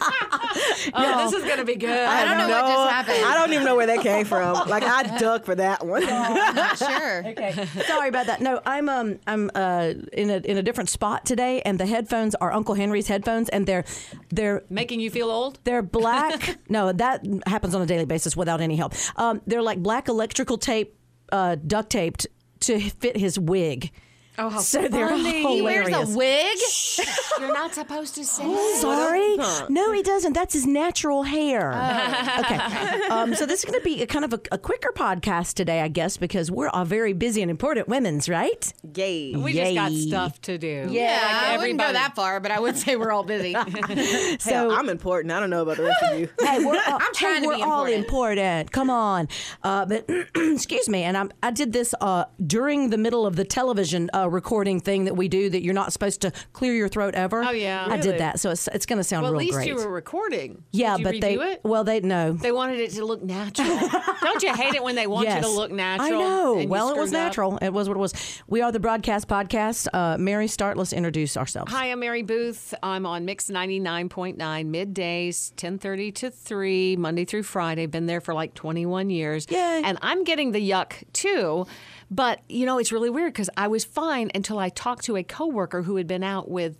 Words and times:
Oh, 0.00 1.30
this 1.30 1.42
is 1.42 1.48
gonna 1.48 1.64
be 1.64 1.76
good. 1.76 1.90
I 1.90 2.24
don't 2.24 2.38
know 2.38 2.48
what 2.48 2.66
just 2.66 2.90
happened. 2.90 3.24
I 3.24 3.34
don't 3.34 3.52
even 3.52 3.64
know 3.64 3.76
where 3.76 3.86
that 3.86 4.00
came 4.00 4.24
from. 4.24 4.68
Like 4.68 4.82
I 4.82 5.18
dug 5.18 5.44
for 5.44 5.54
that 5.54 5.86
one. 5.86 6.04
Not 6.04 6.78
sure. 6.88 7.26
Okay, 7.26 7.66
sorry 7.86 8.08
about 8.08 8.26
that. 8.26 8.40
No, 8.40 8.60
I'm 8.64 8.88
um 8.88 9.18
I'm 9.26 9.50
uh 9.54 9.94
in 10.12 10.30
a 10.30 10.36
in 10.38 10.56
a 10.56 10.62
different 10.62 10.88
spot 10.90 11.24
today, 11.26 11.60
and 11.62 11.78
the 11.78 11.86
headphones 11.86 12.34
are 12.36 12.52
Uncle 12.52 12.74
Henry's 12.74 13.08
headphones, 13.08 13.48
and 13.48 13.66
they're 13.66 13.84
they're 14.30 14.62
Making 14.70 15.00
you 15.00 15.10
feel 15.10 15.30
old? 15.30 15.58
they're 15.64 15.82
black. 15.98 16.58
no, 16.68 16.92
that 16.92 17.24
happens 17.46 17.74
on 17.74 17.82
a 17.82 17.86
daily 17.86 18.04
basis 18.06 18.36
without 18.36 18.60
any 18.60 18.76
help. 18.76 18.94
Um, 19.16 19.42
they're 19.46 19.62
like 19.62 19.82
black 19.82 20.08
electrical 20.08 20.58
tape, 20.58 20.94
uh, 21.32 21.56
duct 21.66 21.90
taped 21.90 22.26
to 22.60 22.80
fit 22.80 23.16
his 23.16 23.38
wig. 23.38 23.90
Oh, 24.38 24.48
how 24.48 24.58
So 24.68 24.88
they're 24.88 25.08
funny. 25.08 25.56
He 25.56 25.62
wears 25.62 25.88
a 25.88 26.06
wig. 26.16 26.58
You're 27.40 27.52
not 27.52 27.74
supposed 27.74 28.14
to 28.16 28.24
say. 28.24 28.44
Sorry. 28.80 29.36
No, 29.68 29.92
he 29.92 30.02
doesn't. 30.02 30.32
That's 30.32 30.54
his 30.54 30.66
natural 30.66 31.22
hair. 31.24 31.72
Okay. 32.38 32.56
Um, 33.10 33.34
so 33.34 33.46
this 33.46 33.60
is 33.60 33.64
going 33.64 33.78
to 33.78 33.84
be 33.84 34.02
a 34.02 34.06
kind 34.06 34.24
of 34.24 34.32
a, 34.32 34.40
a 34.52 34.58
quicker 34.58 34.92
podcast 34.94 35.54
today, 35.54 35.80
I 35.80 35.88
guess, 35.88 36.16
because 36.16 36.50
we're 36.50 36.68
all 36.68 36.84
very 36.84 37.12
busy 37.12 37.42
and 37.42 37.50
important 37.50 37.88
women's, 37.88 38.28
right? 38.28 38.72
Gay. 38.92 39.34
We 39.34 39.54
just 39.54 39.74
got 39.74 39.90
Yay. 39.90 40.08
stuff 40.08 40.40
to 40.42 40.56
do. 40.58 40.86
Yeah, 40.90 41.18
I 41.20 41.56
wouldn't 41.58 41.78
go 41.80 41.92
that 41.92 42.14
far, 42.14 42.38
but 42.38 42.50
I 42.52 42.60
would 42.60 42.76
say 42.76 42.96
we're 42.96 43.10
all 43.10 43.24
busy. 43.24 43.54
Hell, 44.44 44.70
I'm 44.70 44.88
important. 44.88 45.32
I 45.32 45.40
don't 45.40 45.50
know 45.50 45.62
about 45.62 45.78
the 45.78 45.84
rest 45.84 46.02
of 46.04 46.20
you. 46.20 46.28
Hey, 46.40 46.64
we're 46.64 46.80
all, 46.86 46.98
I'm 47.00 47.14
trying 47.14 47.36
hey, 47.36 47.40
to 47.42 47.46
we're 47.48 47.56
be 47.56 47.62
all 47.62 47.86
important. 47.86 48.04
important. 48.04 48.72
Come 48.72 48.90
on, 48.90 49.28
uh, 49.62 49.86
but 49.86 50.08
excuse 50.34 50.88
me. 50.88 51.02
And 51.02 51.16
I'm, 51.16 51.32
I 51.42 51.50
did 51.50 51.72
this 51.72 51.94
uh, 52.00 52.24
during 52.46 52.90
the 52.90 52.98
middle 52.98 53.26
of 53.26 53.36
the 53.36 53.44
television 53.44 54.10
uh, 54.14 54.27
recording 54.28 54.80
thing 54.80 55.04
that 55.04 55.16
we 55.16 55.28
do 55.28 55.50
that 55.50 55.62
you're 55.62 55.74
not 55.74 55.92
supposed 55.92 56.20
to 56.22 56.32
clear 56.52 56.74
your 56.74 56.88
throat 56.88 57.14
ever. 57.14 57.42
Oh, 57.44 57.50
yeah. 57.50 57.84
I 57.84 57.96
Really? 57.96 58.02
did 58.02 58.20
that, 58.20 58.40
so 58.40 58.50
it's 58.50 58.68
it's 58.68 58.86
going 58.86 58.98
to 58.98 59.04
sound 59.04 59.24
Well, 59.24 59.32
at 59.34 59.38
least 59.38 59.52
great. 59.54 59.68
you 59.68 59.76
were 59.76 59.88
recording. 59.90 60.62
yeah, 60.72 60.96
but 61.02 61.20
they 61.20 61.34
it? 61.38 61.60
well 61.64 61.84
they 61.84 62.00
no. 62.00 62.32
They 62.32 62.52
wanted 62.52 62.80
it 62.80 62.90
to 62.92 63.04
look 63.04 63.22
natural. 63.22 63.78
Don't 64.22 64.42
you 64.42 64.54
hate 64.54 64.74
it 64.74 64.82
when 64.82 64.94
they 64.94 65.06
want 65.06 65.26
yes. 65.26 65.42
you 65.44 65.50
to 65.50 65.56
look 65.56 65.70
natural? 65.70 66.06
I 66.06 66.10
know. 66.22 66.64
Well, 66.68 66.90
it 66.90 66.96
was 66.98 67.10
up? 67.10 67.18
natural. 67.18 67.58
It 67.58 67.72
was 67.72 67.88
what 67.88 67.96
it 67.96 68.00
was. 68.00 68.14
We 68.46 68.60
are 68.62 68.70
the 68.72 68.80
broadcast 68.80 69.28
podcast. 69.28 69.88
Uh, 69.92 70.16
Mary, 70.18 70.48
start. 70.48 70.76
Let's 70.76 70.92
introduce 70.92 71.36
ourselves. 71.36 71.72
Hi, 71.72 71.90
I'm 71.90 72.00
Mary 72.00 72.22
Booth. 72.22 72.74
I'm 72.82 73.06
on 73.06 73.24
Mix 73.24 73.48
99.9 73.50 74.36
middays, 74.36 75.52
10:30 75.54 76.14
to 76.16 76.30
3, 76.30 76.96
Monday 76.96 77.24
through 77.24 77.42
Friday. 77.44 77.86
Been 77.86 78.06
there 78.06 78.20
for 78.20 78.34
like 78.34 78.54
21 78.54 79.10
years. 79.10 79.46
Yay. 79.50 79.82
And 79.84 79.98
I'm 80.02 80.24
getting 80.24 80.52
the 80.52 80.70
yuck 80.70 81.04
too. 81.12 81.66
But, 82.10 82.40
you 82.48 82.64
know, 82.66 82.78
it's 82.78 82.90
really 82.92 83.10
weird 83.10 83.32
because 83.32 83.50
I 83.56 83.68
was 83.68 83.84
fine 83.84 84.30
until 84.34 84.58
I 84.58 84.70
talked 84.70 85.04
to 85.04 85.16
a 85.16 85.22
coworker 85.22 85.82
who 85.82 85.96
had 85.96 86.06
been 86.06 86.24
out 86.24 86.50
with, 86.50 86.78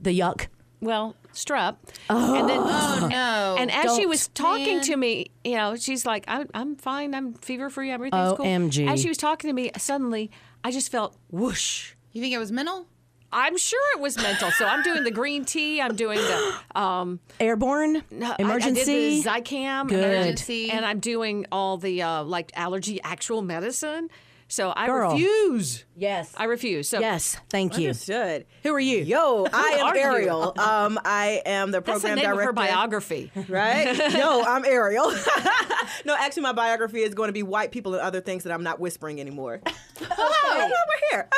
The 0.00 0.18
yuck. 0.18 0.48
well, 0.80 1.14
strep. 1.32 1.76
And 2.10 2.48
then 2.48 2.58
oh 2.60 3.08
no! 3.10 3.56
And 3.58 3.70
as 3.70 3.94
she 3.94 4.02
Don't. 4.02 4.08
was 4.08 4.28
talking 4.28 4.76
Man. 4.78 4.84
to 4.86 4.96
me, 4.96 5.26
you 5.44 5.54
know, 5.56 5.76
she's 5.76 6.04
like, 6.04 6.24
I'm, 6.26 6.48
I'm 6.54 6.74
fine. 6.76 7.14
I'm 7.14 7.34
fever 7.34 7.70
free. 7.70 7.90
Everything's 7.92 8.36
cool. 8.36 8.46
OMG. 8.46 8.88
As 8.90 9.00
she 9.00 9.08
was 9.08 9.16
talking 9.18 9.48
to 9.48 9.54
me, 9.54 9.70
suddenly 9.78 10.30
I 10.64 10.72
just 10.72 10.90
felt 10.90 11.16
whoosh. 11.30 11.92
you 12.12 12.20
think 12.20 12.34
it 12.34 12.38
was 12.38 12.50
mental? 12.50 12.86
I'm 13.30 13.58
sure 13.58 13.80
it 13.94 14.00
was 14.00 14.16
mental. 14.16 14.50
So 14.52 14.64
I'm 14.66 14.82
doing 14.82 15.04
the 15.04 15.10
green 15.10 15.44
tea. 15.44 15.80
I'm 15.82 15.94
doing 15.94 16.18
the 16.18 16.80
um, 16.80 17.20
Airborne. 17.38 18.02
no, 18.10 18.32
I- 18.38 18.42
Emergen-C. 18.42 18.70
I, 18.70 18.72
did 18.72 19.46
the 19.46 19.54
Zicam. 19.54 19.88
Good. 19.88 20.02
Emergen-C. 20.36 20.70
And 20.70 20.84
I'm 20.84 20.98
doing 20.98 21.44
all 21.52 21.76
the 21.76 22.02
uh, 22.02 22.22
like 22.24 22.50
allergy 22.56 23.00
actual 23.02 23.42
medicine. 23.42 24.08
So 24.50 24.72
I 24.74 24.86
Girl. 24.86 25.12
refuse. 25.12 25.84
yes. 25.94 26.32
I 26.34 26.44
refuse. 26.44 26.88
So 26.88 27.00
yes. 27.00 27.36
Thank 27.50 27.76
you. 27.76 27.88
Understood. 27.88 28.46
Who 28.62 28.72
are 28.72 28.80
you? 28.80 28.98
Yo, 28.98 29.46
I 29.52 29.78
am? 29.80 29.96
Ariel. 29.96 30.54
Um, 30.68 30.98
I 31.04 31.42
am 31.46 31.70
the 31.70 31.80
that's 31.80 32.02
the 32.02 32.08
program 32.08 32.16
name 32.16 32.24
director. 32.24 32.40
of 32.40 32.46
her 32.46 32.52
biography. 32.52 33.30
Right? 33.48 33.96
Yo, 34.14 34.42
I'm 34.42 34.64
Ariel. 34.64 35.12
no, 36.04 36.14
actually, 36.18 36.42
my 36.42 36.52
biography 36.52 37.00
is 37.02 37.14
going 37.14 37.28
to 37.28 37.32
be 37.32 37.42
white 37.42 37.70
people 37.70 37.94
and 37.94 38.02
other 38.02 38.20
things 38.20 38.44
that 38.44 38.52
I'm 38.52 38.62
not 38.62 38.80
whispering 38.80 39.20
anymore. 39.20 39.60
oh, 40.00 40.70
we're 40.88 41.08
here. 41.10 41.28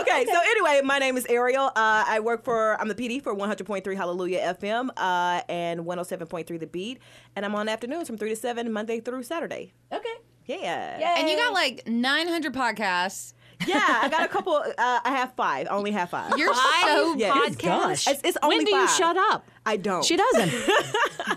okay, 0.00 0.26
so 0.26 0.38
anyway, 0.50 0.80
my 0.84 0.98
name 0.98 1.16
is 1.16 1.26
Ariel. 1.26 1.66
Uh, 1.66 2.04
I 2.06 2.20
work 2.20 2.44
for, 2.44 2.80
I'm 2.80 2.88
the 2.88 2.94
PD 2.94 3.22
for 3.22 3.34
100.3 3.34 3.96
Hallelujah 3.96 4.56
FM 4.60 4.90
uh, 4.96 5.42
and 5.48 5.80
107.3 5.80 6.58
The 6.60 6.66
Beat. 6.66 6.98
And 7.36 7.44
I'm 7.44 7.54
on 7.54 7.68
afternoons 7.68 8.06
from 8.06 8.18
3 8.18 8.30
to 8.30 8.36
7, 8.36 8.72
Monday 8.72 9.00
through 9.00 9.22
Saturday. 9.22 9.72
Okay. 9.92 10.14
Yeah. 10.46 11.18
And 11.18 11.28
you 11.28 11.36
got 11.36 11.52
like 11.52 11.86
900 11.86 12.52
podcasts. 12.52 13.32
Yeah, 13.66 13.80
I 13.82 14.08
got 14.08 14.24
a 14.24 14.28
couple. 14.32 14.54
Uh, 14.56 14.72
I 14.76 15.10
have 15.16 15.32
five. 15.36 15.68
I 15.70 15.74
only 15.74 15.92
have 15.92 16.10
five. 16.10 16.36
You're 16.36 16.52
so 16.52 17.14
Yes. 17.16 17.54
podcast. 17.56 17.62
Gosh. 17.62 18.08
It's, 18.08 18.20
it's 18.24 18.36
only 18.42 18.56
when 18.58 18.64
do 18.66 18.74
you 18.74 18.88
shut 18.88 19.16
up? 19.16 19.46
I 19.64 19.76
don't. 19.76 20.04
She 20.04 20.16
doesn't. 20.16 20.52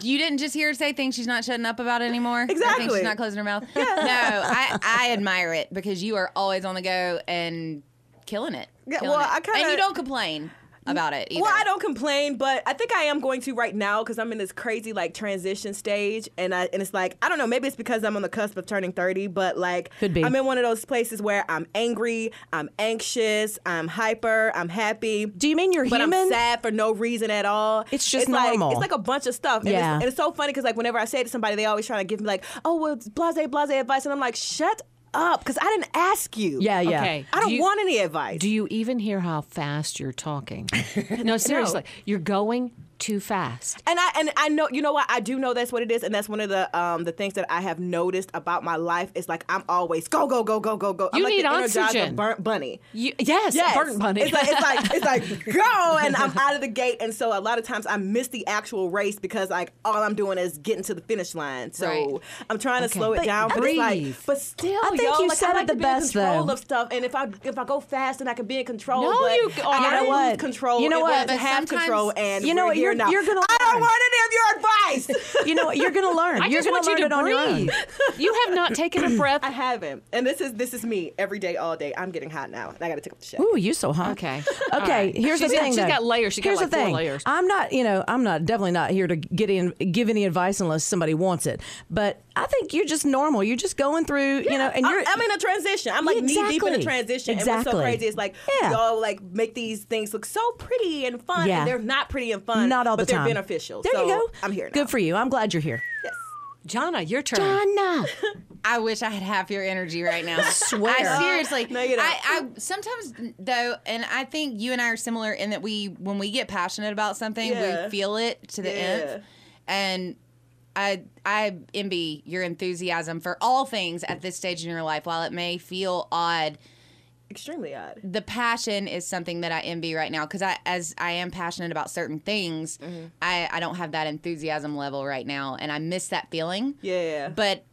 You 0.01 0.17
didn't 0.19 0.37
just 0.37 0.53
hear 0.53 0.67
her 0.67 0.73
say 0.75 0.93
things 0.93 1.15
she's 1.15 1.25
not 1.27 1.43
shutting 1.43 1.65
up 1.65 1.79
about 1.79 2.01
anymore. 2.03 2.43
Or 2.43 2.47
Things 2.47 2.59
Exactly. 2.59 2.89
she's 2.89 3.03
not 3.03 3.17
closing 3.17 3.37
her 3.37 3.43
mouth. 3.43 3.63
Yeah. 3.75 3.83
No, 3.85 4.41
I, 4.45 4.77
I 4.83 5.11
admire 5.11 5.53
it 5.53 5.73
because 5.73 6.03
you 6.03 6.17
are 6.17 6.31
always 6.35 6.65
on 6.65 6.75
the 6.75 6.81
go 6.83 7.19
and 7.27 7.81
killing 8.25 8.53
it. 8.53 8.67
Yeah, 8.85 8.99
Killing 8.99 9.17
well, 9.17 9.21
it. 9.27 9.31
I 9.33 9.39
kinda- 9.39 9.59
and 9.61 9.71
you 9.71 9.77
don't 9.77 9.95
complain 9.95 10.51
Mm-hmm. 10.87 10.91
about 10.97 11.13
it 11.13 11.27
either. 11.31 11.41
Well, 11.41 11.53
I 11.53 11.63
don't 11.63 11.81
complain, 11.81 12.37
but 12.37 12.63
I 12.65 12.73
think 12.73 12.93
I 12.93 13.03
am 13.03 13.19
going 13.19 13.41
to 13.41 13.53
right 13.53 13.75
now 13.75 14.03
because 14.03 14.17
I'm 14.19 14.31
in 14.31 14.37
this 14.37 14.51
crazy 14.51 14.93
like 14.93 15.13
transition 15.13 15.73
stage, 15.73 16.29
and 16.37 16.53
I 16.55 16.69
and 16.73 16.81
it's 16.81 16.93
like 16.93 17.17
I 17.21 17.29
don't 17.29 17.37
know, 17.37 17.47
maybe 17.47 17.67
it's 17.67 17.75
because 17.75 18.03
I'm 18.03 18.15
on 18.15 18.21
the 18.21 18.29
cusp 18.29 18.57
of 18.57 18.65
turning 18.65 18.91
30, 18.93 19.27
but 19.27 19.57
like 19.57 19.91
Could 19.99 20.13
be. 20.13 20.23
I'm 20.23 20.35
in 20.35 20.45
one 20.45 20.57
of 20.57 20.63
those 20.63 20.85
places 20.85 21.21
where 21.21 21.45
I'm 21.49 21.67
angry, 21.75 22.31
I'm 22.53 22.69
anxious, 22.79 23.59
I'm 23.65 23.87
hyper, 23.87 24.51
I'm 24.55 24.69
happy. 24.69 25.25
Do 25.25 25.47
you 25.47 25.55
mean 25.55 25.73
you're 25.73 25.89
but 25.89 25.99
human? 26.01 26.19
I'm 26.19 26.29
sad 26.29 26.61
for 26.61 26.71
no 26.71 26.91
reason 26.93 27.29
at 27.31 27.45
all. 27.45 27.85
It's 27.91 28.09
just 28.09 28.29
like, 28.29 28.49
normal. 28.57 28.71
It's 28.71 28.79
like 28.81 28.91
a 28.91 28.97
bunch 28.97 29.27
of 29.27 29.35
stuff. 29.35 29.63
And 29.63 29.71
Yeah. 29.71 29.95
it's, 29.95 30.03
and 30.03 30.07
it's 30.09 30.17
so 30.17 30.31
funny 30.31 30.51
because 30.51 30.63
like 30.63 30.75
whenever 30.77 30.97
I 30.97 31.05
say 31.05 31.19
it 31.21 31.23
to 31.25 31.29
somebody, 31.29 31.55
they 31.55 31.65
always 31.65 31.85
try 31.85 31.97
to 31.97 32.03
give 32.03 32.19
me 32.21 32.27
like, 32.27 32.43
oh 32.65 32.75
well, 32.77 32.93
it's 32.93 33.07
blase 33.09 33.35
blase 33.47 33.69
advice, 33.69 34.05
and 34.05 34.13
I'm 34.13 34.19
like, 34.19 34.35
shut 34.35 34.81
up, 35.13 35.39
because 35.41 35.57
I 35.59 35.63
didn't 35.65 35.89
ask 35.93 36.37
you. 36.37 36.59
Yeah, 36.61 36.81
yeah. 36.81 37.01
Okay. 37.01 37.25
I 37.33 37.39
don't 37.39 37.49
Do 37.49 37.55
you- 37.55 37.61
want 37.61 37.79
any 37.81 37.99
advice. 37.99 38.39
Do 38.39 38.49
you 38.49 38.67
even 38.69 38.99
hear 38.99 39.19
how 39.19 39.41
fast 39.41 39.99
you're 39.99 40.11
talking? 40.13 40.69
no, 41.23 41.37
seriously. 41.37 41.83
You're 42.05 42.19
going 42.19 42.71
too 42.99 43.19
fast. 43.19 43.81
And 43.87 43.99
I 43.99 44.11
and 44.17 44.31
I 44.37 44.49
know 44.49 44.67
you 44.71 44.81
know 44.81 44.93
what 44.93 45.05
I 45.09 45.19
do 45.19 45.37
know 45.39 45.53
that's 45.53 45.71
what 45.71 45.81
it 45.83 45.91
is, 45.91 46.03
and 46.03 46.13
that's 46.13 46.27
one 46.29 46.39
of 46.39 46.49
the 46.49 46.75
um 46.77 47.03
the 47.03 47.11
things 47.11 47.33
that 47.35 47.45
I 47.51 47.61
have 47.61 47.79
noticed 47.79 48.29
about 48.33 48.63
my 48.63 48.75
life 48.75 49.11
is 49.15 49.29
like 49.29 49.45
I'm 49.49 49.63
always 49.69 50.07
go 50.07 50.27
go 50.27 50.43
go 50.43 50.59
go 50.59 50.77
go 50.77 50.93
go. 50.93 51.09
I'm 51.13 51.17
You 51.19 51.23
like 51.25 51.33
need 51.33 51.43
the 51.45 51.49
oxygen. 51.81 52.15
burnt 52.15 52.43
bunny. 52.43 52.81
You, 52.93 53.13
yes, 53.19 53.55
Yes, 53.55 53.75
burnt 53.75 53.99
bunny. 53.99 54.21
It's 54.21 54.33
like 54.33 54.47
it's 54.47 54.61
like 54.61 54.93
it's 54.95 55.05
like 55.05 55.45
go, 55.53 55.97
and 56.01 56.15
I'm 56.15 56.37
out 56.37 56.55
of 56.55 56.61
the 56.61 56.67
gate, 56.67 56.97
and 56.99 57.13
so 57.13 57.37
a 57.37 57.41
lot 57.41 57.57
of 57.59 57.65
times 57.65 57.85
I 57.87 57.97
miss 57.97 58.27
the 58.29 58.45
actual 58.47 58.89
race 58.89 59.19
because 59.19 59.49
like 59.49 59.73
all 59.85 60.01
I'm 60.03 60.15
doing 60.15 60.37
is 60.37 60.57
getting 60.57 60.83
to 60.85 60.93
the 60.93 61.01
finish 61.01 61.35
line. 61.35 61.73
So 61.73 61.87
Right. 61.87 62.17
I'm 62.49 62.59
trying 62.59 62.81
to 62.83 62.89
slow 62.89 63.13
it 63.13 63.17
But 63.17 63.25
down, 63.25 63.49
but 63.49 63.63
it's 63.63 63.77
like, 63.77 63.99
breathe. 63.99 64.17
but 64.25 64.39
still, 64.41 64.79
I 64.83 64.89
think 64.89 65.01
yo, 65.03 65.19
you 65.19 65.27
like, 65.29 65.37
said 65.37 65.55
I 65.55 65.61
it 65.61 65.67
the 65.67 65.73
to 65.73 65.77
be 65.77 65.81
best, 65.83 66.15
in 66.15 66.21
control 66.21 66.45
though. 66.45 66.53
of 66.53 66.59
stuff, 66.59 66.87
and 66.91 67.05
if 67.05 67.15
I 67.15 67.27
if 67.43 67.57
I 67.57 67.63
go 67.63 67.79
fast, 67.79 68.19
then 68.19 68.27
I 68.27 68.33
can 68.33 68.45
be 68.45 68.59
in 68.59 68.65
control. 68.65 69.03
No, 69.03 69.19
but 69.19 69.35
you 69.35 69.51
I 69.63 69.77
are. 69.77 69.79
gotta 69.79 69.85
You 69.85 69.91
know 69.91 69.99
lose 70.17 70.29
what? 70.31 70.39
control. 70.39 70.81
You 70.81 70.89
know 70.89 70.99
what? 71.01 71.29
have 71.29 71.67
control, 71.67 72.13
and 72.17 72.45
You 72.45 72.53
know 72.53 72.65
what? 72.67 72.77
Here 72.91 72.93
You're- 72.93 73.05
now. 73.05 73.09
you're 73.11 73.25
gonna 73.25 73.39
Learn. 73.39 73.47
I 73.49 73.71
don't 73.71 73.81
want 73.81 74.01
any 74.07 74.19
of 74.25 74.31
your 74.31 74.57
advice. 74.57 75.35
you 75.47 75.55
know 75.55 75.65
what? 75.65 75.77
You're 75.77 75.91
going 75.91 76.09
to 76.09 76.15
learn. 76.17 76.41
I 76.41 76.47
you're 76.47 76.61
just 76.61 76.67
going 76.69 76.73
want 76.75 76.85
to 76.85 76.91
you 76.91 76.97
learn 76.97 77.09
to 77.09 77.15
it 77.15 77.19
on 77.19 77.27
your 77.27 77.39
own. 77.39 77.65
breathe. 77.65 78.19
You 78.19 78.33
have 78.45 78.55
not 78.55 78.73
taken 78.75 79.03
a 79.03 79.15
breath. 79.17 79.41
I 79.43 79.49
haven't, 79.49 80.03
and 80.13 80.25
this 80.25 80.39
is 80.41 80.53
this 80.53 80.73
is 80.73 80.83
me 80.85 81.11
every 81.17 81.39
day, 81.39 81.57
all 81.57 81.75
day. 81.77 81.93
I'm 81.97 82.11
getting 82.11 82.29
hot 82.29 82.49
now. 82.49 82.69
and 82.69 82.77
I 82.81 82.87
got 82.89 82.95
to 82.95 83.01
take 83.01 83.13
up 83.13 83.19
the 83.19 83.25
shit. 83.25 83.39
Ooh, 83.39 83.57
you 83.57 83.73
so 83.73 83.91
hot. 83.93 84.11
Okay. 84.11 84.37
Okay. 84.39 84.63
All 84.73 84.79
right. 84.81 85.15
Here's 85.15 85.39
She's 85.39 85.49
the 85.49 85.55
got- 85.55 85.61
thing. 85.63 85.71
she's 85.73 85.81
though. 85.81 85.87
got 85.87 86.03
layers. 86.03 86.33
She's 86.33 86.43
got 86.43 86.49
here's 86.51 86.59
like 86.61 86.69
the 86.69 86.77
four 86.77 86.85
thing. 86.85 86.95
layers. 86.95 87.23
I'm 87.25 87.47
not. 87.47 87.71
You 87.73 87.83
know, 87.83 88.03
I'm 88.07 88.23
not 88.23 88.45
definitely 88.45 88.71
not 88.71 88.91
here 88.91 89.07
to 89.07 89.15
get 89.15 89.49
in, 89.49 89.69
give 89.91 90.09
any 90.09 90.25
advice 90.25 90.59
unless 90.61 90.83
somebody 90.83 91.13
wants 91.13 91.45
it. 91.45 91.61
But 91.89 92.21
I 92.43 92.47
think 92.47 92.73
you're 92.73 92.85
just 92.85 93.05
normal. 93.05 93.43
You're 93.43 93.57
just 93.57 93.77
going 93.77 94.05
through. 94.05 94.39
you 94.39 94.57
know, 94.57 94.67
and 94.67 94.85
I'm- 94.85 94.93
you're. 94.93 95.03
I'm, 95.07 95.21
in 95.21 95.31
a 95.31 95.37
transition. 95.37 95.91
I'm 95.95 96.05
like 96.05 96.21
knee 96.23 96.35
deep 96.49 96.63
in 96.63 96.73
a 96.73 96.81
transition. 96.81 97.33
Exactly. 97.33 97.35
transition. 97.37 97.39
And 97.39 97.47
what's 97.65 97.71
so 97.71 97.81
crazy 97.81 98.05
is 98.07 98.15
like 98.15 98.35
Yeah. 98.61 98.71
y'all 98.71 98.99
like 99.01 99.21
make 99.21 99.53
these 99.55 99.83
things 99.83 100.13
look 100.13 100.25
so 100.25 100.51
pretty 100.53 101.05
and 101.05 101.21
fun, 101.21 101.47
Yeah. 101.47 101.59
and 101.59 101.67
they're 101.67 101.79
not 101.79 102.09
pretty 102.09 102.31
and 102.31 102.43
fun. 102.43 102.69
not 102.69 102.87
all 102.87 102.97
but 102.97 103.07
the 103.07 103.13
time. 103.13 103.21
But 103.21 103.25
they're 103.25 103.33
beneficial. 103.35 103.81
There 103.81 103.93
so 103.93 104.01
you 104.05 104.07
go. 104.09 104.29
I'm 104.43 104.51
here. 104.51 104.65
Now. 104.65 104.71
Good 104.81 104.89
for 104.89 104.97
you. 104.97 105.15
I'm 105.15 105.29
glad 105.29 105.53
you're 105.53 105.61
here. 105.61 105.83
Yes. 106.03 106.13
Johnna, 106.65 107.01
your 107.01 107.21
turn. 107.21 107.39
Anna. 107.41 108.05
I 108.65 108.79
wish 108.79 109.01
I 109.01 109.09
had 109.09 109.23
half 109.23 109.49
your 109.49 109.63
energy 109.63 110.03
right 110.03 110.25
now. 110.25 110.41
Swear. 110.49 110.93
I 110.99 111.19
seriously. 111.21 111.65
No, 111.69 111.81
you 111.81 111.95
don't. 111.95 112.03
I, 112.05 112.17
I 112.25 112.47
sometimes 112.57 113.13
though, 113.39 113.75
and 113.85 114.03
I 114.11 114.25
think 114.25 114.59
you 114.59 114.73
and 114.73 114.81
I 114.81 114.89
are 114.89 114.97
similar 114.97 115.31
in 115.31 115.51
that 115.51 115.61
we, 115.61 115.85
when 115.85 116.19
we 116.19 116.29
get 116.29 116.49
passionate 116.49 116.91
about 116.91 117.15
something, 117.15 117.49
Yeah. 117.51 117.85
we 117.85 117.89
feel 117.91 118.17
it 118.17 118.45
to 118.49 118.61
the 118.61 118.69
Yeah. 118.69 118.75
nth. 119.15 119.23
And 119.69 120.15
I, 120.77 121.01
I 121.25 121.57
envy 121.73 122.21
your 122.25 122.43
enthusiasm 122.43 123.19
for 123.19 123.37
all 123.41 123.65
things 123.65 124.03
at 124.05 124.21
this 124.21 124.37
stage 124.37 124.63
in 124.63 124.69
your 124.69 124.83
life. 124.83 125.05
While 125.07 125.23
it 125.23 125.33
may 125.33 125.57
feel 125.57 126.07
odd, 126.11 126.57
Extremely 127.29 127.75
odd. 127.75 127.99
the 128.03 128.21
passion 128.21 128.87
is 128.87 129.05
something 129.05 129.41
that 129.41 129.51
I 129.51 129.59
envy 129.61 129.93
right 129.95 130.11
now 130.11 130.25
because 130.25 130.41
I, 130.41 130.57
as 130.65 130.95
I 130.97 131.11
am 131.11 131.29
passionate 131.31 131.71
about 131.71 131.89
certain 131.89 132.19
things, 132.19 132.77
Mm-hmm. 132.77 133.07
I, 133.21 133.49
I 133.51 133.59
don't 133.59 133.75
have 133.75 133.91
that 133.91 134.07
enthusiasm 134.07 134.77
level 134.77 135.05
right 135.05 135.27
now, 135.27 135.57
and 135.59 135.69
I 135.71 135.79
miss 135.79 136.07
that 136.09 136.29
feeling. 136.31 136.75
Yeah. 136.81 137.27
But, 137.29 137.65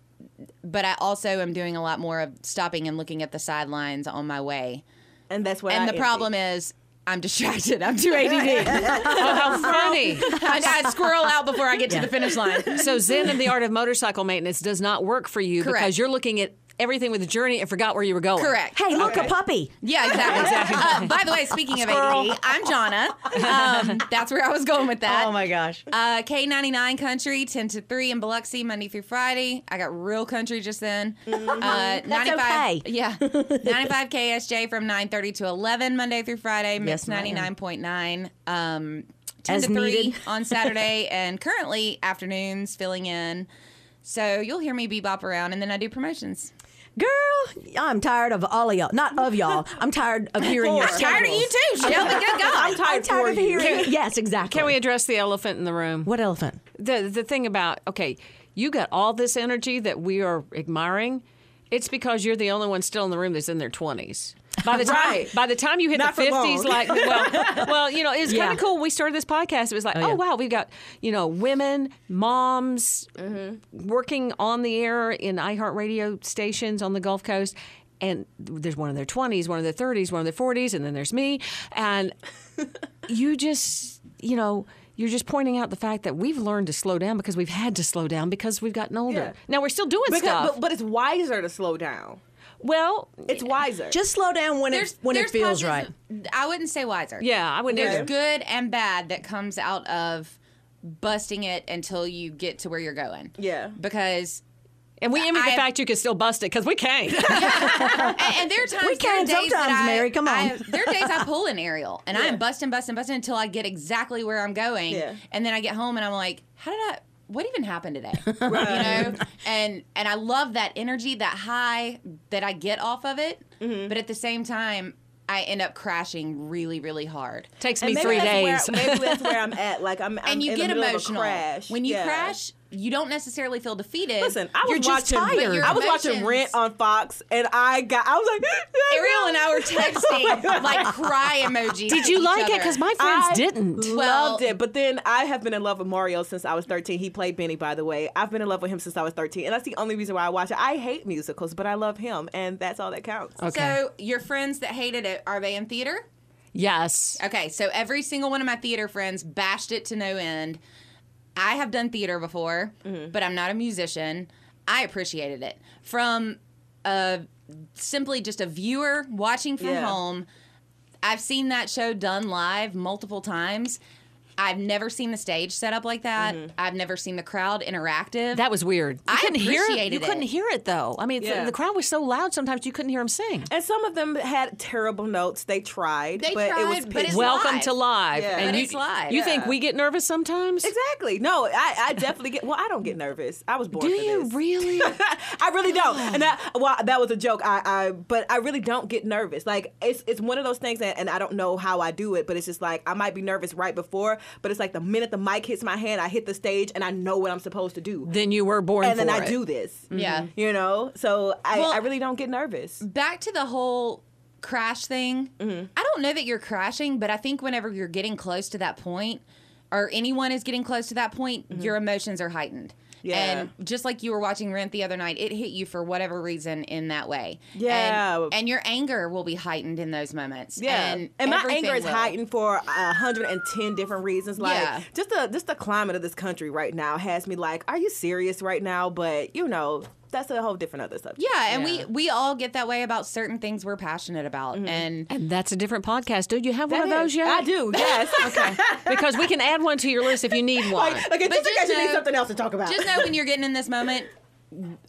but 0.65 0.85
I 0.85 0.97
also 0.99 1.29
am 1.29 1.53
doing 1.53 1.77
a 1.77 1.83
lot 1.83 2.01
more 2.01 2.21
of 2.21 2.33
stopping 2.43 2.89
and 2.89 2.97
looking 2.97 3.23
at 3.23 3.31
the 3.31 3.39
sidelines 3.39 4.09
on 4.09 4.27
my 4.27 4.41
way. 4.41 4.83
and 5.31 5.45
that's 5.47 5.63
what. 5.63 5.73
and 5.75 5.83
I 5.83 5.87
the 5.87 5.93
envy. 5.93 6.01
problem 6.01 6.35
is. 6.35 6.75
I'm 7.07 7.21
distracted. 7.21 7.83
I'm 7.83 7.97
too 7.97 8.15
ADD. 8.15 8.67
Oh, 9.07 9.35
how 9.35 9.59
funny. 9.73 10.19
I, 10.43 10.83
I 10.85 10.91
squirrel 10.91 11.25
out 11.25 11.47
before 11.47 11.67
I 11.67 11.77
get 11.77 11.91
to 11.91 12.01
the 12.01 12.09
finish 12.09 12.37
line. 12.37 12.79
So 12.79 12.99
Zen 12.99 13.29
and 13.29 13.41
the 13.41 13.49
art 13.49 13.63
of 13.63 13.71
motorcycle 13.71 14.25
maintenance 14.25 14.61
does 14.61 14.81
not 14.81 15.05
work 15.05 15.29
for 15.29 15.41
you 15.41 15.63
Correct. 15.63 15.79
because 15.79 15.99
you're 15.99 16.09
looking 16.09 16.41
at 16.41 16.55
everything 16.79 17.11
with 17.11 17.21
the 17.21 17.27
journey 17.27 17.61
and 17.61 17.69
forgot 17.69 17.95
where 17.95 18.03
you 18.05 18.15
were 18.15 18.21
going. 18.21 18.45
Correct. 18.45 18.79
Hey, 18.79 18.97
look, 18.97 19.17
a 19.17 19.25
puppy. 19.25 19.71
Yeah, 19.83 20.09
exactly. 20.09 20.75
Uh, 20.85 21.07
by 21.07 21.23
the 21.25 21.33
way, 21.33 21.45
speaking 21.47 21.83
of 21.83 21.89
ADD, 21.89 22.39
I'm 22.43 22.67
Johnna. 22.67 23.09
Um, 23.37 23.99
that's 24.11 24.31
where 24.31 24.45
I 24.45 24.49
was 24.51 24.65
going 24.65 24.87
with 24.87 25.01
that. 25.01 25.25
Oh 25.27 25.33
my 25.33 25.47
gosh. 25.47 25.85
Uh, 25.93 26.23
K99 26.23 26.99
Country, 26.99 27.45
10 27.45 27.69
to 27.69 27.81
3 27.81 28.11
in 28.11 28.21
Biloxi, 28.21 28.65
Monday 28.65 28.89
through 28.89 29.03
Friday. 29.03 29.63
I 29.69 29.79
got 29.79 29.87
real 29.87 30.27
country 30.27 30.61
just 30.61 30.81
then. 30.81 31.17
Uh, 31.27 31.39
That's 31.41 32.09
95, 32.09 32.39
okay. 32.39 32.83
Yeah. 32.87 33.17
95 33.21 34.09
KSJ 34.11 34.69
from 34.71 34.85
9.30 34.85 35.35
to 35.37 35.47
11, 35.47 35.97
Monday 35.97 36.23
through 36.23 36.39
Friday. 36.39 36.79
Mix 36.79 37.09
Yes, 37.09 37.25
99.9. 37.25 38.31
Um, 38.47 39.05
10 39.43 39.57
As 39.57 39.67
to 39.67 39.75
3 39.75 39.81
needed. 39.85 40.15
on 40.27 40.45
Saturday 40.45 41.07
and 41.09 41.41
currently 41.41 41.99
afternoons 42.03 42.77
filling 42.77 43.07
in. 43.07 43.47
So 44.03 44.41
you'll 44.41 44.59
hear 44.59 44.75
me 44.75 44.87
bebop 44.89 45.23
around 45.23 45.53
and 45.53 45.63
then 45.63 45.71
I 45.71 45.77
do 45.77 45.89
promotions. 45.89 46.53
Girl, 46.99 47.65
I'm 47.79 48.01
tired 48.01 48.33
of 48.33 48.45
all 48.45 48.71
of 48.71 48.77
y'all. 48.77 48.91
Not 48.93 49.19
of 49.19 49.35
y'all. 49.35 49.67
I'm 49.81 49.91
tired 49.91 50.31
of 50.35 50.43
hearing 50.45 50.77
your 50.77 50.85
I'm 50.87 51.01
Tired 51.01 51.27
of 51.27 51.33
you 51.33 51.41
schedules. 51.49 51.83
too, 51.83 51.93
Shelby. 51.93 52.11
Good 52.25 52.39
God. 52.41 52.53
I'm 52.55 52.75
tired, 52.77 52.97
I'm 52.97 53.03
tired 53.03 53.31
of 53.31 53.45
you. 53.45 53.59
hearing. 53.61 53.85
yes, 53.93 54.17
exactly. 54.17 54.59
Can 54.59 54.67
we 54.67 54.77
address 54.77 55.05
the 55.07 55.17
elephant 55.17 55.59
in 55.59 55.65
the 55.65 55.73
room? 55.73 56.05
What 56.05 56.21
elephant? 56.21 56.61
The 56.79 57.09
the 57.09 57.25
thing 57.25 57.47
about 57.47 57.81
okay, 57.89 58.17
you 58.55 58.71
got 58.71 58.89
all 58.93 59.13
this 59.13 59.37
energy 59.37 59.81
that 59.81 60.01
we 60.01 60.23
are 60.23 60.45
admiring. 60.55 61.23
It's 61.71 61.89
because 61.89 62.25
you're 62.25 62.37
the 62.37 62.53
only 62.53 62.69
one 62.69 62.83
still 62.83 63.05
in 63.05 63.11
the 63.11 63.19
room 63.19 63.33
that's 63.33 63.49
in 63.49 63.59
their 63.59 63.71
twenties. 63.71 64.37
By 64.65 64.77
the 64.79 64.85
time 64.85 64.95
Right. 64.97 65.35
by 65.35 65.47
the 65.47 65.55
time 65.57 65.81
you 65.81 65.91
hit 65.91 65.99
Not 65.99 66.17
the 66.17 66.23
fifties, 66.23 66.65
like 66.65 66.89
well, 66.89 67.31
well, 67.69 67.91
you 67.91 68.03
know, 68.03 68.13
it's 68.13 68.33
Yeah. 68.33 68.47
kind 68.47 68.53
of 68.59 68.63
cool. 68.65 68.75
When 68.75 68.83
we 68.83 68.91
started 68.91 69.15
this 69.15 69.25
podcast. 69.25 69.73
It 69.73 69.75
was 69.75 69.85
like, 69.85 69.97
oh, 69.97 70.03
oh 70.03 70.09
yeah. 70.09 70.15
wow, 70.15 70.37
we've 70.37 70.51
got 70.51 70.69
you 71.01 71.13
know 71.13 71.27
women, 71.27 71.91
moms, 72.09 73.07
mm-hmm. 73.17 73.87
working 73.87 74.33
on 74.39 74.63
the 74.63 74.77
air 74.81 75.11
in 75.11 75.37
iHeartRadio 75.37 76.25
stations 76.25 76.83
on 76.83 76.93
the 76.93 77.01
Gulf 77.01 77.23
Coast. 77.23 77.55
And 78.01 78.27
there's 78.39 78.77
one 78.77 78.91
in 78.91 78.97
their 78.97 79.07
20s, 79.07 79.49
one 79.49 79.59
in 79.59 79.65
their 79.65 79.73
30s, 79.73 80.11
one 80.13 80.21
in 80.21 80.25
their 80.25 80.33
40s, 80.33 80.75
and 80.75 80.85
then 80.85 80.93
there's 80.95 81.13
me. 81.13 81.41
And 81.73 82.13
you 83.09 83.37
just, 83.37 84.03
you 84.21 84.37
know, 84.37 84.67
you're 84.97 85.09
just 85.09 85.27
pointing 85.27 85.59
out 85.59 85.71
the 85.71 85.77
fact 85.77 86.03
that 86.03 86.17
we've 86.17 86.37
learned 86.37 86.67
to 86.67 86.73
slow 86.73 86.99
down 86.99 87.17
because 87.17 87.37
we've 87.37 87.49
had 87.49 87.77
to 87.77 87.85
slow 87.85 88.07
down 88.09 88.31
because 88.31 88.61
we've 88.61 88.73
gotten 88.73 88.97
older. 88.99 89.19
Yeah. 89.19 89.33
Now 89.49 89.63
we're 89.63 89.69
still 89.71 89.87
doing 89.87 90.03
Because, 90.09 90.23
stuff. 90.23 90.51
but, 90.53 90.61
but 90.61 90.73
it's 90.73 90.83
wiser 90.83 91.41
to 91.41 91.49
slow 91.49 91.77
down. 91.77 92.21
Well, 92.65 93.09
It's 93.29 93.45
wiser. 93.45 93.91
Just 93.91 94.13
slow 94.13 94.33
down 94.33 94.59
when 94.61 94.73
it 94.73 94.97
when 95.03 95.17
it 95.17 95.29
feels 95.31 95.63
right. 95.63 95.87
I 96.33 96.47
wouldn't 96.47 96.71
say 96.71 96.85
wiser. 96.87 97.19
yeah, 97.23 97.49
I 97.53 97.61
wouldn't. 97.61 97.77
There's 97.77 97.95
never. 97.95 98.05
good 98.07 98.41
and 98.43 98.71
bad 98.71 99.11
that 99.11 99.23
comes 99.23 99.59
out 99.59 99.87
of 99.87 100.39
busting 100.83 101.45
it 101.45 101.65
until 101.69 102.07
you 102.07 102.31
get 102.31 102.61
to 102.61 102.69
where 102.71 102.79
you're 102.81 102.95
going. 102.95 103.33
Yeah. 103.39 103.69
Because 103.81 104.43
And 105.03 105.13
we 105.13 105.21
envy 105.27 105.41
the 105.43 105.47
I- 105.53 105.57
fact 105.57 105.79
you 105.79 105.85
can 105.87 105.97
still 105.97 106.15
bust 106.15 106.43
it 106.43 106.47
because 106.47 106.65
we 106.65 106.75
can't. 106.75 107.13
and, 107.31 108.21
and 108.39 108.51
there 108.51 108.65
are 108.65 108.67
times 108.67 108.85
We 108.87 108.97
can 108.97 109.25
days 109.27 109.35
that 109.35 109.49
sometimes, 109.51 109.73
I- 109.81 109.87
Mary, 109.87 110.11
come 110.11 110.27
on. 110.29 110.35
I- 110.35 110.57
there 110.69 110.83
are 110.87 110.93
days 110.93 111.05
I 111.05 111.23
pull 111.25 111.47
an 111.47 111.59
Ariel 111.59 112.03
and 112.07 112.17
I'm 112.17 112.39
busting, 112.39 112.71
busting, 112.71 112.95
busting 112.95 113.15
until 113.17 113.35
I 113.37 113.47
get 113.47 113.67
exactly 113.67 114.25
where 114.25 114.43
I'm 114.43 114.55
going. 114.55 114.93
Yeah. 114.95 115.15
And 115.33 115.45
then 115.45 115.53
I 115.55 115.61
get 115.61 115.75
home 115.75 115.97
and 115.97 116.05
I'm 116.05 116.13
like, 116.13 116.43
how 116.55 116.71
did 116.71 116.81
I? 116.81 116.99
What 117.27 117.47
even 117.47 117.65
happened 117.65 117.95
today? 117.97 118.13
You 118.27 118.51
know, 118.51 119.15
and 119.47 119.83
and 119.97 120.09
I 120.09 120.15
love 120.15 120.53
that 120.55 120.73
energy, 120.77 121.15
that 121.17 121.37
high 121.39 122.01
that 122.31 122.45
I 122.45 122.53
get 122.53 122.81
off 122.81 123.05
of 123.05 123.19
it. 123.19 123.41
Mm-hmm. 123.61 123.89
But 123.89 123.97
at 123.99 124.07
the 124.07 124.15
same 124.15 124.45
time, 124.45 124.95
I 125.29 125.43
end 125.43 125.63
up 125.63 125.75
crashing 125.75 126.49
really, 126.51 126.81
really 126.81 127.07
hard. 127.07 127.49
Takes 127.61 127.83
And 127.83 127.95
me 127.95 128.01
three 128.03 128.21
days. 128.21 128.69
Where, 128.69 128.87
maybe 128.87 128.99
that's 128.99 129.23
where 129.23 129.41
I'm 129.43 129.55
at. 129.55 129.83
Like 129.83 130.01
I'm, 130.01 130.19
I'm 130.19 130.25
and 130.33 130.43
you 130.43 130.53
in 130.53 130.59
get 130.59 130.69
the 130.69 130.77
emotional 130.77 131.23
crash. 131.23 131.71
when 131.71 131.85
you 131.87 131.95
Yeah. 131.95 132.05
crash. 132.05 132.53
You 132.75 132.91
don't 132.91 133.09
necessarily 133.09 133.61
feel 133.61 133.75
defeated. 133.75 134.21
Listen, 134.21 134.49
I 134.55 134.63
was 134.63 134.71
You're 134.71 134.79
just 134.79 135.13
watching. 135.13 135.37
tired. 135.39 135.55
Your 135.55 135.65
I 135.65 135.73
was 135.73 135.85
watching 135.87 136.25
Rent 136.25 136.51
on 136.55 136.75
Fox, 136.75 137.23
and 137.31 137.47
I 137.53 137.83
got. 137.83 138.07
I 138.07 138.17
was 138.17 138.29
like, 138.33 138.51
Ariel 138.95 139.27
and 139.29 139.37
I 139.37 139.49
were 139.51 139.57
oh 139.59 140.41
texting 140.43 140.63
like 140.63 140.87
cry 140.87 141.43
emojis. 141.45 141.89
Did 141.89 142.09
you 142.09 142.19
each 142.19 142.25
like 142.25 142.51
it? 142.51 142.59
Because 142.59 142.79
my 142.79 142.93
friends 142.99 143.27
I 143.31 143.35
didn't. 143.35 143.97
Well- 143.97 144.31
loved 144.33 144.43
it. 144.43 144.59
But 144.59 144.75
then 144.75 145.01
I 145.07 145.25
have 145.25 145.43
been 145.43 145.55
in 145.55 145.63
love 145.63 145.79
with 145.79 145.89
Mario 145.89 146.23
since 146.23 146.45
I 146.45 146.55
was 146.55 146.65
13. 146.67 146.99
He 146.99 147.11
played 147.11 147.37
Benny, 147.37 147.57
by 147.57 147.75
the 147.75 147.85
way. 147.85 148.09
I've 148.15 148.31
been 148.31 148.43
in 148.43 148.49
love 148.49 148.63
with 148.63 148.71
him 148.71 148.79
since 148.79 148.97
I 148.97 149.03
was 149.03 149.13
13, 149.15 149.45
and 149.45 149.53
that's 149.53 149.65
the 149.65 149.77
only 149.77 149.97
reason 149.97 150.15
why 150.15 150.27
I 150.27 150.29
watch 150.31 150.51
it. 150.51 150.59
I 150.59 150.77
hate 150.77 151.07
musicals, 151.07 151.55
but 151.55 151.67
I 151.67 151.75
love 151.75 151.99
him, 151.99 152.29
and 152.33 152.59
that's 152.59 152.81
all 152.81 152.91
that 152.91 153.05
counts. 153.05 153.41
Okay. 153.43 153.61
So 153.61 153.93
your 153.99 154.21
friends 154.21 154.61
that 154.61 154.71
hated 154.71 155.05
it 155.07 155.23
are 155.27 155.41
they 155.41 155.55
in 155.55 155.67
theater? 155.67 156.07
yes. 156.53 157.19
Okay, 157.25 157.49
so 157.49 157.69
every 157.73 158.01
single 158.03 158.31
one 158.31 158.41
of 158.41 158.47
my 158.47 158.57
theater 158.57 158.87
friends 158.89 159.23
bashed 159.25 159.73
it 159.73 159.85
to 159.87 159.97
no 159.97 160.17
end. 160.17 160.59
I 161.37 161.57
have 161.57 161.71
done 161.71 161.91
theater 161.91 162.19
before, 162.19 162.73
Mm-hmm. 162.85 163.11
but 163.11 163.23
I'm 163.23 163.35
not 163.35 163.51
a 163.51 163.55
musician. 163.55 164.29
I 164.69 164.83
appreciated 164.83 165.43
it 165.43 165.59
from 165.83 166.37
uh, 166.85 167.19
simply 167.75 168.21
just 168.21 168.41
a 168.41 168.47
viewer 168.47 169.05
watching 169.11 169.57
from 169.57 169.69
Yeah. 169.69 169.87
home. 169.87 170.27
I've 171.03 171.21
seen 171.21 171.49
that 171.51 171.69
show 171.69 171.93
done 171.93 172.29
live 172.29 172.75
multiple 172.75 173.21
times. 173.21 173.79
I've 174.39 174.59
never 174.59 174.91
seen 174.91 175.11
the 175.11 175.17
stage 175.17 175.53
set 175.53 175.73
up 175.73 175.85
like 175.85 176.03
that. 176.03 176.35
Mm-hmm. 176.35 176.47
I've 176.59 176.75
never 176.75 176.97
seen 176.97 177.17
the 177.17 177.23
crowd 177.23 177.63
interactive. 177.63 178.37
That 178.37 178.51
was 178.51 178.65
weird. 178.65 178.97
You 178.97 179.03
I 179.09 179.17
couldn't 179.17 179.41
hear 179.41 179.63
it. 179.69 179.93
You 179.93 180.01
couldn't 180.01 180.23
hear 180.23 180.47
it 180.53 180.65
though. 180.65 180.97
I 180.99 181.07
mean, 181.07 181.23
Yeah. 181.23 181.45
the 181.45 181.53
crowd 181.53 181.75
was 181.77 181.87
so 181.89 182.03
loud 182.03 182.35
sometimes 182.35 182.67
you 182.67 182.73
couldn't 182.73 182.91
hear 182.91 183.01
them 183.01 183.09
sing. 183.09 183.45
And 183.51 183.63
some 183.63 183.85
of 183.85 183.95
them 183.95 184.17
had 184.17 184.59
terrible 184.59 185.07
notes. 185.07 185.45
They 185.45 185.61
tried, 185.61 186.21
They 186.21 186.35
but 186.35 186.49
it 186.51 186.69
was 186.69 186.79
tried, 186.81 186.93
but 186.95 187.05
it's. 187.05 187.15
Welcome 187.15 187.55
live. 187.55 187.63
to 187.65 187.73
live. 187.73 188.23
Yeah. 188.23 188.39
And 188.39 188.53
But 188.53 188.59
you, 188.59 188.65
it's 188.65 188.75
live. 188.75 189.13
You 189.13 189.23
think 189.25 189.47
we 189.47 189.59
get 189.59 189.75
nervous 189.77 190.07
sometimes? 190.07 190.65
Exactly. 190.65 191.19
No, 191.19 191.47
I, 191.47 191.75
I 191.89 191.93
definitely 191.95 192.31
get. 192.31 192.45
Well, 192.45 192.57
I 192.59 192.69
don't 192.69 192.83
get 192.83 192.97
nervous. 192.97 193.45
I 193.47 193.57
was 193.57 193.69
born. 193.69 193.87
Do 193.87 193.97
for 193.97 194.03
you 194.03 194.25
this. 194.25 194.35
really? 194.35 194.81
I 195.41 195.51
really 195.55 195.73
don't. 195.73 195.99
And 195.99 196.23
that 196.23 196.41
well, 196.55 196.77
that 196.85 197.01
was 197.01 197.11
a 197.11 197.17
joke. 197.17 197.41
I, 197.45 197.63
I 197.65 197.91
but 197.93 198.31
I 198.31 198.39
really 198.39 198.61
don't 198.61 198.89
get 198.89 199.05
nervous. 199.05 199.47
Like 199.47 199.75
it's 199.83 200.03
it's 200.07 200.21
one 200.21 200.39
of 200.39 200.45
those 200.45 200.59
things 200.59 200.81
that, 200.81 200.99
and 200.99 201.09
I 201.09 201.19
don't 201.19 201.35
know 201.35 201.57
how 201.57 201.81
I 201.81 201.91
do 201.91 202.15
it, 202.17 202.27
but 202.27 202.37
it's 202.37 202.47
just 202.47 202.61
like 202.63 202.83
I 202.87 202.95
might 202.95 203.15
be 203.15 203.23
nervous 203.23 203.55
right 203.55 203.75
before, 203.75 204.19
but 204.43 204.51
it's 204.51 204.61
like 204.61 204.73
the 204.73 204.81
minute 204.81 205.11
the 205.11 205.19
mic 205.19 205.47
hits 205.47 205.63
my 205.63 205.77
hand, 205.77 206.01
I 206.01 206.09
hit 206.09 206.27
the 206.27 206.35
stage 206.35 206.71
and 206.75 206.83
I 206.85 206.91
know 206.91 207.19
what 207.19 207.31
I'm 207.31 207.39
supposed 207.41 207.75
to 207.77 207.81
do. 207.81 208.07
then 208.11 208.33
you 208.33 208.45
were 208.45 208.61
born 208.61 208.85
and 208.87 208.99
then 208.99 209.09
for 209.09 209.15
I 209.15 209.25
it. 209.25 209.29
do 209.29 209.45
this. 209.45 209.87
Yeah. 209.91 210.27
You 210.37 210.53
know? 210.53 210.93
So 210.95 211.35
I, 211.45 211.59
Well- 211.59 211.73
I 211.73 211.79
really 211.79 211.99
don't 211.99 212.17
get 212.17 212.29
nervous. 212.29 212.79
back 212.81 213.21
to 213.23 213.33
the 213.33 213.47
whole 213.47 214.03
crash 214.41 214.87
thing. 214.87 215.31
Mm-hmm. 215.39 215.67
I 215.77 215.83
don't 215.83 216.03
know 216.03 216.13
that 216.13 216.25
you're 216.25 216.39
crashing, 216.39 216.99
but 216.99 217.11
I 217.11 217.17
think 217.17 217.41
whenever 217.43 217.71
you're 217.73 217.89
getting 217.89 218.17
close 218.17 218.49
to 218.51 218.59
that 218.59 218.77
point, 218.77 219.23
or 219.73 219.91
anyone 219.93 220.31
is 220.31 220.45
getting 220.45 220.63
close 220.63 220.87
to 220.89 220.95
that 220.95 221.13
point, 221.13 221.47
your 221.59 221.75
emotions 221.77 222.21
are 222.21 222.29
heightened. 222.29 222.75
Yeah. 223.05 223.49
And 223.59 223.67
just 223.67 223.85
like 223.85 224.03
you 224.03 224.11
were 224.13 224.19
watching 224.19 224.53
Rent 224.53 224.73
the 224.73 224.83
other 224.83 224.97
night, 224.97 225.19
it 225.19 225.31
hit 225.31 225.51
you 225.51 225.67
for 225.67 225.85
whatever 225.85 226.21
reason 226.21 226.65
in 226.65 226.89
that 226.89 227.09
way. 227.09 227.39
Yeah. 227.55 228.17
And, 228.17 228.35
and 228.35 228.49
your 228.49 228.61
anger 228.65 229.09
will 229.09 229.25
be 229.25 229.35
heightened 229.35 229.79
in 229.79 229.91
those 229.91 230.15
moments. 230.15 230.59
Yeah, 230.61 230.93
And, 230.95 231.11
and, 231.19 231.31
my 231.31 231.45
anger 231.49 231.75
is 231.75 231.85
will. 231.85 231.93
heightened 231.93 232.31
for 232.31 232.57
a 232.57 232.93
hundred 232.95 233.27
and 233.27 233.41
ten 233.55 233.75
different 233.75 234.05
reasons. 234.05 234.39
Like 234.39 234.57
Yeah. 234.57 234.81
just 234.95 235.11
the 235.11 235.29
just 235.31 235.47
the 235.47 235.55
climate 235.55 235.95
of 235.97 236.03
this 236.03 236.15
country 236.15 236.49
right 236.51 236.75
now 236.75 236.97
has 236.99 237.27
me 237.27 237.37
like, 237.37 237.63
are 237.69 237.77
you 237.79 237.91
serious 237.91 238.41
right 238.43 238.63
now? 238.63 238.89
But 238.91 239.37
you 239.37 239.47
know, 239.47 239.85
that's 240.15 240.31
a 240.31 240.41
whole 240.41 240.55
different 240.55 240.85
other 240.85 240.97
subject. 240.99 241.23
Yeah, 241.35 241.49
and 241.55 241.63
we 241.65 241.85
we 241.85 242.09
all 242.09 242.35
get 242.35 242.55
that 242.55 242.67
way 242.67 242.83
about 242.83 243.07
certain 243.07 243.39
things 243.39 243.65
we're 243.65 243.77
passionate 243.77 244.25
about, 244.25 244.57
Mm-hmm. 244.57 244.69
and 244.69 245.07
And 245.11 245.29
that's 245.31 245.53
a 245.53 245.57
different 245.57 245.85
podcast. 245.85 246.29
Do 246.29 246.39
you 246.39 246.53
have 246.55 246.71
one 246.71 246.81
That 246.81 246.85
of 246.97 247.03
those 247.03 247.11
is- 247.11 247.17
yet? 247.17 247.29
I 247.29 247.43
do. 247.43 247.71
Yes. 247.77 248.09
okay. 248.27 248.57
because 248.89 249.17
we 249.19 249.27
can 249.27 249.41
add 249.41 249.63
one 249.63 249.77
to 249.79 249.91
your 249.91 250.03
list 250.05 250.25
if 250.25 250.33
you 250.33 250.43
need 250.43 250.71
one. 250.73 250.93
Like, 250.95 251.13
okay, 251.13 251.29
But 251.29 251.35
just 251.35 251.45
just 251.45 251.59
case 251.61 251.69
you 251.69 251.79
need 251.87 251.93
something 251.93 252.15
else 252.15 252.29
to 252.29 252.35
talk 252.35 252.55
about. 252.55 252.71
just 252.71 252.87
know 252.87 252.99
when 253.05 253.13
you're 253.15 253.25
getting 253.33 253.45
in 253.45 253.53
this 253.53 253.69
moment, 253.69 254.07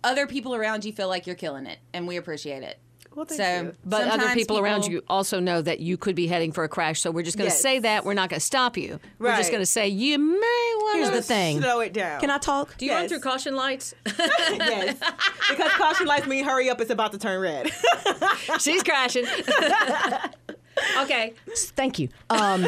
other 0.03 0.27
people 0.27 0.55
around 0.55 0.85
you 0.85 0.93
feel 0.93 1.07
like 1.07 1.25
you're 1.27 1.35
killing 1.35 1.65
it, 1.65 1.79
and 1.93 2.07
we 2.07 2.17
appreciate 2.17 2.63
it. 2.63 2.77
Well, 3.15 3.25
thank 3.25 3.39
so, 3.41 3.61
you. 3.67 3.73
But 3.85 4.01
other 4.01 4.11
sometimes 4.11 4.33
people, 4.35 4.59
around 4.59 4.85
you 4.87 5.01
also 5.07 5.39
know 5.39 5.61
that 5.61 5.79
you 5.79 5.95
could 5.95 6.15
be 6.15 6.27
heading 6.27 6.51
for 6.51 6.65
a 6.65 6.69
crash. 6.69 6.99
So 6.99 7.11
we're 7.11 7.23
just 7.23 7.37
going 7.37 7.49
to 7.49 7.55
Yes. 7.55 7.61
say 7.61 7.79
that. 7.79 8.03
We're 8.03 8.13
not 8.13 8.29
going 8.29 8.39
to 8.41 8.45
stop 8.45 8.75
you. 8.75 8.99
We're 9.19 9.35
just 9.37 9.51
going 9.51 9.61
to 9.61 9.65
say 9.65 9.87
you 9.87 10.17
may 10.19 10.73
want 10.77 10.97
Here's 10.97 11.09
to. 11.09 11.15
the 11.15 11.21
thing. 11.21 11.61
Slow 11.61 11.79
it 11.79 11.93
down. 11.93 12.19
Can 12.19 12.29
I 12.29 12.37
talk? 12.37 12.77
Do 12.77 12.85
you 12.85 12.91
run 12.91 13.03
Yes. 13.03 13.09
through 13.11 13.21
caution 13.21 13.55
lights? 13.55 13.93
yes. 14.05 14.97
Because 15.49 15.71
caution 15.71 16.07
lights 16.07 16.27
mean 16.27 16.43
hurry 16.43 16.69
up, 16.69 16.81
it's 16.81 16.91
about 16.91 17.13
to 17.13 17.17
turn 17.17 17.39
red. 17.39 17.71
She's 18.59 18.83
crashing. 18.83 19.25
okay. 20.99 21.33
Thank 21.55 21.99
you. 21.99 22.09
Um, 22.29 22.65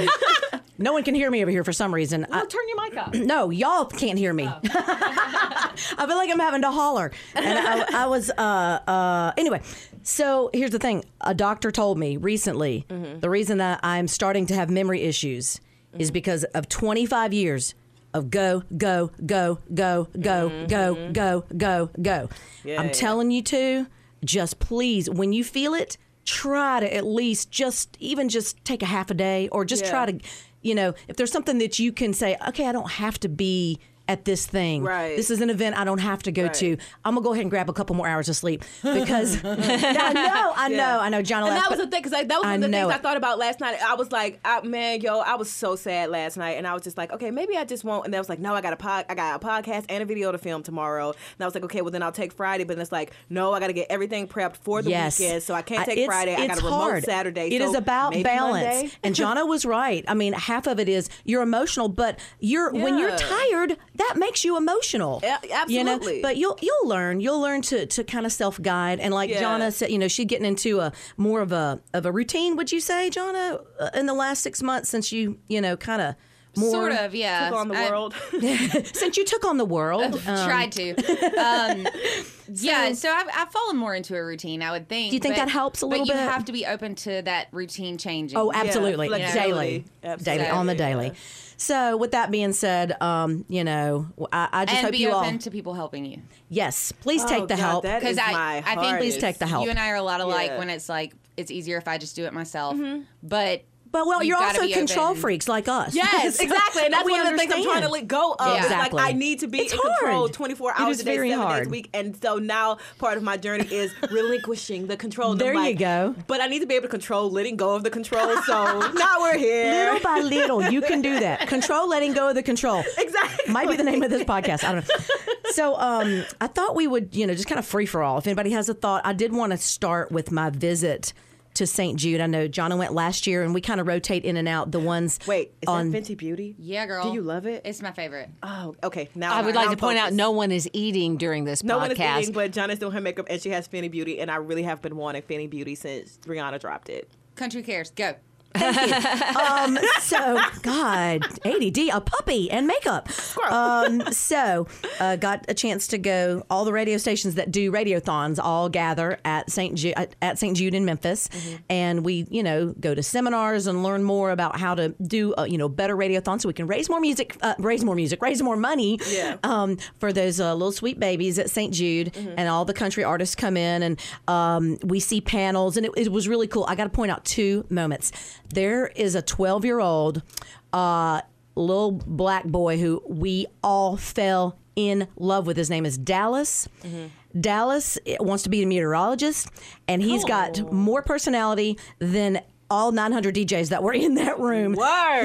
no 0.77 0.93
one 0.93 1.03
can 1.03 1.13
hear 1.15 1.29
me 1.29 1.41
over 1.41 1.51
here 1.51 1.63
for 1.63 1.73
some 1.73 1.93
reason. 1.93 2.25
I- 2.31 2.37
Well, 2.37 2.47
turn 2.47 2.61
your 2.69 2.81
mic 2.83 2.97
up. 2.97 3.13
no, 3.13 3.49
y'all 3.49 3.85
can't 3.85 4.17
hear 4.17 4.33
me. 4.33 4.47
I 4.47 6.05
feel 6.07 6.15
like 6.15 6.29
I'm 6.29 6.39
having 6.39 6.61
to 6.61 6.71
holler. 6.71 7.11
And 7.35 7.59
I, 7.59 8.03
I 8.03 8.07
was, 8.07 8.29
uh, 8.31 8.41
uh, 8.41 9.33
anyway. 9.37 9.61
So 10.07 10.49
here's 10.53 10.71
the 10.71 10.79
thing 10.79 11.03
a 11.19 11.35
doctor 11.35 11.69
told 11.69 11.97
me 11.97 12.15
recently 12.15 12.85
mm-hmm. 12.89 13.19
the 13.19 13.29
reason 13.29 13.57
that 13.57 13.81
I'm 13.83 14.07
starting 14.07 14.45
to 14.45 14.55
have 14.55 14.69
memory 14.69 15.01
issues 15.01 15.59
mm-hmm. 15.91 15.99
is 15.99 16.11
because 16.11 16.45
of 16.45 16.69
25 16.69 17.33
years 17.33 17.75
of 18.13 18.31
go, 18.31 18.63
go, 18.77 19.11
go, 19.25 19.59
go, 19.75 20.07
go, 20.17 20.49
mm-hmm. 20.49 20.67
go, 20.67 20.95
mm-hmm. 20.95 21.11
go, 21.11 21.43
go, 21.57 21.89
go. 22.01 22.29
Yeah, 22.63 22.79
I'm 22.79 22.87
yeah. 22.87 22.93
telling 22.93 23.31
you 23.31 23.41
to 23.43 23.87
just 24.23 24.59
please, 24.59 25.09
when 25.09 25.33
you 25.33 25.43
feel 25.43 25.73
it, 25.73 25.97
try 26.23 26.79
to 26.79 26.95
at 26.95 27.05
least 27.05 27.51
just 27.51 27.97
even 27.99 28.29
just 28.29 28.63
take 28.63 28.81
a 28.81 28.85
half 28.85 29.11
a 29.11 29.13
day 29.13 29.49
or 29.49 29.65
just 29.65 29.83
yeah. 29.83 29.91
try 29.91 30.05
to, 30.05 30.19
you 30.61 30.73
know, 30.73 30.93
if 31.09 31.17
there's 31.17 31.33
something 31.33 31.57
that 31.57 31.79
you 31.79 31.91
can 31.91 32.13
say, 32.13 32.37
okay, 32.47 32.65
I 32.65 32.71
don't 32.71 32.91
have 32.91 33.19
to 33.19 33.27
be 33.27 33.77
at 34.07 34.25
this 34.25 34.45
thing 34.45 34.83
Right. 34.83 35.15
this 35.17 35.29
is 35.29 35.41
an 35.41 35.49
event 35.49 35.77
i 35.77 35.83
don't 35.83 35.97
have 35.99 36.23
to 36.23 36.31
go 36.31 36.43
Right. 36.43 36.53
to 36.55 36.77
i'm 37.05 37.13
gonna 37.15 37.23
go 37.23 37.33
ahead 37.33 37.41
and 37.43 37.49
grab 37.51 37.69
a 37.69 37.73
couple 37.73 37.95
more 37.95 38.07
hours 38.07 38.29
of 38.29 38.35
sleep 38.35 38.63
because 38.83 39.43
i 39.45 40.13
know 40.13 40.53
i 40.55 40.67
know 40.69 40.99
i 40.99 41.09
know 41.09 41.21
john 41.21 41.43
And 41.47 41.55
that 41.55 41.69
was 41.69 41.79
the 41.79 41.87
thing, 41.87 42.01
because 42.01 42.11
that 42.11 42.27
was 42.29 42.43
one 42.43 42.55
of 42.55 42.61
the 42.61 42.67
things 42.69 42.91
I 42.91 42.97
thought 42.97 43.17
about 43.17 43.37
last 43.37 43.59
night. 43.59 43.77
I 43.83 43.95
was 43.95 44.11
like, 44.11 44.39
I, 44.43 44.61
man, 44.61 45.01
yo, 45.01 45.19
I 45.19 45.35
was 45.35 45.49
so 45.49 45.75
sad 45.75 46.09
last 46.09 46.35
night, 46.37 46.57
and 46.57 46.65
I 46.67 46.73
was 46.73 46.83
just 46.83 46.97
like, 46.97 47.11
okay, 47.11 47.31
maybe 47.31 47.55
I 47.57 47.63
just 47.65 47.83
won't. 47.83 48.05
And 48.05 48.15
I 48.15 48.19
was 48.19 48.29
like, 48.29 48.39
no, 48.39 48.53
I 48.53 48.61
got 48.61 48.73
a 48.73 48.77
pod, 48.77 49.05
I 49.09 49.15
got 49.15 49.41
a 49.41 49.45
podcast 49.45 49.85
and 49.89 50.01
a 50.01 50.05
video 50.05 50.31
to 50.31 50.37
film 50.37 50.63
tomorrow. 50.63 51.09
And 51.09 51.41
I 51.41 51.45
was 51.45 51.53
like, 51.55 51.63
okay, 51.65 51.81
well 51.81 51.91
then 51.91 52.01
I'll 52.03 52.11
take 52.11 52.33
Friday. 52.33 52.63
But 52.63 52.75
then 52.77 52.81
it's 52.81 52.91
like, 52.91 53.11
no, 53.29 53.53
I 53.53 53.59
got 53.59 53.67
to 53.67 53.73
get 53.73 53.87
everything 53.89 54.27
prepped 54.27 54.57
for 54.57 54.81
the 54.81 54.89
yes 54.89 55.19
weekend, 55.19 55.43
so 55.43 55.53
I 55.53 55.61
can't 55.61 55.81
I- 55.81 55.85
take 55.85 55.97
it's- 55.99 56.07
Friday. 56.07 56.33
I 56.33 56.47
got 56.47 56.57
it's 56.57 56.61
a 56.61 56.65
remote 56.65 56.77
hard. 56.77 57.03
Saturday. 57.03 57.47
It 57.55 57.61
so 57.61 57.69
is 57.69 57.75
about 57.75 58.13
balance 58.23 58.95
and 59.03 59.13
Johnna 59.15 59.45
was 59.45 59.65
right 59.65 60.03
i 60.07 60.13
mean 60.13 60.33
half 60.33 60.67
of 60.67 60.79
it 60.79 60.89
is 60.89 61.09
you're 61.25 61.41
emotional 61.41 61.87
but 61.89 62.19
you're 62.39 62.71
when 62.73 62.97
you're 62.97 63.15
tired 63.17 63.77
that 63.97 64.13
makes 64.17 64.43
you 64.45 64.57
emotional 64.57 65.19
Yeah, 65.23 65.37
you 65.67 65.83
know 65.83 65.93
absolutely. 65.93 66.21
but 66.21 66.37
you'll 66.37 66.57
you'll 66.61 66.87
learn 66.87 67.19
you'll 67.19 67.39
learn 67.41 67.61
to 67.63 67.85
to 67.85 68.03
kind 68.03 68.25
of 68.25 68.31
self-guide 68.31 68.99
and 68.99 69.13
like 69.13 69.29
Yeah. 69.29 69.39
Johnna 69.41 69.71
said 69.71 69.91
you 69.91 69.97
know 69.97 70.07
she's 70.07 70.25
getting 70.25 70.45
into 70.45 70.79
a 70.79 70.91
more 71.17 71.41
of 71.41 71.51
a 71.51 71.81
of 71.93 72.05
a 72.05 72.11
routine 72.11 72.55
would 72.55 72.71
you 72.71 72.79
say 72.79 73.09
Johnna 73.09 73.59
uh, 73.79 73.89
in 73.93 74.05
the 74.05 74.13
last 74.13 74.41
six 74.43 74.61
months 74.63 74.89
since 74.89 75.11
you 75.11 75.37
you 75.47 75.61
know 75.61 75.75
kind 75.77 76.01
of 76.01 76.15
more 76.55 76.71
Sort 76.71 76.91
of, 76.93 77.13
yeah. 77.13 77.49
Took 77.49 77.57
on 77.59 77.67
the 77.67 77.75
I- 77.75 77.89
world. 77.91 78.15
since 78.93 79.15
you 79.15 79.23
took 79.25 79.45
on 79.45 79.57
the 79.57 79.65
world 79.65 80.01
um, 80.01 80.47
tried 80.47 80.71
to. 80.71 80.95
Um, 81.39 81.87
yeah, 82.51 82.93
so 82.93 83.11
I've, 83.11 83.27
I've 83.31 83.51
fallen 83.51 83.77
more 83.77 83.93
into 83.93 84.15
a 84.15 84.25
routine. 84.25 84.63
I 84.63 84.71
would 84.71 84.89
think. 84.89 85.11
Do 85.11 85.15
you 85.17 85.19
think 85.19 85.35
but- 85.35 85.45
that 85.45 85.49
helps 85.51 85.83
a 85.83 85.85
little 85.85 86.07
but 86.07 86.13
bit? 86.13 86.19
you 86.19 86.27
have 86.27 86.45
to 86.45 86.51
be 86.51 86.65
open 86.65 86.95
to 86.95 87.21
that 87.23 87.49
routine 87.51 87.99
changing. 87.99 88.39
Oh, 88.39 88.51
absolutely. 88.51 89.07
flexibility. 89.07 89.51
daily. 89.51 89.85
Absolutely. 90.03 90.45
Daily, 90.45 90.49
on 90.49 90.65
the 90.65 90.75
Yeah. 90.75 91.11
Daily. 91.57 91.63
So, 91.91 91.97
with 91.97 92.11
that 92.11 92.31
being 92.31 92.53
said, 92.53 93.01
um, 93.01 93.45
you 93.49 93.63
know, 93.63 94.07
I, 94.31 94.47
I 94.51 94.65
just 94.65 94.77
and 94.77 94.85
hope 94.85 94.91
be 94.91 94.97
you 94.99 95.09
open 95.11 95.33
all. 95.33 95.39
to 95.39 95.51
people 95.51 95.73
helping 95.73 96.05
you. 96.05 96.21
Yes, 96.49 96.91
please 96.91 97.23
Oh, 97.23 97.27
take 97.27 97.47
the 97.47 97.55
God, 97.55 97.59
help. 97.59 97.83
that 97.83 97.99
Because 97.99 98.17
I, 98.17 98.31
my 98.31 98.63
I 98.65 98.75
think. 98.75 98.97
Please 98.99 99.17
take 99.17 99.37
the 99.37 99.47
help. 99.47 99.63
You 99.65 99.69
and 99.69 99.79
I 99.79 99.89
are 99.89 99.95
a 99.95 100.01
lot 100.01 100.21
alike 100.21 100.51
Yeah. 100.51 100.59
when 100.59 100.69
it's 100.69 100.87
like 100.89 101.13
it's 101.35 101.51
easier 101.51 101.77
if 101.77 101.87
I 101.87 101.97
just 101.97 102.15
do 102.15 102.25
it 102.25 102.33
myself. 102.33 102.75
Mm-hmm. 102.75 103.03
But 103.23 103.63
But 103.91 104.05
well, 104.07 104.19
you've 104.23 104.29
you're 104.29 104.43
also 104.43 104.67
control 104.67 105.07
open. 105.09 105.21
freaks 105.21 105.47
like 105.47 105.67
us. 105.67 105.95
Yes, 105.95 106.39
exactly. 106.39 106.83
And 106.85 106.93
that's 106.93 107.05
we 107.05 107.11
one 107.11 107.25
of 107.25 107.31
the 107.31 107.37
things 107.37 107.53
I'm 107.53 107.63
trying 107.63 107.81
to 107.83 107.89
let 107.89 108.07
go 108.07 108.35
of. 108.39 108.47
Yeah. 108.47 108.63
Exactly. 108.63 108.97
Like 108.97 109.15
I 109.15 109.17
need 109.17 109.39
to 109.41 109.47
be 109.47 109.59
It's 109.59 109.73
in 109.73 109.79
control 109.79 110.27
24 110.29 110.73
hours 110.77 110.95
is 110.95 111.01
a 111.01 111.05
day, 111.05 111.15
very 111.15 111.29
seven 111.29 111.45
days 111.45 111.51
hard. 111.53 111.67
a 111.67 111.69
week. 111.69 111.89
And 111.93 112.21
so 112.21 112.37
now 112.37 112.77
part 112.97 113.17
of 113.17 113.23
my 113.23 113.37
journey 113.37 113.65
is 113.71 113.93
relinquishing 114.11 114.87
the 114.87 114.97
control. 114.97 115.35
There 115.35 115.55
I'm 115.55 115.67
you 115.67 115.75
go. 115.75 116.15
But 116.27 116.41
I 116.41 116.47
need 116.47 116.59
to 116.59 116.65
be 116.67 116.75
able 116.75 116.83
to 116.87 116.89
control 116.91 117.29
letting 117.29 117.55
go 117.55 117.75
of 117.75 117.83
the 117.83 117.89
control. 117.89 118.35
So 118.43 118.91
now 118.93 119.19
we're 119.19 119.37
here. 119.37 119.85
Little 119.93 119.99
by 120.01 120.19
little, 120.19 120.63
you 120.71 120.81
can 120.81 121.01
do 121.01 121.19
that. 121.19 121.47
Control, 121.47 121.87
letting 121.87 122.13
go 122.13 122.29
of 122.29 122.35
the 122.35 122.43
control. 122.43 122.83
Exactly. 122.97 123.51
Might 123.51 123.69
be 123.69 123.75
the 123.77 123.83
name 123.83 124.03
of 124.03 124.09
this 124.09 124.23
podcast. 124.23 124.63
I 124.63 124.73
don't 124.73 124.87
know. 124.87 124.95
So, 125.51 125.75
um, 125.79 126.25
I 126.41 126.47
thought 126.47 126.75
we 126.75 126.87
would, 126.87 127.15
you 127.15 127.25
know, 127.25 127.33
just 127.33 127.47
kind 127.47 127.57
of 127.59 127.65
free 127.65 127.85
for 127.85 128.03
all. 128.03 128.17
If 128.17 128.27
anybody 128.27 128.51
has 128.51 128.67
a 128.69 128.73
thought, 128.73 129.01
I 129.05 129.13
did 129.13 129.31
want 129.33 129.53
to 129.53 129.57
start 129.57 130.11
with 130.11 130.31
my 130.31 130.49
visit 130.49 131.13
to 131.57 131.67
St. 131.67 131.99
Jude. 131.99 132.21
I 132.21 132.27
know 132.27 132.47
Johnna 132.47 132.77
went 132.77 132.93
last 132.93 133.27
year, 133.27 133.43
and 133.43 133.53
we 133.53 133.61
kind 133.61 133.81
of 133.81 133.87
rotate 133.87 134.25
in 134.25 134.37
and 134.37 134.47
out 134.47 134.71
the 134.71 134.79
ones. 134.79 135.19
Wait, 135.27 135.53
is 135.61 135.67
on. 135.67 135.91
that 135.91 136.03
Fenty 136.03 136.17
Beauty? 136.17 136.55
yeah, 136.57 136.85
girl. 136.85 137.03
Do 137.03 137.13
you 137.13 137.21
love 137.21 137.45
it? 137.45 137.61
It's 137.65 137.81
my 137.81 137.91
favorite. 137.91 138.29
Oh, 138.43 138.75
okay. 138.83 139.09
Now 139.15 139.33
I 139.33 139.41
would 139.41 139.53
now 139.53 139.61
like 139.61 139.67
to 139.67 139.71
I'm 139.73 139.77
point 139.77 139.97
out 139.97 140.13
no 140.13 140.31
one 140.31 140.51
is 140.51 140.69
eating 140.73 141.17
during 141.17 141.43
this 141.43 141.63
No 141.63 141.77
one 141.77 141.91
is 141.91 141.99
eating, 141.99 142.33
but 142.33 142.51
John 142.51 142.69
is 142.71 142.79
doing 142.79 142.91
her 142.93 143.01
makeup 143.01 143.27
and 143.29 143.41
she 143.41 143.49
has 143.49 143.67
Fenty 143.67 143.91
Beauty, 143.91 144.19
and 144.19 144.31
I 144.31 144.35
really 144.37 144.63
have 144.63 144.81
been 144.81 144.95
wanting 144.95 145.21
Fenty 145.23 145.49
Beauty 145.49 145.75
since 145.75 146.17
Rihanna 146.25 146.59
dropped 146.59 146.89
it. 146.89 147.09
Country 147.35 147.61
cares. 147.61 147.91
Go. 147.91 148.15
Um, 149.37 149.77
so, 150.01 150.39
God, 150.61 151.23
ADD, 151.45 151.77
a 151.93 152.01
puppy, 152.01 152.49
and 152.49 152.67
makeup. 152.67 153.09
Um, 153.49 154.01
so, 154.11 154.67
uh, 154.99 155.15
got 155.15 155.45
a 155.47 155.53
chance 155.53 155.87
to 155.87 155.97
go. 155.97 156.43
All 156.49 156.65
the 156.65 156.73
radio 156.73 156.97
stations 156.97 157.35
that 157.35 157.51
do 157.51 157.71
radiothons 157.71 158.39
all 158.41 158.69
gather 158.69 159.19
at 159.25 159.49
St. 159.49 159.75
Jude 159.75 159.95
at 160.21 160.39
St. 160.39 160.55
Jude 160.55 160.73
in 160.73 160.85
Memphis, 160.85 161.29
and 161.69 162.03
we, 162.03 162.27
you 162.29 162.43
know, 162.43 162.73
go 162.79 162.93
to 162.93 163.03
seminars 163.03 163.67
and 163.67 163.83
learn 163.83 164.03
more 164.03 164.31
about 164.31 164.59
how 164.59 164.75
to 164.75 164.89
do, 165.05 165.33
uh, 165.37 165.43
you 165.43 165.57
know, 165.57 165.69
better 165.69 165.95
radiothons 165.95 166.41
so 166.41 166.47
we 166.47 166.53
can 166.53 166.67
raise 166.67 166.89
more 166.89 166.99
music, 166.99 167.37
uh, 167.41 167.55
raise 167.59 167.83
more 167.83 167.95
music, 167.95 168.21
raise 168.21 168.41
more 168.41 168.57
money. 168.57 168.99
Yeah. 169.09 169.37
Um, 169.43 169.77
for 169.99 170.11
those 170.11 170.39
uh, 170.39 170.53
little 170.53 170.71
sweet 170.71 170.99
babies 170.99 171.39
at 171.39 171.49
St. 171.49 171.73
Jude, 171.73 172.15
and 172.15 172.49
all 172.49 172.65
the 172.65 172.73
country 172.73 173.03
artists 173.03 173.35
come 173.35 173.57
in, 173.57 173.83
and 173.83 173.99
um, 174.27 174.77
we 174.83 174.99
see 174.99 175.21
panels, 175.21 175.77
and 175.77 175.85
it, 175.85 175.91
it 175.97 176.11
was 176.11 176.27
really 176.27 176.47
cool. 176.47 176.65
I 176.67 176.75
got 176.75 176.85
to 176.85 176.89
point 176.89 177.11
out 177.11 177.25
two 177.25 177.65
moments. 177.69 178.11
There 178.49 178.87
is 178.87 179.15
a 179.15 179.21
12 179.21 179.65
year 179.65 179.79
old 179.79 180.21
uh, 180.73 181.21
little 181.55 181.91
black 181.91 182.45
boy 182.45 182.77
who 182.77 183.01
we 183.07 183.47
all 183.63 183.97
fell 183.97 184.57
in 184.75 185.07
love 185.17 185.47
with. 185.47 185.57
His 185.57 185.69
name 185.69 185.85
is 185.85 185.97
Dallas. 185.97 186.67
Dallas 187.39 187.97
wants 188.19 188.43
to 188.43 188.49
be 188.49 188.63
a 188.63 188.65
meteorologist, 188.65 189.49
and 189.87 190.01
he's 190.01 190.23
got 190.25 190.71
more 190.71 191.01
personality 191.01 191.77
than 191.99 192.41
all 192.69 192.91
900 192.91 193.33
DJs 193.35 193.69
that 193.69 193.81
were 193.83 193.93
in 193.93 194.15
that 194.15 194.39
room. 194.39 194.73
Word. 194.73 195.23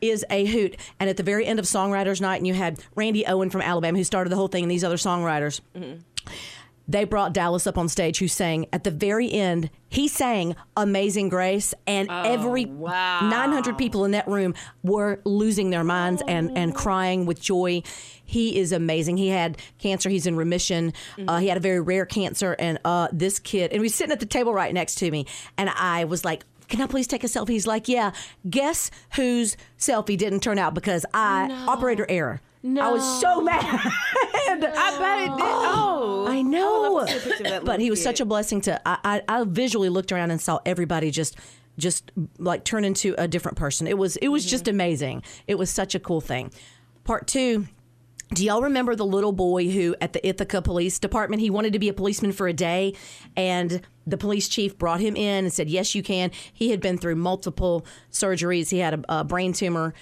He 0.00 0.08
is 0.10 0.24
a 0.30 0.44
hoot. 0.44 0.76
And 1.00 1.10
at 1.10 1.16
the 1.16 1.22
very 1.22 1.44
end 1.46 1.58
of 1.58 1.64
Songwriters 1.64 2.20
Night, 2.20 2.36
and 2.36 2.46
you 2.46 2.54
had 2.54 2.80
Randy 2.94 3.26
Owen 3.26 3.50
from 3.50 3.62
Alabama 3.62 3.98
who 3.98 4.04
started 4.04 4.30
the 4.30 4.36
whole 4.36 4.48
thing, 4.48 4.64
and 4.64 4.70
these 4.70 4.84
other 4.84 4.96
songwriters. 4.96 5.60
They 6.86 7.04
brought 7.04 7.32
Dallas 7.32 7.66
up 7.66 7.78
on 7.78 7.88
stage, 7.88 8.18
who 8.18 8.28
sang 8.28 8.66
at 8.72 8.84
the 8.84 8.90
very 8.90 9.32
end. 9.32 9.70
He 9.88 10.06
sang 10.06 10.54
"Amazing 10.76 11.30
Grace," 11.30 11.72
and 11.86 12.08
every 12.10 12.66
wow. 12.66 13.28
900 13.28 13.78
people 13.78 14.04
in 14.04 14.10
that 14.10 14.28
room 14.28 14.54
were 14.82 15.20
losing 15.24 15.70
their 15.70 15.84
minds 15.84 16.22
and 16.28 16.56
and 16.56 16.74
crying 16.74 17.24
with 17.24 17.40
joy. 17.40 17.82
He 18.24 18.58
is 18.58 18.72
amazing. 18.72 19.16
He 19.16 19.28
had 19.28 19.58
cancer. 19.78 20.10
He's 20.10 20.26
in 20.26 20.36
remission. 20.36 20.92
Uh, 21.26 21.38
he 21.38 21.48
had 21.48 21.56
a 21.56 21.60
very 21.60 21.80
rare 21.80 22.04
cancer, 22.04 22.54
and 22.58 22.78
uh, 22.84 23.08
this 23.12 23.38
kid, 23.38 23.72
and 23.72 23.80
he 23.80 23.82
was 23.82 23.94
sitting 23.94 24.12
at 24.12 24.20
the 24.20 24.26
table 24.26 24.52
right 24.52 24.72
next 24.74 24.96
to 24.96 25.10
me, 25.10 25.26
and 25.56 25.70
I 25.70 26.04
was 26.04 26.24
like. 26.24 26.44
Can 26.66 26.80
I 26.80 26.86
please 26.86 27.06
take 27.06 27.22
a 27.22 27.26
selfie? 27.26 27.50
He's 27.50 27.66
like, 27.66 27.88
yeah. 27.88 28.12
Guess 28.48 28.90
whose 29.16 29.58
selfie 29.78 30.16
didn't 30.16 30.40
turn 30.40 30.58
out 30.58 30.72
because 30.72 31.04
I 31.12 31.66
operator 31.68 32.06
error. 32.08 32.40
I 32.64 32.90
was 32.90 33.20
so 33.20 33.40
mad. 33.42 33.62
I 33.62 34.56
bet 34.58 35.20
it 35.22 35.36
did. 35.36 35.42
Oh, 35.42 36.26
I 36.28 36.36
I 36.36 36.42
know. 36.42 36.80
would 36.82 36.92
love 36.92 37.08
to 37.08 37.12
see 37.12 37.18
a 37.18 37.30
picture 37.30 37.44
of 37.44 37.50
that 37.50 37.64
but 37.66 37.80
he 37.80 37.90
was 37.90 38.02
such 38.02 38.20
a 38.20 38.24
blessing 38.24 38.60
to. 38.62 38.80
I, 38.88 38.98
I, 39.04 39.22
I 39.40 39.44
visually 39.44 39.88
looked 39.90 40.12
around 40.12 40.30
and 40.30 40.40
saw 40.40 40.60
everybody 40.64 41.10
just, 41.10 41.36
just 41.78 42.10
like 42.38 42.64
turn 42.64 42.84
into 42.84 43.14
a 43.18 43.28
different 43.28 43.58
person. 43.58 43.86
It 43.86 43.98
was, 43.98 44.16
it 44.16 44.28
was 44.28 44.44
just 44.46 44.66
amazing. 44.68 45.22
It 45.46 45.56
was 45.56 45.70
such 45.70 45.94
a 45.94 46.00
cool 46.00 46.20
thing. 46.20 46.50
Part 47.04 47.26
two. 47.26 47.66
Do 48.32 48.42
y'all 48.42 48.62
remember 48.62 48.96
the 48.96 49.04
little 49.04 49.32
boy 49.32 49.68
who 49.68 49.94
at 50.00 50.14
the 50.14 50.26
Ithaca 50.26 50.62
Police 50.62 50.98
Department 50.98 51.42
he 51.42 51.50
wanted 51.50 51.74
to 51.74 51.78
be 51.78 51.90
a 51.90 51.92
policeman 51.92 52.32
for 52.32 52.48
a 52.48 52.54
day 52.54 52.94
and 53.36 53.82
the 54.06 54.16
police 54.16 54.48
chief 54.48 54.78
brought 54.78 55.00
him 55.00 55.14
in 55.14 55.44
and 55.44 55.52
said 55.52 55.68
yes 55.68 55.94
you 55.94 56.02
can. 56.02 56.30
He 56.52 56.70
had 56.70 56.80
been 56.80 56.96
through 56.96 57.16
multiple 57.16 57.84
surgeries. 58.10 58.70
He 58.70 58.78
had 58.78 58.94
a, 58.94 59.20
a 59.20 59.24
brain 59.24 59.52
tumor. 59.52 59.92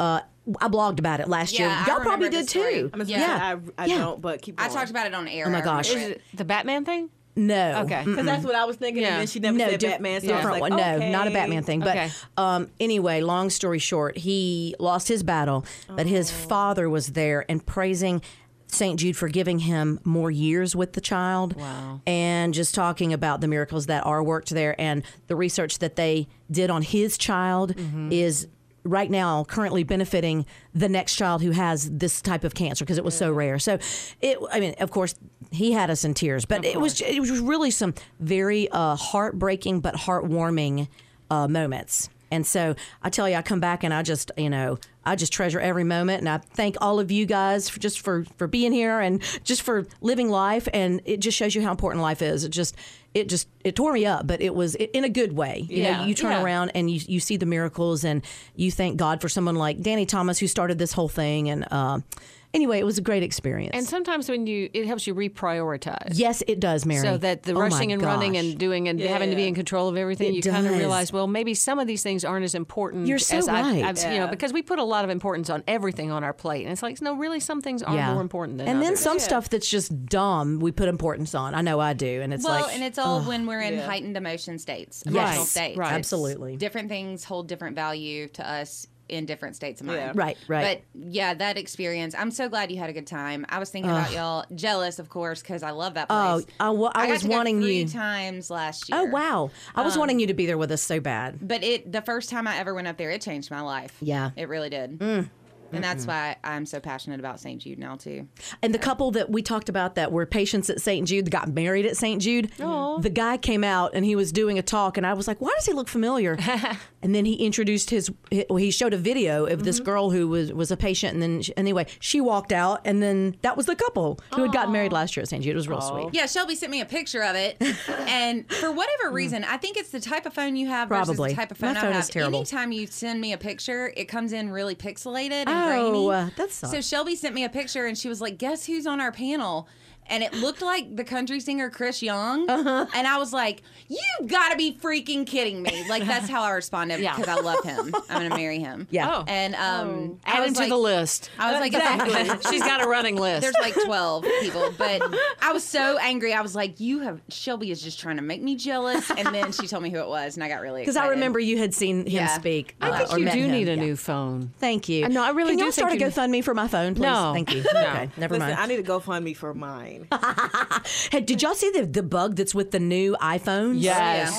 Uh, 0.00 0.20
I 0.60 0.68
blogged 0.68 0.98
about 0.98 1.20
it 1.20 1.28
last 1.28 1.58
Yeah, 1.58 1.84
year. 1.86 1.94
Y'all 1.94 2.02
probably 2.04 2.28
did 2.30 2.48
too. 2.48 2.90
I'm 2.92 3.00
Yeah. 3.06 3.18
yeah. 3.18 3.58
I, 3.78 3.82
I 3.82 3.86
Yeah. 3.86 3.98
don't, 3.98 4.20
but 4.20 4.42
keep 4.42 4.60
I 4.60 4.68
talked 4.68 4.90
about 4.90 5.06
it 5.06 5.14
on 5.14 5.28
air. 5.28 5.46
Oh 5.46 5.50
my 5.50 5.60
gosh. 5.60 5.90
Is 5.90 5.96
it. 5.96 6.10
it 6.12 6.22
the 6.34 6.44
Batman 6.44 6.84
thing? 6.84 7.10
No. 7.36 7.82
Okay. 7.82 8.02
Because 8.04 8.26
that's 8.26 8.44
what 8.44 8.54
I 8.56 8.64
was 8.64 8.76
thinking, 8.76 9.02
Yeah. 9.02 9.10
and 9.10 9.20
then 9.20 9.26
she 9.28 9.38
never 9.38 9.56
no, 9.56 9.68
said 9.68 9.80
diff- 9.80 9.90
Batman. 9.92 10.20
So 10.20 10.28
I 10.28 10.30
was 10.32 10.38
different 10.38 10.60
like, 10.62 10.70
one. 10.72 10.76
No, 11.00 11.10
not 11.10 11.28
a 11.28 11.30
Batman 11.30 11.62
thing. 11.62 11.80
But 11.80 11.90
Okay. 11.96 12.10
um, 12.36 12.68
anyway, 12.80 13.20
long 13.20 13.50
story 13.50 13.78
short, 13.78 14.18
he 14.18 14.74
lost 14.80 15.06
his 15.08 15.22
battle, 15.22 15.64
but 15.88 16.06
his 16.06 16.30
Oh. 16.30 16.34
father 16.48 16.90
was 16.90 17.08
there 17.08 17.44
and 17.48 17.64
praising 17.64 18.20
St. 18.66 18.98
Jude 19.00 19.16
for 19.16 19.28
giving 19.28 19.60
him 19.60 20.00
more 20.04 20.30
years 20.30 20.74
with 20.76 20.92
the 20.94 21.00
child. 21.00 21.54
Wow. 21.56 22.00
And 22.06 22.52
just 22.54 22.74
talking 22.74 23.12
about 23.12 23.40
the 23.40 23.48
miracles 23.48 23.86
that 23.86 24.04
are 24.06 24.22
worked 24.22 24.50
there 24.50 24.80
and 24.80 25.02
the 25.28 25.36
research 25.36 25.78
that 25.80 25.96
they 25.96 26.28
did 26.50 26.70
on 26.70 26.82
his 26.82 27.16
child 27.18 27.74
is 28.10 28.46
right 28.84 29.10
now 29.10 29.44
currently 29.44 29.82
benefiting 29.82 30.46
the 30.74 30.88
next 30.88 31.16
child 31.16 31.42
who 31.42 31.50
has 31.50 31.90
this 31.90 32.22
type 32.22 32.44
of 32.44 32.54
cancer 32.54 32.84
because 32.84 32.98
it 32.98 33.04
was 33.04 33.16
so 33.16 33.30
rare. 33.30 33.58
So 33.58 33.78
it 34.20 34.38
I 34.50 34.60
mean, 34.60 34.74
of 34.80 34.90
course, 34.90 35.14
he 35.50 35.72
had 35.72 35.90
us 35.90 36.04
in 36.04 36.14
tears, 36.14 36.44
but 36.44 36.64
it 36.64 36.80
was 36.80 37.00
it 37.00 37.20
was 37.20 37.38
really 37.40 37.70
some 37.70 37.94
very 38.18 38.68
uh, 38.70 38.96
heartbreaking 38.96 39.80
but 39.80 39.94
heartwarming 39.94 40.88
uh, 41.30 41.48
moments. 41.48 42.08
And 42.30 42.46
so 42.46 42.74
I 43.02 43.10
tell 43.10 43.28
you, 43.28 43.36
I 43.36 43.42
come 43.42 43.60
back 43.60 43.82
and 43.82 43.92
I 43.92 44.02
just, 44.02 44.30
you 44.36 44.50
know, 44.50 44.78
I 45.04 45.16
just 45.16 45.32
treasure 45.32 45.58
every 45.58 45.84
moment, 45.84 46.20
and 46.20 46.28
I 46.28 46.38
thank 46.38 46.76
all 46.80 47.00
of 47.00 47.10
you 47.10 47.24
guys 47.26 47.68
for 47.68 47.80
just 47.80 48.00
for 48.00 48.24
for 48.36 48.46
being 48.46 48.72
here 48.72 49.00
and 49.00 49.22
just 49.44 49.62
for 49.62 49.86
living 50.00 50.28
life. 50.28 50.68
And 50.74 51.00
it 51.04 51.20
just 51.20 51.36
shows 51.36 51.54
you 51.54 51.62
how 51.62 51.70
important 51.70 52.02
life 52.02 52.20
is. 52.20 52.44
It 52.44 52.50
just, 52.50 52.76
it 53.14 53.28
just, 53.28 53.48
it 53.64 53.74
tore 53.76 53.92
me 53.94 54.04
up, 54.04 54.26
but 54.26 54.40
it 54.42 54.54
was 54.54 54.74
in 54.74 55.04
a 55.04 55.08
good 55.08 55.32
way. 55.32 55.66
You 55.68 55.82
Yeah, 55.82 55.98
know, 56.00 56.04
you 56.06 56.14
turn 56.14 56.32
yeah. 56.32 56.42
around 56.42 56.72
and 56.74 56.90
you 56.90 57.00
you 57.08 57.18
see 57.20 57.36
the 57.38 57.46
miracles, 57.46 58.04
and 58.04 58.22
you 58.56 58.70
thank 58.70 58.98
God 58.98 59.20
for 59.22 59.28
someone 59.28 59.54
like 59.56 59.80
Danny 59.80 60.04
Thomas 60.04 60.38
who 60.38 60.46
started 60.46 60.78
this 60.78 60.92
whole 60.92 61.08
thing. 61.08 61.48
And 61.48 61.66
uh, 61.70 62.00
anyway, 62.54 62.78
it 62.78 62.84
was 62.84 62.98
a 62.98 63.02
great 63.02 63.22
experience. 63.22 63.70
And 63.74 63.86
sometimes 63.86 64.28
when 64.28 64.46
you, 64.46 64.68
it 64.72 64.86
helps 64.86 65.06
you 65.06 65.14
reprioritize. 65.14 66.12
yes, 66.18 66.42
it 66.46 66.60
does, 66.60 66.86
Mary. 66.86 67.02
So 67.02 67.16
that 67.18 67.42
the 67.42 67.54
Oh 67.54 67.60
rushing 67.60 67.92
and 67.92 68.02
running 68.02 68.36
and 68.36 68.58
doing 68.58 68.88
and 68.88 69.00
having 69.00 69.30
to 69.30 69.36
be 69.36 69.46
in 69.46 69.54
control 69.54 69.88
of 69.88 69.96
everything, 69.96 70.34
It 70.34 70.44
you 70.44 70.52
kind 70.52 70.66
of 70.66 70.72
realize, 70.76 71.12
well, 71.12 71.26
maybe 71.26 71.54
some 71.54 71.78
of 71.78 71.86
these 71.86 72.02
things 72.02 72.24
aren't 72.24 72.44
as 72.44 72.54
important. 72.54 73.06
You're 73.06 73.18
so 73.18 73.38
as 73.38 73.48
right. 73.48 73.84
I've, 73.84 73.98
I've, 73.98 74.12
You 74.12 74.20
know, 74.20 74.28
because 74.28 74.52
we 74.52 74.62
put 74.62 74.78
a 74.78 74.84
lot 74.84 75.04
of 75.04 75.10
importance 75.10 75.50
on 75.50 75.62
everything 75.66 76.10
on 76.10 76.24
our 76.24 76.32
plate, 76.32 76.62
and 76.64 76.72
it's 76.72 76.82
like, 76.82 77.00
no, 77.00 77.14
really, 77.14 77.40
some 77.40 77.60
things 77.60 77.82
are 77.82 78.12
more 78.12 78.20
important 78.22 78.58
than 78.58 78.66
others. 78.68 78.74
and 78.74 78.82
then 78.82 78.92
others. 78.92 79.00
some 79.00 79.18
stuff 79.18 79.48
that's 79.48 79.68
just 79.68 80.06
dumb 80.06 80.60
we 80.60 80.72
put 80.72 80.88
importance 80.88 81.34
on. 81.34 81.54
I 81.54 81.60
know 81.60 81.80
I 81.80 81.92
do, 81.92 82.20
and 82.22 82.32
it's 82.32 82.44
well, 82.44 82.62
like 82.62 82.74
and 82.74 82.82
it's 82.82 82.98
all 82.98 83.22
when 83.22 83.46
we're 83.46 83.60
in 83.60 83.78
heightened 83.78 84.16
emotion 84.16 84.58
states, 84.58 85.02
emotional 85.02 85.44
states. 85.44 85.76
right. 85.78 85.86
It's- 85.88 85.98
Absolutely. 86.00 86.56
Different 86.56 86.88
things 86.88 87.24
hold 87.24 87.46
different 87.48 87.76
value 87.76 88.28
to 88.28 88.48
us 88.48 88.86
in 89.10 89.26
different 89.26 89.56
states 89.56 89.80
of 89.80 89.86
mind. 89.88 89.98
Yeah. 89.98 90.12
Right, 90.14 90.36
right. 90.48 90.82
But 90.94 91.02
yeah, 91.12 91.34
that 91.34 91.58
experience. 91.58 92.14
I'm 92.16 92.30
so 92.30 92.48
glad 92.48 92.70
you 92.70 92.78
had 92.78 92.88
a 92.90 92.92
good 92.92 93.06
time. 93.06 93.44
I 93.48 93.58
was 93.58 93.70
thinking 93.70 93.90
about 93.90 94.12
y'all. 94.12 94.44
Jealous, 94.54 94.98
of 94.98 95.08
course, 95.08 95.40
because 95.42 95.62
I 95.62 95.70
love 95.72 95.94
that 95.94 96.06
Oh, 96.10 96.40
place. 96.44 96.56
I, 96.58 96.70
wa- 96.70 96.92
I 96.94 97.06
got 97.06 97.12
was 97.14 97.24
wanting 97.24 97.60
three 97.60 97.80
you. 97.80 97.88
times 97.88 98.50
last 98.50 98.88
year. 98.88 98.98
Oh 99.00 99.04
wow! 99.04 99.50
I 99.74 99.80
Um, 99.80 99.86
was 99.86 99.98
wanting 99.98 100.18
you 100.20 100.26
to 100.28 100.34
be 100.34 100.46
there 100.46 100.58
with 100.58 100.70
us 100.70 100.82
so 100.82 101.00
bad. 101.00 101.38
But 101.46 101.62
it 101.64 101.90
the 101.90 102.02
first 102.02 102.30
time 102.30 102.46
I 102.46 102.56
ever 102.58 102.74
went 102.74 102.86
up 102.88 102.96
there, 102.96 103.10
it 103.10 103.20
changed 103.20 103.50
my 103.50 103.60
life. 103.60 103.96
Yeah. 104.00 104.30
it 104.36 104.48
really 104.48 104.70
did. 104.70 104.98
Mm. 104.98 105.30
And 105.72 105.84
that's 105.84 106.06
why 106.06 106.36
I'm 106.44 106.66
so 106.66 106.80
passionate 106.80 107.20
about 107.20 107.40
St. 107.40 107.60
Jude 107.60 107.78
now 107.78 107.96
too. 107.96 108.28
And 108.62 108.74
the 108.74 108.78
couple 108.78 109.10
that 109.12 109.30
we 109.30 109.42
talked 109.42 109.68
about 109.68 109.94
that 109.94 110.12
were 110.12 110.26
patients 110.26 110.70
at 110.70 110.80
St. 110.80 111.06
Jude 111.06 111.26
that 111.26 111.30
got 111.30 111.48
married 111.48 111.86
at 111.86 111.96
St. 111.96 112.20
Jude, 112.20 112.50
the 112.58 113.10
guy 113.12 113.36
came 113.36 113.64
out 113.64 113.92
and 113.94 114.04
he 114.04 114.16
was 114.16 114.32
doing 114.32 114.58
a 114.58 114.62
talk, 114.62 114.96
and 114.96 115.06
I 115.06 115.14
was 115.14 115.28
like, 115.28 115.40
"Why 115.40 115.52
does 115.56 115.66
he 115.66 115.72
look 115.72 115.88
familiar?" 115.88 116.38
and 117.02 117.14
then 117.14 117.24
he 117.24 117.34
introduced 117.34 117.90
his. 117.90 118.10
Well, 118.48 118.56
he 118.56 118.70
showed 118.70 118.92
a 118.92 118.98
video 118.98 119.46
of 119.46 119.64
this 119.64 119.76
mm-hmm. 119.76 119.84
girl 119.84 120.10
who 120.10 120.28
was 120.28 120.52
was 120.52 120.70
a 120.70 120.76
patient, 120.76 121.14
and 121.14 121.22
then 121.22 121.42
she, 121.42 121.56
anyway, 121.56 121.86
she 122.00 122.20
walked 122.20 122.52
out, 122.52 122.80
and 122.84 123.02
then 123.02 123.36
that 123.42 123.56
was 123.56 123.66
the 123.66 123.76
couple 123.76 124.20
who 124.34 124.42
had 124.42 124.52
gotten 124.52 124.72
married 124.72 124.92
last 124.92 125.16
year 125.16 125.22
at 125.22 125.28
St. 125.28 125.42
Jude. 125.42 125.52
It 125.52 125.56
was 125.56 125.68
real 125.68 125.80
sweet. 125.80 126.08
Yeah, 126.12 126.26
Shelby 126.26 126.54
sent 126.54 126.70
me 126.70 126.80
a 126.80 126.86
picture 126.86 127.22
of 127.22 127.36
it, 127.36 127.56
and 128.06 128.50
for 128.52 128.70
whatever 128.70 129.10
mm. 129.10 129.14
reason, 129.14 129.44
I 129.44 129.56
think 129.56 129.76
it's 129.76 129.90
the 129.90 130.00
type 130.00 130.26
of 130.26 130.34
phone 130.34 130.56
you 130.56 130.68
have 130.68 130.88
versus 130.88 131.08
Probably. 131.08 131.30
the 131.30 131.36
type 131.36 131.50
of 131.50 131.60
My 131.60 131.68
phone 131.68 131.76
I 131.76 131.80
phone 131.80 131.92
have. 131.92 132.02
is 132.02 132.08
terrible. 132.08 132.38
Anytime 132.40 132.72
you 132.72 132.86
send 132.86 133.20
me 133.20 133.32
a 133.32 133.38
picture, 133.38 133.92
it 133.96 134.06
comes 134.06 134.32
in 134.32 134.50
really 134.50 134.74
pixelated 134.74 135.48
and 135.48 135.59
Oh, 135.60 135.66
grainy. 135.68 136.06
sucks. 136.50 136.72
So 136.72 136.80
Shelby 136.80 137.16
sent 137.16 137.34
me 137.34 137.44
a 137.44 137.48
picture, 137.48 137.86
and 137.86 137.96
she 137.96 138.08
was 138.08 138.20
like, 138.20 138.38
"Guess 138.38 138.66
who's 138.66 138.86
on 138.86 139.00
our 139.00 139.12
panel?" 139.12 139.68
And 140.10 140.22
it 140.22 140.34
looked 140.34 140.60
like 140.60 140.94
the 140.96 141.04
country 141.04 141.40
singer 141.40 141.70
Chris 141.70 142.02
Young, 142.02 142.50
Uh-huh. 142.50 142.86
and 142.94 143.06
I 143.06 143.16
was 143.18 143.32
like, 143.32 143.62
you've 143.88 144.28
got 144.28 144.50
to 144.50 144.56
be 144.56 144.72
freaking 144.74 145.24
kidding 145.26 145.62
me!" 145.62 145.84
Like 145.88 146.04
that's 146.04 146.28
how 146.28 146.42
I 146.42 146.50
responded 146.50 147.00
Yeah. 147.00 147.16
because 147.16 147.28
I 147.38 147.40
love 147.40 147.64
him. 147.64 147.94
I'm 148.10 148.22
gonna 148.22 148.36
marry 148.36 148.58
him. 148.58 148.86
Yeah. 148.90 149.08
Oh. 149.20 149.24
and 149.28 149.54
um, 149.54 150.18
I 150.26 150.32
Add 150.32 150.40
was 150.40 150.48
him 150.48 150.54
to 150.54 150.60
like- 150.60 150.68
the 150.68 150.76
list. 150.78 151.30
I 151.38 151.52
was 151.52 151.60
like, 151.60 152.42
She's 152.50 152.62
got 152.62 152.82
a 152.82 152.88
running 152.88 153.16
list. 153.16 153.42
there's 153.42 153.54
like 153.60 153.74
12 153.84 154.24
people, 154.40 154.72
but 154.76 155.00
I 155.40 155.52
was 155.52 155.64
so 155.64 155.96
angry. 155.98 156.32
I 156.34 156.40
was 156.42 156.54
like, 156.54 156.80
you 156.80 157.00
have, 157.00 157.20
Shelby 157.28 157.70
is 157.70 157.80
just 157.80 158.00
trying 158.00 158.16
to 158.16 158.22
make 158.22 158.42
me 158.42 158.56
jealous. 158.56 159.10
And 159.10 159.28
then 159.34 159.52
she 159.52 159.66
told 159.66 159.82
me 159.82 159.90
who 159.90 159.98
it 159.98 160.08
was, 160.08 160.36
and 160.36 160.42
I 160.44 160.48
got 160.48 160.60
really 160.60 160.80
Because. 160.90 160.96
I 160.96 161.06
remember 161.08 161.38
you 161.38 161.58
had 161.58 161.72
seen 161.72 162.00
him 162.06 162.08
Yeah. 162.08 162.26
speak. 162.38 162.74
I 162.80 162.90
uh, 162.90 162.98
think 162.98 163.12
or 163.12 163.18
you 163.18 163.24
met 163.26 163.34
do 163.34 163.40
him. 163.44 163.50
need 163.52 163.68
a 163.68 163.74
Yeah. 163.76 163.82
new 163.82 163.96
phone. 163.96 164.52
Thank 164.58 164.88
you. 164.88 165.08
No, 165.08 165.22
I 165.22 165.30
really 165.30 165.50
Can 165.52 165.58
do 165.58 165.64
y'all 165.64 165.72
start 165.72 165.90
think 165.90 166.02
a 166.02 166.06
you- 166.06 166.10
GoFundMe 166.10 166.42
for 166.44 166.54
my 166.54 166.66
phone, 166.68 166.94
please? 166.94 167.02
No. 167.02 167.32
Thank 167.32 167.54
you. 167.54 167.62
No. 167.72 167.80
Okay, 167.80 168.10
never 168.16 168.34
Listen, 168.34 168.48
mind. 168.50 168.60
I 168.60 168.66
need 168.66 168.76
to 168.84 168.90
GoFundMe 168.92 169.36
for 169.36 169.54
mine. 169.54 169.99
Hey, 171.10 171.20
did 171.20 171.42
y'all 171.42 171.54
see 171.54 171.70
the, 171.70 171.86
the 171.86 172.02
bug 172.02 172.36
that's 172.36 172.54
with 172.54 172.70
the 172.70 172.80
new 172.80 173.16
iPhones? 173.20 173.76
Yes. 173.78 174.36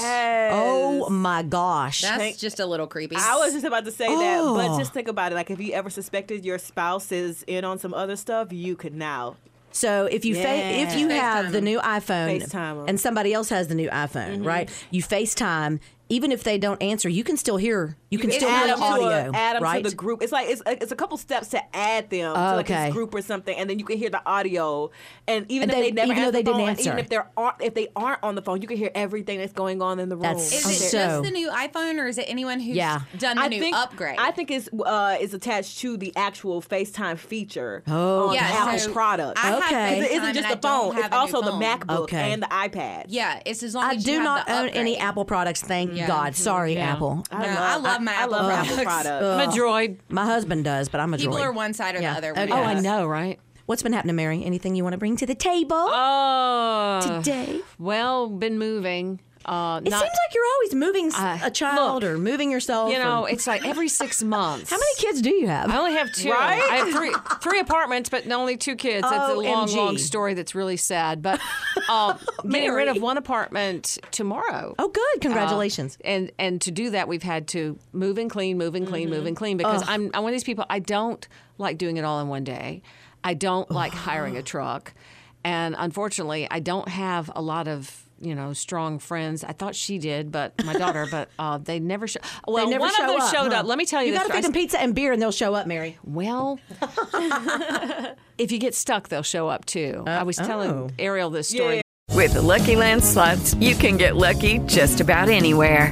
Oh, 0.54 1.06
oh 1.06 1.10
my 1.10 1.44
gosh. 1.44 2.02
That's 2.02 2.38
just 2.38 2.60
a 2.60 2.66
little 2.66 2.88
creepy. 2.88 3.16
I 3.18 3.38
was 3.38 3.54
just 3.54 3.66
about 3.66 3.86
to 3.86 3.92
say 3.92 4.08
that, 4.08 4.40
Oh. 4.42 4.56
but 4.56 4.78
just 4.78 4.94
think 4.94 5.08
about 5.08 5.32
it. 5.32 5.36
Like, 5.36 5.50
if 5.52 5.60
you 5.60 5.74
ever 5.74 5.90
suspected 5.90 6.46
your 6.46 6.58
spouse 6.58 7.12
is 7.12 7.44
in 7.48 7.66
on 7.66 7.78
some 7.80 7.94
other 7.94 8.16
stuff, 8.16 8.52
you 8.52 8.76
could 8.76 8.94
now. 8.94 9.36
So 9.72 10.06
if 10.06 10.26
you 10.26 10.36
fa- 10.36 10.48
if 10.48 10.96
you 10.98 11.10
have 11.10 11.52
the 11.52 11.62
new 11.62 11.80
iPhone 11.80 12.42
FaceTime 12.42 12.82
'em. 12.82 12.86
and 12.90 13.00
somebody 13.00 13.34
else 13.34 13.50
has 13.50 13.68
the 13.70 13.76
new 13.76 13.90
iPhone, 13.90 14.36
mm-hmm. 14.38 14.44
right? 14.44 14.86
You 14.92 15.02
FaceTime. 15.02 15.80
Even 16.12 16.32
if 16.34 16.44
they 16.44 16.58
don't 16.58 16.82
answer, 16.84 17.08
you 17.08 17.24
can 17.24 17.38
still 17.38 17.56
hear. 17.58 17.98
You 18.10 18.20
can 18.20 18.32
still 18.32 18.50
hear 18.50 18.68
the 18.68 18.78
audio, 18.82 19.08
a, 19.08 19.32
add 19.34 19.56
them 19.56 19.64
right? 19.64 19.82
to 19.84 19.90
the 19.90 19.96
group. 19.96 20.22
It's 20.22 20.34
like 20.34 20.50
it's 20.50 20.62
it's 20.68 20.92
a 20.92 20.96
couple 20.96 21.16
steps 21.18 21.48
to 21.50 21.76
add 21.76 22.10
them 22.10 22.36
to 22.36 22.42
like 22.58 22.66
Okay. 22.70 22.86
this 22.88 22.94
group 22.94 23.16
or 23.16 23.22
something, 23.22 23.56
and 23.58 23.70
then 23.70 23.80
you 23.80 23.86
can 23.86 23.98
hear 23.98 24.10
the 24.10 24.22
audio. 24.28 24.92
And 25.28 25.46
even 25.50 25.70
And 25.70 25.80
if 25.80 25.84
they- 25.86 25.92
they, 25.92 25.92
never 25.94 26.12
even 26.12 26.16
though 26.18 26.22
answer 26.28 26.32
they 26.34 26.44
the 26.44 26.52
didn't 26.52 26.70
answer. 26.70 26.90
even 26.90 27.00
if 27.00 27.10
they're 27.10 27.30
aren't 27.38 27.62
if 27.62 27.74
they 27.74 27.88
aren't 27.96 28.22
on 28.24 28.36
the 28.36 28.42
phone, 28.42 28.62
you 28.62 28.68
can 28.68 28.76
hear 28.78 28.92
everything 28.94 29.40
that's 29.40 29.54
going 29.54 29.82
on 29.82 30.00
in 30.02 30.10
the 30.10 30.16
room. 30.18 30.24
That's 30.24 30.52
is 30.52 30.66
it 30.66 30.90
so- 30.90 30.98
just 30.98 31.24
the 31.24 31.32
new 31.32 31.50
iPhone, 31.50 31.98
or 31.98 32.08
is 32.08 32.18
it 32.18 32.26
anyone 32.28 32.60
who's 32.60 32.76
Yeah. 32.76 33.02
done 33.18 33.38
the 33.38 33.44
I 33.44 33.48
new 33.48 33.60
think 33.62 33.76
upgrade? 33.78 34.18
I 34.20 34.32
think 34.32 34.52
it's 34.52 34.68
uh, 34.86 35.16
is 35.22 35.34
attached 35.34 35.80
to 35.80 35.96
the 35.96 36.12
actual 36.18 36.62
FaceTime 36.62 37.18
feature 37.20 37.84
Oh, 37.88 38.28
on 38.30 38.34
Yeah, 38.36 38.48
the 38.52 38.58
Apple 38.58 38.80
so 38.80 38.92
product. 38.92 39.40
I 39.42 39.56
Okay. 39.56 39.66
FaceTime 39.66 40.04
it 40.04 40.12
isn't 40.12 40.34
just 40.34 40.50
the 40.50 40.58
phone; 40.68 40.98
it's 40.98 41.08
a 41.08 41.10
new 41.10 41.16
also 41.16 41.42
the. 41.42 41.52
MacBook 41.52 42.00
Okay. 42.04 42.34
and 42.34 42.42
the 42.42 42.48
iPad. 42.48 43.06
Yeah, 43.08 43.40
it's 43.46 43.64
as 43.64 43.76
long 43.76 43.84
I 43.86 43.94
as 43.94 44.04
do 44.04 44.22
not 44.22 44.48
the 44.48 44.54
own 44.60 44.70
any. 44.70 44.98
Apple 44.98 45.24
products. 45.26 45.62
Thank 45.62 45.94
Yeah. 46.02 46.08
God. 46.08 46.36
Sorry, 46.36 46.74
Yeah. 46.76 46.94
Apple. 46.94 47.24
No, 47.32 47.38
I 47.40 47.78
love 47.78 48.02
my 48.02 48.12
I 48.12 48.16
Apple 48.16 48.32
love 48.32 48.46
my 48.46 48.56
products. 48.56 48.72
Apple 48.74 48.84
products. 48.84 49.26
I'm 49.26 49.50
a 49.50 49.52
droid. 49.52 49.98
My 50.10 50.26
husband 50.26 50.64
does, 50.66 50.90
but 50.90 51.00
I'm 51.00 51.14
a 51.14 51.18
People 51.18 51.34
droid. 51.34 51.38
People 51.38 51.50
are 51.50 51.54
one 51.54 51.74
side 51.74 51.96
or 51.96 52.02
Yeah. 52.02 52.12
the 52.14 52.18
other. 52.18 52.32
Okay. 52.32 52.52
Oh, 52.52 52.56
I 52.56 52.80
know, 52.80 53.06
right? 53.08 53.40
What's 53.68 53.84
been 53.84 53.94
happening, 53.94 54.16
Mary? 54.18 54.44
Anything 54.44 54.76
you 54.76 54.84
want 54.84 54.94
to 54.94 54.98
bring 54.98 55.16
to 55.18 55.26
the 55.26 55.36
table 55.36 55.76
Oh, 55.78 57.00
today? 57.24 57.62
well, 57.80 58.28
been 58.28 58.58
moving. 58.60 59.20
Uh, 59.46 59.82
It 59.84 59.90
not, 59.90 60.00
seems 60.02 60.12
like 60.26 60.34
you're 60.36 60.46
always 60.56 60.76
moving 60.76 61.12
Uh, 61.14 61.40
a 61.44 61.52
child 61.52 62.04
look, 62.04 62.12
or 62.12 62.18
moving 62.18 62.52
yourself. 62.52 62.92
you 62.92 63.00
know, 63.00 63.24
or- 63.24 63.30
it's 63.30 63.48
like 63.48 63.66
every 63.66 63.88
six 63.88 64.22
months. 64.38 64.70
how 64.70 64.78
many 64.78 64.96
kids 64.98 65.22
do 65.22 65.32
you 65.34 65.48
have? 65.48 65.70
I 65.70 65.78
only 65.78 65.94
have 65.94 66.12
two. 66.14 66.30
Right? 66.32 66.62
I 66.70 66.76
have 66.78 66.90
three 66.92 67.14
three 67.42 67.60
apartments, 67.60 68.10
but 68.10 68.30
only 68.32 68.58
two 68.58 68.76
kids. 68.76 69.06
It's 69.10 69.12
a 69.12 69.34
long, 69.36 69.68
long 69.72 69.98
story 69.98 70.34
that's 70.34 70.54
really 70.56 70.78
sad. 70.78 71.22
But 71.22 71.40
uh, 71.90 72.16
getting 72.50 72.72
rid 72.72 72.88
of 72.88 73.02
one 73.02 73.18
apartment 73.18 73.98
tomorrow. 74.12 74.76
oh, 74.78 74.88
good. 74.90 75.22
Congratulations. 75.22 75.98
Uh, 76.04 76.08
and 76.08 76.32
and 76.38 76.62
to 76.62 76.72
do 76.72 76.92
that, 76.92 77.08
we've 77.08 77.24
had 77.24 77.48
to 77.50 77.78
move 77.94 78.18
and 78.18 78.30
clean, 78.30 78.58
move 78.58 78.76
and 78.76 78.88
clean, 78.88 79.10
move 79.10 79.26
and 79.26 79.36
clean 79.36 79.58
because 79.58 79.84
I'm 79.88 80.12
I'm 80.14 80.24
one 80.24 80.32
of 80.32 80.36
these 80.36 80.44
people. 80.44 80.66
I 80.70 80.80
don't 80.80 81.28
like 81.58 81.78
doing 81.78 81.98
it 81.98 82.04
all 82.06 82.20
in 82.22 82.28
one 82.28 82.44
day. 82.44 82.82
I 83.24 83.34
don't 83.36 83.70
like 83.70 83.94
hiring 83.94 84.36
a 84.38 84.42
truck, 84.44 84.94
and 85.44 85.76
unfortunately, 85.78 86.48
I 86.50 86.60
don't 86.60 86.88
have 86.88 87.32
a 87.36 87.42
lot 87.42 87.68
of. 87.68 88.06
You 88.22 88.36
know, 88.36 88.54
strong 88.54 89.00
friends. 89.00 89.44
I 89.44 89.52
thought 89.52 89.76
she 89.76 89.98
did, 89.98 90.32
but 90.32 90.54
my 90.64 90.74
daughter. 90.74 91.08
But 91.10 91.30
uh, 91.40 91.58
they 91.58 91.80
never 91.80 92.08
show. 92.08 92.20
Well, 92.48 92.66
they 92.66 92.72
never 92.72 92.82
one 92.82 92.94
show 92.96 93.04
of 93.04 93.10
them 93.10 93.22
up, 93.22 93.34
showed 93.34 93.52
huh? 93.54 93.60
up. 93.60 93.66
Let 93.66 93.78
me 93.78 93.86
tell 93.86 94.04
you, 94.04 94.14
You 94.14 94.18
got 94.18 94.28
to 94.28 94.34
feed 94.34 94.38
I- 94.38 94.42
them 94.42 94.54
pizza 94.54 94.80
and 94.82 94.94
beer, 94.96 95.12
and 95.14 95.22
they'll 95.22 95.32
show 95.32 95.54
up, 95.56 95.68
Mary. 95.68 95.98
well, 96.04 96.60
if 98.38 98.52
you 98.52 98.60
get 98.60 98.76
stuck, 98.76 99.10
they'll 99.10 99.24
show 99.24 99.48
up 99.48 99.66
too. 99.66 100.04
I 100.08 100.24
was 100.24 100.38
telling 100.38 100.72
oh. 100.72 100.90
Ariel 101.00 101.30
this 101.30 101.50
story. 101.50 101.82
With 102.12 102.34
the 102.34 102.42
Lucky 102.42 102.76
Land 102.76 103.04
slots, 103.04 103.54
you 103.56 103.74
can 103.74 103.98
get 103.98 104.16
lucky 104.16 104.60
just 104.60 105.00
about 105.00 105.30
anywhere. 105.30 105.92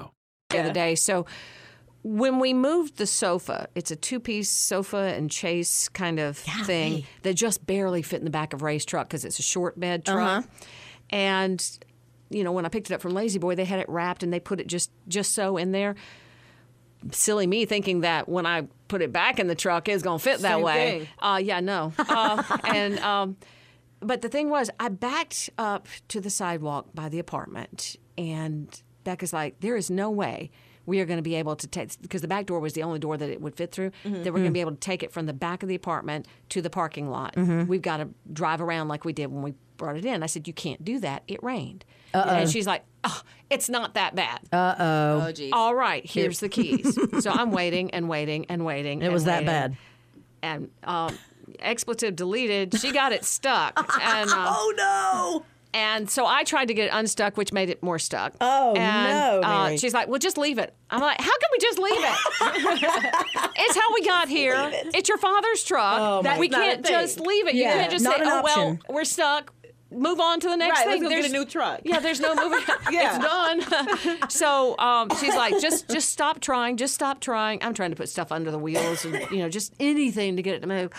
the 0.51 0.59
other 0.59 0.73
day. 0.73 0.95
So 0.95 1.25
when 2.03 2.39
we 2.39 2.53
moved 2.53 2.97
the 2.97 3.05
sofa, 3.05 3.67
it's 3.75 3.91
a 3.91 3.95
two 3.95 4.19
piece 4.19 4.49
sofa 4.49 5.13
and 5.15 5.31
chaise 5.31 5.89
kind 5.89 6.19
of 6.19 6.37
thing 6.37 7.05
that 7.23 7.35
just 7.35 7.65
barely 7.67 8.01
fit 8.01 8.19
in 8.19 8.25
the 8.25 8.31
back 8.31 8.53
of 8.53 8.61
Ray's 8.61 8.85
truck 8.85 9.07
because 9.07 9.23
it's 9.23 9.39
a 9.39 9.43
short 9.43 9.79
bed 9.79 10.05
truck. 10.05 10.45
And, 11.11 11.79
you 12.29 12.43
know, 12.43 12.51
when 12.51 12.65
I 12.65 12.69
picked 12.69 12.89
it 12.89 12.93
up 12.93 13.01
from 13.01 13.13
La-Z-Boy, 13.13 13.55
they 13.55 13.65
had 13.65 13.79
it 13.79 13.89
wrapped 13.89 14.23
and 14.23 14.31
they 14.33 14.39
put 14.39 14.59
it 14.59 14.67
just 14.67 14.91
just 15.07 15.33
so 15.33 15.57
in 15.57 15.71
there. 15.71 15.95
Silly 17.11 17.47
me 17.47 17.65
thinking 17.65 18.01
that 18.01 18.29
when 18.29 18.45
I 18.45 18.67
put 18.87 19.01
it 19.01 19.11
back 19.11 19.39
in 19.39 19.47
the 19.47 19.55
truck, 19.55 19.89
it's 19.89 20.03
going 20.03 20.19
to 20.19 20.23
fit 20.23 20.39
that 20.39 20.55
Same 20.55 20.63
way. 20.63 21.09
Uh, 21.19 21.39
yeah, 21.43 21.59
no. 21.59 21.93
Uh, 21.99 22.43
and, 22.63 22.99
um, 22.99 23.37
but 24.01 24.21
the 24.21 24.29
thing 24.29 24.49
was, 24.49 24.69
I 24.79 24.89
backed 24.89 25.49
up 25.57 25.87
to 26.09 26.21
the 26.21 26.29
sidewalk 26.29 26.87
by 26.93 27.09
the 27.09 27.19
apartment, 27.19 27.95
and 28.17 28.81
Becca's 29.03 29.33
like, 29.33 29.59
"There 29.59 29.75
is 29.75 29.89
no 29.89 30.09
way 30.09 30.51
we 30.85 30.99
are 30.99 31.05
going 31.05 31.17
to 31.17 31.23
be 31.23 31.35
able 31.35 31.55
to 31.55 31.67
take 31.67 32.01
because 32.01 32.21
the 32.21 32.27
back 32.27 32.45
door 32.47 32.59
was 32.59 32.73
the 32.73 32.83
only 32.83 32.99
door 32.99 33.17
that 33.17 33.29
it 33.29 33.41
would 33.41 33.55
fit 33.55 33.71
through. 33.71 33.91
Mm-hmm. 34.03 34.23
That 34.23 34.33
we're 34.33 34.39
going 34.39 34.45
to 34.45 34.51
be 34.51 34.61
able 34.61 34.71
to 34.71 34.79
take 34.79 35.03
it 35.03 35.11
from 35.11 35.25
the 35.25 35.33
back 35.33 35.63
of 35.63 35.69
the 35.69 35.75
apartment 35.75 36.27
to 36.49 36.61
the 36.61 36.69
parking 36.69 37.09
lot. 37.09 37.35
We've 37.37 37.81
got 37.81 37.97
to 37.97 38.09
drive 38.31 38.61
around 38.61 38.87
like 38.87 39.05
we 39.05 39.13
did 39.13 39.27
when 39.27 39.41
we 39.41 39.53
brought 39.77 39.97
it 39.97 40.05
in." 40.05 40.23
I 40.23 40.27
said, 40.27 40.47
"You 40.47 40.53
can't 40.53 40.83
do 40.83 40.99
that. 40.99 41.23
It 41.27 41.41
rained." 41.43 41.85
And 42.13 42.49
she's 42.49 42.67
like, 42.67 42.83
oh, 43.03 43.21
"It's 43.49 43.69
not 43.69 43.93
that 43.93 44.15
bad." 44.15 44.41
Uh 44.51 44.75
oh, 44.79 45.31
geez. 45.31 45.51
All 45.53 45.75
right, 45.75 46.05
here's 46.05 46.39
the 46.39 46.49
keys. 46.49 46.97
so 47.23 47.31
I'm 47.31 47.51
waiting 47.51 47.91
and 47.91 48.09
waiting 48.09 48.45
and 48.49 48.65
waiting. 48.65 49.01
It 49.01 49.05
and 49.05 49.13
was 49.13 49.25
that 49.25 49.45
bad. 49.45 49.77
And 50.43 50.71
um, 50.83 51.17
expletive 51.59 52.15
deleted. 52.15 52.77
She 52.79 52.91
got 52.91 53.11
it 53.11 53.25
stuck. 53.25 53.77
And, 54.01 54.29
uh, 54.29 54.53
Oh 54.57 54.73
no! 54.75 55.45
And 55.73 56.09
so 56.09 56.25
I 56.25 56.43
tried 56.43 56.65
to 56.69 56.73
get 56.73 56.87
it 56.87 56.91
unstuck, 56.93 57.37
which 57.37 57.51
made 57.53 57.69
it 57.69 57.81
more 57.81 57.99
stuck. 57.99 58.33
Oh, 58.41 58.73
and, 58.75 59.09
no, 59.17 59.41
Uh, 59.43 59.63
Mary. 59.65 59.77
she's 59.77 59.93
like, 59.93 60.07
"Well, 60.07 60.19
just 60.19 60.37
leave 60.37 60.57
it." 60.57 60.73
I'm 60.89 61.01
like, 61.01 61.19
"How 61.19 61.25
can 61.31 61.49
we 61.51 61.57
just 61.59 61.79
leave 61.79 62.03
it? 62.03 63.51
it's 63.55 63.75
how 63.77 63.93
we 63.93 64.05
got 64.05 64.27
here. 64.29 64.55
It's 64.93 65.09
your 65.09 65.17
father's 65.17 65.63
truck. 65.63 65.99
Oh, 65.99 66.21
my 66.23 66.37
we 66.39 66.47
That's 66.49 66.57
not 66.59 66.67
a 66.67 66.71
can't 66.73 66.85
just 66.85 67.19
leave 67.19 67.47
it. 67.47 67.55
You 67.55 67.63
can't 67.63 67.91
just 67.91 68.03
not 68.03 68.17
say, 68.17 68.21
an 68.23 68.27
"Oh 68.29 68.41
well, 68.43 68.79
we're 68.89 69.03
stuck." 69.05 69.53
Move 69.93 70.21
on 70.21 70.39
to 70.39 70.47
the 70.47 70.55
next 70.55 70.79
Right, 70.79 70.87
thing. 70.87 71.03
let's 71.03 71.15
go 71.15 71.21
get 71.21 71.29
a 71.29 71.33
new 71.33 71.43
truck. 71.43 71.81
Yeah, 71.83 71.99
there's 71.99 72.21
no 72.21 72.33
moving. 72.33 72.61
Yeah. 72.91 73.17
It's 73.17 73.25
done. 74.07 74.29
so 74.29 74.77
um, 74.79 75.09
she's 75.19 75.35
like, 75.35 75.59
just 75.59 75.89
just 75.89 76.09
stop 76.09 76.39
trying. 76.39 76.77
Just 76.77 76.93
stop 76.93 77.19
trying. 77.19 77.61
I'm 77.61 77.73
trying 77.73 77.89
to 77.89 77.97
put 77.97 78.07
stuff 78.07 78.31
under 78.31 78.51
the 78.51 78.57
wheels 78.57 79.03
and 79.03 79.15
you 79.31 79.39
know 79.39 79.49
just 79.49 79.73
anything 79.81 80.37
to 80.37 80.41
get 80.41 80.53
it 80.55 80.61
to 80.61 80.67
move. 80.67 80.91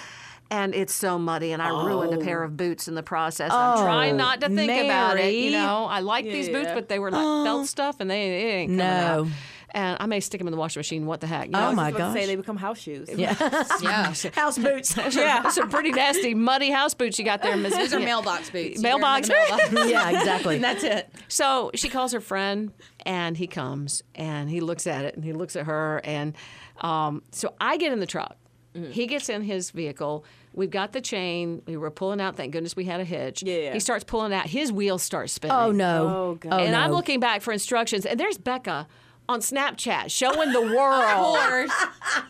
And 0.52 0.74
it's 0.74 0.94
so 0.94 1.18
muddy, 1.18 1.52
and 1.52 1.62
I 1.62 1.70
ruined 1.84 2.12
a 2.12 2.22
pair 2.22 2.42
of 2.42 2.56
boots 2.58 2.86
in 2.86 2.94
the 2.94 3.02
process. 3.02 3.50
I'm 3.50 3.78
trying 3.78 4.16
not 4.18 4.42
to 4.42 4.48
think 4.50 4.84
about 4.84 5.18
it. 5.18 5.32
You 5.32 5.56
Oh, 5.56 5.62
know, 5.62 5.84
I 5.86 6.00
like 6.00 6.26
these 6.26 6.48
boots, 6.50 6.66
Yeah. 6.68 6.74
but 6.74 6.88
they 6.90 6.98
were 6.98 7.10
like 7.10 7.46
felt 7.46 7.66
stuff, 7.68 7.96
and 8.00 8.10
they, 8.10 8.28
they 8.28 8.52
ain't 8.52 8.68
coming 8.70 8.76
No. 8.76 8.84
out. 9.22 9.28
And 9.74 9.96
I 9.98 10.04
may 10.04 10.20
stick 10.20 10.38
them 10.38 10.46
in 10.48 10.52
the 10.52 10.58
washing 10.58 10.80
machine. 10.80 11.06
What 11.06 11.22
the 11.22 11.26
heck? 11.26 11.46
You 11.46 11.52
Oh, 11.54 11.70
know, 11.70 11.72
my 11.72 11.84
I 11.84 11.86
was 11.86 11.94
about 11.96 12.08
to 12.08 12.12
gosh. 12.12 12.20
say 12.20 12.26
they 12.26 12.36
become 12.36 12.58
house 12.58 12.78
shoes. 12.78 13.08
Yeah. 13.16 13.34
Yeah. 13.82 14.12
House 14.34 14.58
boots. 14.58 14.94
yeah, 15.16 15.48
some 15.48 15.70
pretty 15.70 15.90
nasty, 15.92 16.34
muddy 16.34 16.70
house 16.70 16.92
boots 16.92 17.18
you 17.18 17.24
got 17.24 17.42
there, 17.42 17.56
Miss. 17.56 17.74
Those 17.74 17.94
are 17.94 17.98
mailbox 17.98 18.50
boots. 18.50 18.82
Mailbox. 18.82 19.30
wear 19.30 19.46
them 19.48 19.58
in 19.60 19.64
the 19.74 19.80
mailbox. 19.80 19.90
yeah, 19.90 20.18
exactly. 20.20 20.54
and 20.56 20.64
that's 20.64 20.84
it. 20.84 21.08
So 21.28 21.70
she 21.74 21.88
calls 21.88 22.12
her 22.12 22.20
friend, 22.20 22.70
and 23.06 23.34
he 23.38 23.46
comes, 23.46 24.02
and 24.14 24.50
he 24.50 24.60
looks 24.60 24.86
at 24.86 25.06
it, 25.06 25.14
and 25.14 25.24
he 25.24 25.32
looks 25.32 25.56
at 25.56 25.64
her, 25.64 26.02
and 26.04 26.34
um, 26.82 27.22
so 27.30 27.54
I 27.58 27.78
get 27.78 27.92
in 27.94 28.00
the 28.00 28.06
truck. 28.06 28.36
Mm-hmm. 28.74 28.90
He 28.92 29.06
gets 29.06 29.30
in 29.30 29.40
his 29.42 29.70
vehicle. 29.70 30.26
We've 30.54 30.70
got 30.70 30.92
the 30.92 31.00
chain. 31.00 31.62
We 31.66 31.76
were 31.76 31.90
pulling 31.90 32.20
out. 32.20 32.36
Thank 32.36 32.52
goodness 32.52 32.76
we 32.76 32.84
had 32.84 33.00
a 33.00 33.04
hitch. 33.04 33.42
Yeah. 33.42 33.72
He 33.72 33.80
starts 33.80 34.04
pulling 34.04 34.32
out. 34.32 34.46
His 34.46 34.70
wheels 34.72 35.02
start 35.02 35.30
spinning. 35.30 35.56
Oh 35.56 35.70
no. 35.72 36.08
Oh, 36.08 36.34
God. 36.40 36.60
and 36.60 36.74
I'm 36.76 36.90
looking 36.92 37.20
back 37.20 37.40
for 37.42 37.52
instructions, 37.52 38.04
and 38.06 38.18
there's 38.20 38.38
Becca 38.38 38.86
on 39.28 39.38
Snapchat 39.38 40.10
showing 40.10 40.50
the 40.52 40.60
world 40.76 41.70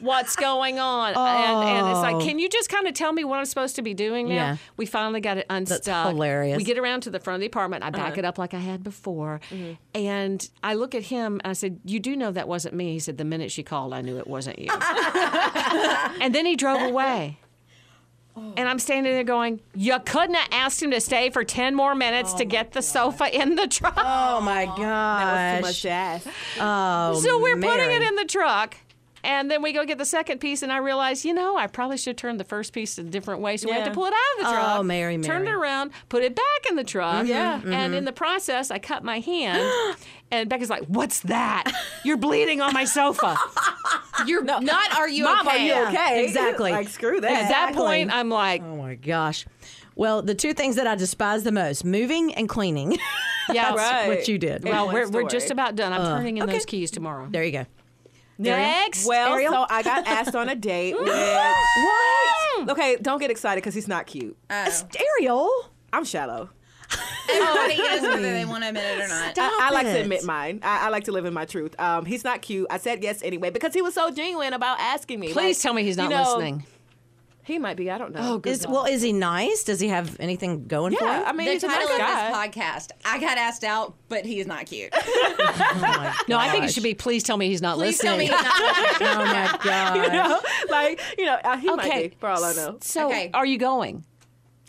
what's 0.00 0.36
going 0.36 0.78
on. 0.78 1.14
And, 1.14 1.68
and 1.68 1.88
it's 1.88 1.98
Oh. 1.98 2.02
like, 2.02 2.20
can 2.24 2.38
you 2.38 2.50
just 2.50 2.68
kind 2.68 2.86
of 2.86 2.92
tell 2.92 3.12
me 3.14 3.24
what 3.24 3.38
I'm 3.38 3.46
supposed 3.46 3.76
to 3.76 3.82
be 3.82 3.94
doing 3.94 4.28
now? 4.28 4.34
Yeah. 4.34 4.56
We 4.76 4.84
finally 4.84 5.20
got 5.22 5.38
it 5.38 5.46
unstuck. 5.48 5.82
That's 5.84 6.10
hilarious. 6.10 6.58
We 6.58 6.64
get 6.64 6.76
around 6.78 7.00
to 7.04 7.10
the 7.10 7.18
front 7.18 7.36
of 7.36 7.40
the 7.40 7.46
apartment. 7.46 7.82
I 7.82 7.88
back 7.90 8.12
Uh-huh. 8.12 8.18
it 8.18 8.24
up 8.26 8.36
like 8.36 8.52
I 8.52 8.58
had 8.58 8.84
before. 8.84 9.40
Mm-hmm. 9.50 9.72
And 9.94 10.48
I 10.62 10.74
look 10.74 10.94
at 10.94 11.04
him 11.04 11.40
and 11.42 11.50
I 11.50 11.54
said, 11.54 11.80
You 11.84 11.98
do 11.98 12.14
know 12.14 12.30
that 12.30 12.46
wasn't 12.46 12.74
me. 12.74 12.92
He 12.92 12.98
said, 12.98 13.16
The 13.16 13.24
minute 13.24 13.50
she 13.50 13.62
called, 13.62 13.94
I 13.94 14.02
knew 14.02 14.18
it 14.18 14.26
wasn't 14.26 14.58
you. 14.58 14.68
and 16.20 16.34
then 16.34 16.44
he 16.46 16.56
drove 16.56 16.82
away. 16.82 17.38
Oh. 18.36 18.54
And 18.56 18.68
I'm 18.68 18.78
standing 18.78 19.12
there 19.12 19.24
going, 19.24 19.60
You 19.74 19.98
couldn't 20.04 20.34
have 20.34 20.48
asked 20.52 20.82
him 20.82 20.90
to 20.92 21.00
stay 21.00 21.30
for 21.30 21.44
10 21.44 21.74
more 21.74 21.94
minutes 21.94 22.32
oh 22.34 22.38
to 22.38 22.44
get 22.44 22.72
the 22.72 22.82
sofa 22.82 23.34
in 23.34 23.56
the 23.56 23.66
truck. 23.66 23.94
Oh 23.96 24.40
my 24.40 24.66
god. 24.66 24.78
That 24.78 25.60
was 25.60 25.60
too 25.60 25.68
much 25.68 25.82
to 25.82 25.90
ask. 25.90 26.28
Oh, 26.60 27.20
So 27.20 27.40
we're 27.40 27.56
putting 27.56 27.90
it 27.90 28.02
in 28.02 28.16
the 28.16 28.24
truck. 28.24 28.76
And 29.24 29.50
then 29.50 29.62
we 29.62 29.72
go 29.72 29.84
get 29.84 29.98
the 29.98 30.04
second 30.04 30.38
piece, 30.38 30.62
and 30.62 30.72
I 30.72 30.78
realize, 30.78 31.24
you 31.24 31.32
know, 31.32 31.56
I 31.56 31.68
probably 31.68 31.96
should 31.96 32.18
turn 32.18 32.38
the 32.38 32.44
first 32.44 32.72
piece 32.72 32.98
a 32.98 33.04
different 33.04 33.40
way. 33.40 33.56
So 33.56 33.68
we 33.68 33.74
have 33.74 33.84
to 33.84 33.92
pull 33.92 34.06
it 34.06 34.12
out 34.12 34.38
of 34.38 34.44
the 34.44 34.50
oh, 34.50 34.52
truck. 34.52 34.78
Oh, 34.78 34.82
Mary, 34.82 35.18
Turned 35.18 35.46
it 35.46 35.54
around, 35.54 35.92
put 36.08 36.22
it 36.22 36.34
back 36.34 36.70
in 36.70 36.76
the 36.76 36.84
truck. 36.84 37.22
Mm-hmm, 37.22 37.28
yeah. 37.28 37.54
And 37.54 37.64
mm-hmm. 37.64 37.94
in 37.94 38.04
the 38.04 38.12
process, 38.12 38.70
I 38.70 38.78
cut 38.78 39.04
my 39.04 39.20
hand. 39.20 39.96
and 40.32 40.48
Becca's 40.48 40.70
like, 40.70 40.84
What's 40.86 41.20
that? 41.20 41.70
You're 42.04 42.16
bleeding 42.16 42.60
on 42.60 42.72
my 42.72 42.84
sofa. 42.84 43.36
You're 44.26 44.42
not. 44.42 44.96
Are 44.96 45.08
you 45.08 45.24
Mom, 45.24 45.46
okay? 45.46 45.56
are 45.56 45.82
you 45.82 45.88
okay? 45.88 46.24
exactly. 46.24 46.72
like 46.72 46.88
screw 46.88 47.20
that. 47.20 47.30
At 47.30 47.48
that 47.48 47.74
point, 47.74 48.12
I'm 48.12 48.28
like, 48.28 48.62
Oh 48.62 48.76
my 48.76 48.96
gosh. 48.96 49.46
Well, 49.94 50.22
the 50.22 50.34
two 50.34 50.54
things 50.54 50.76
that 50.76 50.86
I 50.86 50.94
despise 50.94 51.44
the 51.44 51.52
most: 51.52 51.84
moving 51.84 52.34
and 52.34 52.48
cleaning. 52.48 52.98
Yeah, 53.52 53.74
That's 53.74 53.76
Right. 53.76 54.06
what 54.06 54.28
you 54.28 54.38
did. 54.38 54.62
Well, 54.62 54.92
we're, 54.92 55.10
we're 55.10 55.28
just 55.28 55.50
about 55.50 55.74
done. 55.74 55.92
I'm 55.92 56.00
uh, 56.00 56.16
turning 56.16 56.36
in 56.36 56.44
okay. 56.44 56.52
those 56.52 56.64
keys 56.64 56.92
tomorrow. 56.92 57.26
there 57.28 57.42
you 57.42 57.50
go. 57.50 57.66
Next. 58.50 59.06
Well, 59.06 59.32
Ariel? 59.34 59.52
so 59.52 59.66
I 59.68 59.82
got 59.82 60.06
asked 60.06 60.34
on 60.34 60.48
a 60.48 60.54
date 60.70 60.94
with. 60.98 61.06
what? 61.08 62.68
Okay, 62.70 62.96
don't 63.00 63.18
get 63.18 63.30
excited 63.30 63.60
because 63.62 63.74
he's 63.74 63.88
not 63.88 64.06
cute. 64.06 64.36
Oh. 64.50 64.82
Ariel. 65.18 65.50
I'm 65.92 66.04
shallow. 66.04 66.50
Everybody 67.30 67.74
is 67.82 68.02
whether 68.02 68.20
they 68.22 68.44
want 68.44 68.62
to 68.64 68.68
admit 68.68 68.84
it 68.84 69.04
or 69.04 69.08
not. 69.08 69.30
Stop 69.32 69.52
I, 69.60 69.68
I 69.68 69.70
like 69.74 69.86
it. 69.86 69.94
to 69.94 70.00
admit 70.00 70.24
mine. 70.24 70.60
I, 70.62 70.86
I 70.86 70.88
like 70.90 71.04
to 71.04 71.12
live 71.12 71.24
in 71.24 71.32
my 71.34 71.44
truth. 71.44 71.78
Um, 71.80 72.04
he's 72.04 72.24
not 72.24 72.42
cute. 72.42 72.66
I 72.70 72.78
said 72.78 73.02
yes 73.02 73.22
anyway 73.22 73.50
because 73.50 73.72
he 73.74 73.82
was 73.82 73.94
so 73.94 74.10
genuine 74.10 74.52
about 74.52 74.78
asking 74.80 75.20
me. 75.20 75.32
Please 75.32 75.56
Like, 75.56 75.62
tell 75.62 75.72
me 75.74 75.84
he's 75.84 75.96
you 75.96 76.02
not 76.02 76.10
know, 76.10 76.22
listening. 76.36 76.64
He 77.44 77.58
might 77.58 77.76
be. 77.76 77.90
I 77.90 77.98
don't 77.98 78.14
know. 78.14 78.20
Oh, 78.34 78.38
good. 78.38 78.50
Is 78.50 78.66
well, 78.68 78.84
is 78.84 79.02
he 79.02 79.12
nice? 79.12 79.64
Does 79.64 79.80
he 79.80 79.88
have 79.88 80.16
anything 80.20 80.66
going 80.68 80.94
for 80.94 81.04
Yeah, 81.04 81.22
him? 81.22 81.26
I 81.26 81.32
mean, 81.32 81.46
The 81.48 81.52
he's 81.54 81.64
a 81.64 81.66
title 81.66 81.88
nice 81.88 81.94
of 81.94 81.98
guy. 81.98 82.28
this 82.46 82.56
podcast, 82.56 82.90
I 83.04 83.18
got 83.18 83.36
asked 83.36 83.64
out, 83.64 83.94
but 84.08 84.24
he's 84.24 84.46
not 84.46 84.66
cute. 84.66 84.92
No, 86.28 86.38
I 86.38 86.48
think 86.50 86.64
it 86.64 86.72
should 86.72 86.82
be, 86.84 86.94
Please 86.94 87.22
tell 87.24 87.36
me 87.36 87.48
he's 87.48 87.60
not 87.62 87.76
Please 87.76 87.98
tell 87.98 88.16
me 88.16 88.28
listening. 88.28 88.38
he's 88.38 89.00
not 89.00 89.18
oh 89.20 89.24
my 89.24 89.58
god. 89.64 89.96
you 90.04 90.12
know, 90.12 90.40
like 90.70 91.00
you 91.18 91.24
know, 91.26 91.34
uh, 91.44 91.56
he 91.56 91.68
might 91.74 92.10
be 92.10 92.16
for 92.20 92.28
all 92.28 92.44
I 92.44 92.52
know. 92.52 92.78
So, 92.80 93.08
Okay. 93.08 93.30
are 93.34 93.44
you 93.46 93.58
going? 93.58 94.04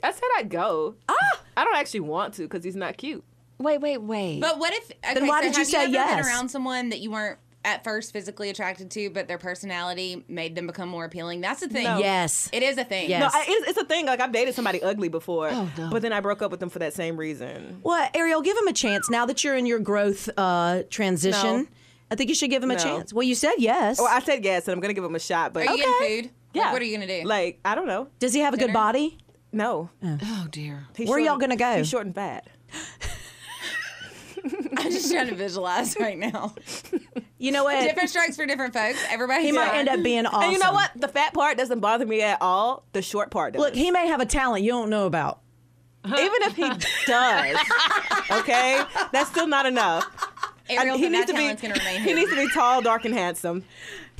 I 0.01 0.12
said 0.12 0.23
I'd 0.38 0.49
go. 0.49 0.95
Ah, 1.07 1.15
I 1.55 1.63
don't 1.63 1.75
actually 1.75 2.01
want 2.01 2.33
to 2.36 2.41
because 2.43 2.63
he's 2.63 2.75
not 2.75 2.97
cute. 2.97 3.23
Wait, 3.59 3.79
wait, 3.79 3.99
wait. 3.99 4.41
But 4.41 4.57
what 4.59 4.73
if? 4.73 4.91
Okay, 5.12 5.27
why 5.27 5.41
so 5.41 5.47
did 5.47 5.53
you 5.55 5.59
have 5.59 5.67
say 5.67 5.83
ever 5.83 5.91
yes? 5.93 6.25
Been 6.25 6.25
around 6.33 6.49
someone 6.49 6.89
that 6.89 6.99
you 6.99 7.12
weren't 7.12 7.38
at 7.65 7.84
first 7.84 8.12
physically 8.13 8.49
attracted 8.49 8.91
to, 8.91 9.10
but 9.10 9.28
their 9.28 9.38
personality 9.38 10.23
made 10.28 10.56
them 10.56 10.67
become 10.67 10.89
more 10.89 11.06
appealing. 11.06 11.41
That's 11.41 11.62
the 11.62 11.67
thing. 11.69 11.86
No. 11.86 11.97
Yes. 11.99 12.49
it 12.52 12.63
is 12.63 12.78
a 12.78 12.84
thing. 12.84 13.10
Yes. 13.10 13.21
No, 13.21 13.28
I, 13.39 13.45
it's, 13.47 13.69
it's 13.69 13.78
a 13.80 13.86
thing. 13.86 14.06
Like 14.06 14.19
I've 14.19 14.32
dated 14.32 14.54
somebody 14.56 14.82
ugly 14.82 15.08
before, 15.10 15.49
Oh, 15.49 15.69
no. 15.78 15.89
but 15.89 16.02
then 16.02 16.12
I 16.13 16.19
broke 16.19 16.41
up 16.41 16.52
with 16.52 16.60
them 16.60 16.69
for 16.69 16.80
that 16.80 16.93
same 16.93 17.15
reason. 17.17 17.80
Well, 17.84 18.10
Ariel, 18.13 18.41
give 18.41 18.58
him 18.58 18.67
a 18.67 18.73
chance 18.73 19.10
now 19.10 19.26
that 19.26 19.43
you're 19.43 19.56
in 19.56 19.65
your 19.65 19.80
growth 19.80 20.30
uh, 20.38 20.84
transition. 20.89 21.58
No. 21.58 21.67
I 22.12 22.15
think 22.15 22.30
you 22.30 22.36
should 22.36 22.49
give 22.52 22.62
him 22.62 22.69
a 22.71 22.76
chance. 22.78 23.12
Well, 23.13 23.23
you 23.23 23.34
said 23.34 23.54
yes. 23.58 23.97
Well, 23.97 24.08
I 24.08 24.19
said 24.19 24.43
yes, 24.45 24.67
and 24.67 24.73
I'm 24.73 24.80
gonna 24.82 24.93
give 24.93 25.04
him 25.04 25.15
a 25.15 25.19
shot. 25.19 25.52
But 25.54 25.67
Are 25.67 25.76
you 25.76 25.84
getting 25.84 26.23
food? 26.23 26.32
yeah, 26.54 26.63
Like, 26.65 26.73
what 26.73 26.82
are 26.82 26.86
you 26.86 26.95
gonna 26.97 27.08
do? 27.21 27.23
Like 27.28 27.60
I 27.65 27.73
don't 27.76 27.88
know. 27.88 28.08
Does 28.19 28.34
he 28.34 28.41
have 28.41 28.54
a 28.54 28.58
good 28.58 28.73
body? 28.73 29.17
No, 29.52 29.89
oh 30.04 30.47
dear. 30.52 30.86
He's 30.95 31.08
Where 31.08 31.19
short 31.19 31.26
y'all 31.28 31.38
gonna 31.38 31.56
go? 31.56 31.78
He's 31.78 31.89
short 31.89 32.06
and 32.06 32.13
fat. 32.13 32.47
I'm 34.78 34.91
just 34.91 35.12
trying 35.12 35.28
to 35.30 35.36
visualize 35.36 35.95
right 35.99 36.17
now. 36.17 36.54
You 37.43 37.51
know 37.51 37.65
what? 37.65 37.84
different 37.84 38.10
strokes 38.10 38.38
for 38.38 38.45
different 38.45 38.73
folks. 38.73 39.03
Everybody. 39.10 39.43
he 39.43 39.51
might 39.51 39.73
end 39.73 39.89
up 39.89 40.01
being 40.01 40.25
awesome. 40.25 40.43
And 40.43 40.53
you 40.53 40.60
know 40.60 40.71
what? 40.71 40.91
The 40.95 41.10
fat 41.10 41.34
part 41.34 41.58
doesn't 41.58 41.82
bother 41.82 42.06
me 42.06 42.21
at 42.21 42.38
all. 42.41 42.86
The 42.93 43.01
short 43.01 43.32
part 43.32 43.51
does. 43.53 43.60
Look, 43.62 43.75
he 43.75 43.91
may 43.91 44.08
have 44.08 44.21
a 44.21 44.25
talent 44.25 44.63
you 44.63 44.71
don't 44.71 44.89
know 44.89 45.06
about. 45.08 45.41
even 46.06 46.17
if 46.21 46.56
he 46.56 46.69
does, 47.06 47.58
okay, 48.32 48.82
that's 49.12 49.29
still 49.29 49.47
not 49.47 49.65
enough. 49.65 50.22
Ariel, 50.69 50.97
he 50.97 51.10
needs 51.10 51.26
to 51.26 51.34
be. 51.34 51.54
gonna 51.54 51.73
remain 51.73 52.02
He 52.02 52.13
needs 52.13 52.30
to 52.30 52.36
be 52.38 52.47
tall, 52.54 52.82
dark, 52.82 53.04
and 53.06 53.13
handsome. 53.13 53.63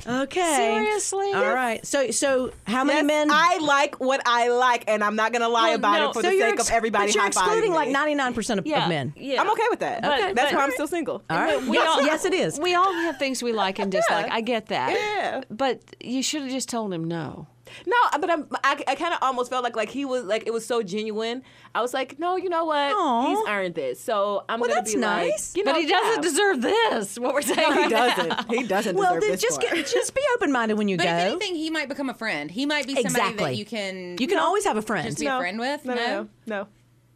Okay. 0.06 0.54
Seriously? 0.56 1.32
All 1.32 1.54
right. 1.54 1.84
So 1.86 2.10
so 2.10 2.52
how 2.66 2.84
many 2.84 2.98
Yes, 2.98 3.06
men? 3.06 3.28
I 3.30 3.58
like 3.62 3.98
what 4.00 4.20
I 4.26 4.48
like, 4.48 4.84
and 4.88 5.02
I'm 5.02 5.16
not 5.16 5.32
gonna 5.32 5.48
lie 5.48 5.68
Well, 5.68 5.74
about 5.76 5.98
no, 6.00 6.10
it 6.10 6.14
for 6.14 6.22
so 6.22 6.28
the 6.28 6.34
you're 6.36 6.48
sake 6.50 6.58
ex- 6.60 6.68
of 6.68 6.74
everybody 6.74 7.06
but 7.06 7.14
you're 7.14 7.22
high-fiving 7.24 7.28
excluding 7.46 7.70
me. 7.70 7.76
like 7.76 7.88
99 7.90 8.34
percent 8.34 8.60
of, 8.60 8.66
Yeah, 8.66 8.82
of 8.82 8.88
men. 8.88 9.14
yeah. 9.16 9.40
I'm 9.40 9.50
okay 9.50 9.62
with 9.70 9.78
that. 9.80 10.04
Okay, 10.04 10.32
That's 10.34 10.50
but- 10.52 10.58
why 10.58 10.64
I'm 10.64 10.72
still 10.72 10.88
single. 10.88 11.22
All 11.30 11.38
right. 11.38 11.62
We 11.62 11.76
yes, 11.78 11.88
all- 11.88 12.02
yes, 12.02 12.24
it 12.24 12.34
is. 12.34 12.58
We 12.60 12.74
all 12.74 12.92
have 12.92 13.18
things 13.18 13.42
we 13.42 13.52
like 13.52 13.78
and 13.78 13.90
dislike. 13.90 14.26
Yeah. 14.26 14.34
I 14.34 14.40
get 14.42 14.66
that. 14.66 14.90
Yeah. 14.92 15.42
But 15.50 15.80
you 16.00 16.22
should 16.22 16.42
have 16.42 16.50
just 16.50 16.68
told 16.68 16.92
him 16.92 17.04
no. 17.04 17.46
No, 17.86 17.96
but 18.20 18.30
I'm, 18.30 18.46
I, 18.62 18.82
I 18.88 18.94
kind 18.94 19.12
of 19.14 19.18
almost 19.22 19.50
felt 19.50 19.64
like 19.64 19.76
like 19.76 19.90
he 19.90 20.04
was 20.04 20.24
like 20.24 20.44
it 20.46 20.52
was 20.52 20.64
so 20.66 20.82
genuine. 20.82 21.42
I 21.74 21.82
was 21.82 21.92
like, 21.94 22.18
no, 22.18 22.36
you 22.36 22.48
know 22.48 22.64
what? 22.64 22.92
Aw. 22.94 23.26
He's 23.26 23.48
earned 23.48 23.74
this, 23.74 24.00
so 24.00 24.44
I'm 24.48 24.60
Well, 24.60 24.68
gonna 24.68 24.80
that's 24.80 24.94
be 24.94 25.00
nice. 25.00 25.54
like, 25.54 25.56
you 25.58 25.64
know, 25.64 25.72
but 25.72 25.80
he 25.80 25.86
doesn't 25.88 26.22
yeah. 26.24 26.28
deserve 26.30 26.62
this. 26.62 27.18
What 27.18 27.34
we're 27.34 27.42
saying. 27.42 27.74
No, 27.74 27.82
he 27.82 27.88
doesn't. 27.88 28.28
now. 28.28 28.44
He 28.48 28.62
doesn't 28.66 28.96
well, 28.96 29.08
deserve 29.14 29.20
then 29.22 29.30
this 29.32 29.42
just 29.42 29.60
part. 29.60 29.74
get, 29.74 29.86
just 29.86 30.14
be 30.14 30.20
open 30.34 30.52
minded 30.52 30.74
when 30.78 30.88
you 30.88 30.96
But 30.96 31.04
go. 31.04 31.10
if 31.10 31.16
anything, 31.30 31.54
he 31.56 31.70
might 31.70 31.88
become 31.88 32.08
a 32.10 32.14
friend. 32.14 32.50
He 32.50 32.66
might 32.66 32.86
be 32.86 32.94
somebody 32.94 33.08
Exactly. 33.14 33.44
that 33.44 33.56
you 33.56 33.64
can 33.64 34.16
you 34.18 34.26
can 34.26 34.38
always 34.38 34.64
have 34.64 34.76
a 34.76 34.82
friend. 34.82 35.06
just 35.06 35.18
be 35.18 35.26
no, 35.26 35.36
a 35.36 35.40
friend 35.40 35.58
with. 35.58 35.84
No, 35.84 35.94
no, 35.94 36.06
no. 36.06 36.28
no. 36.46 36.66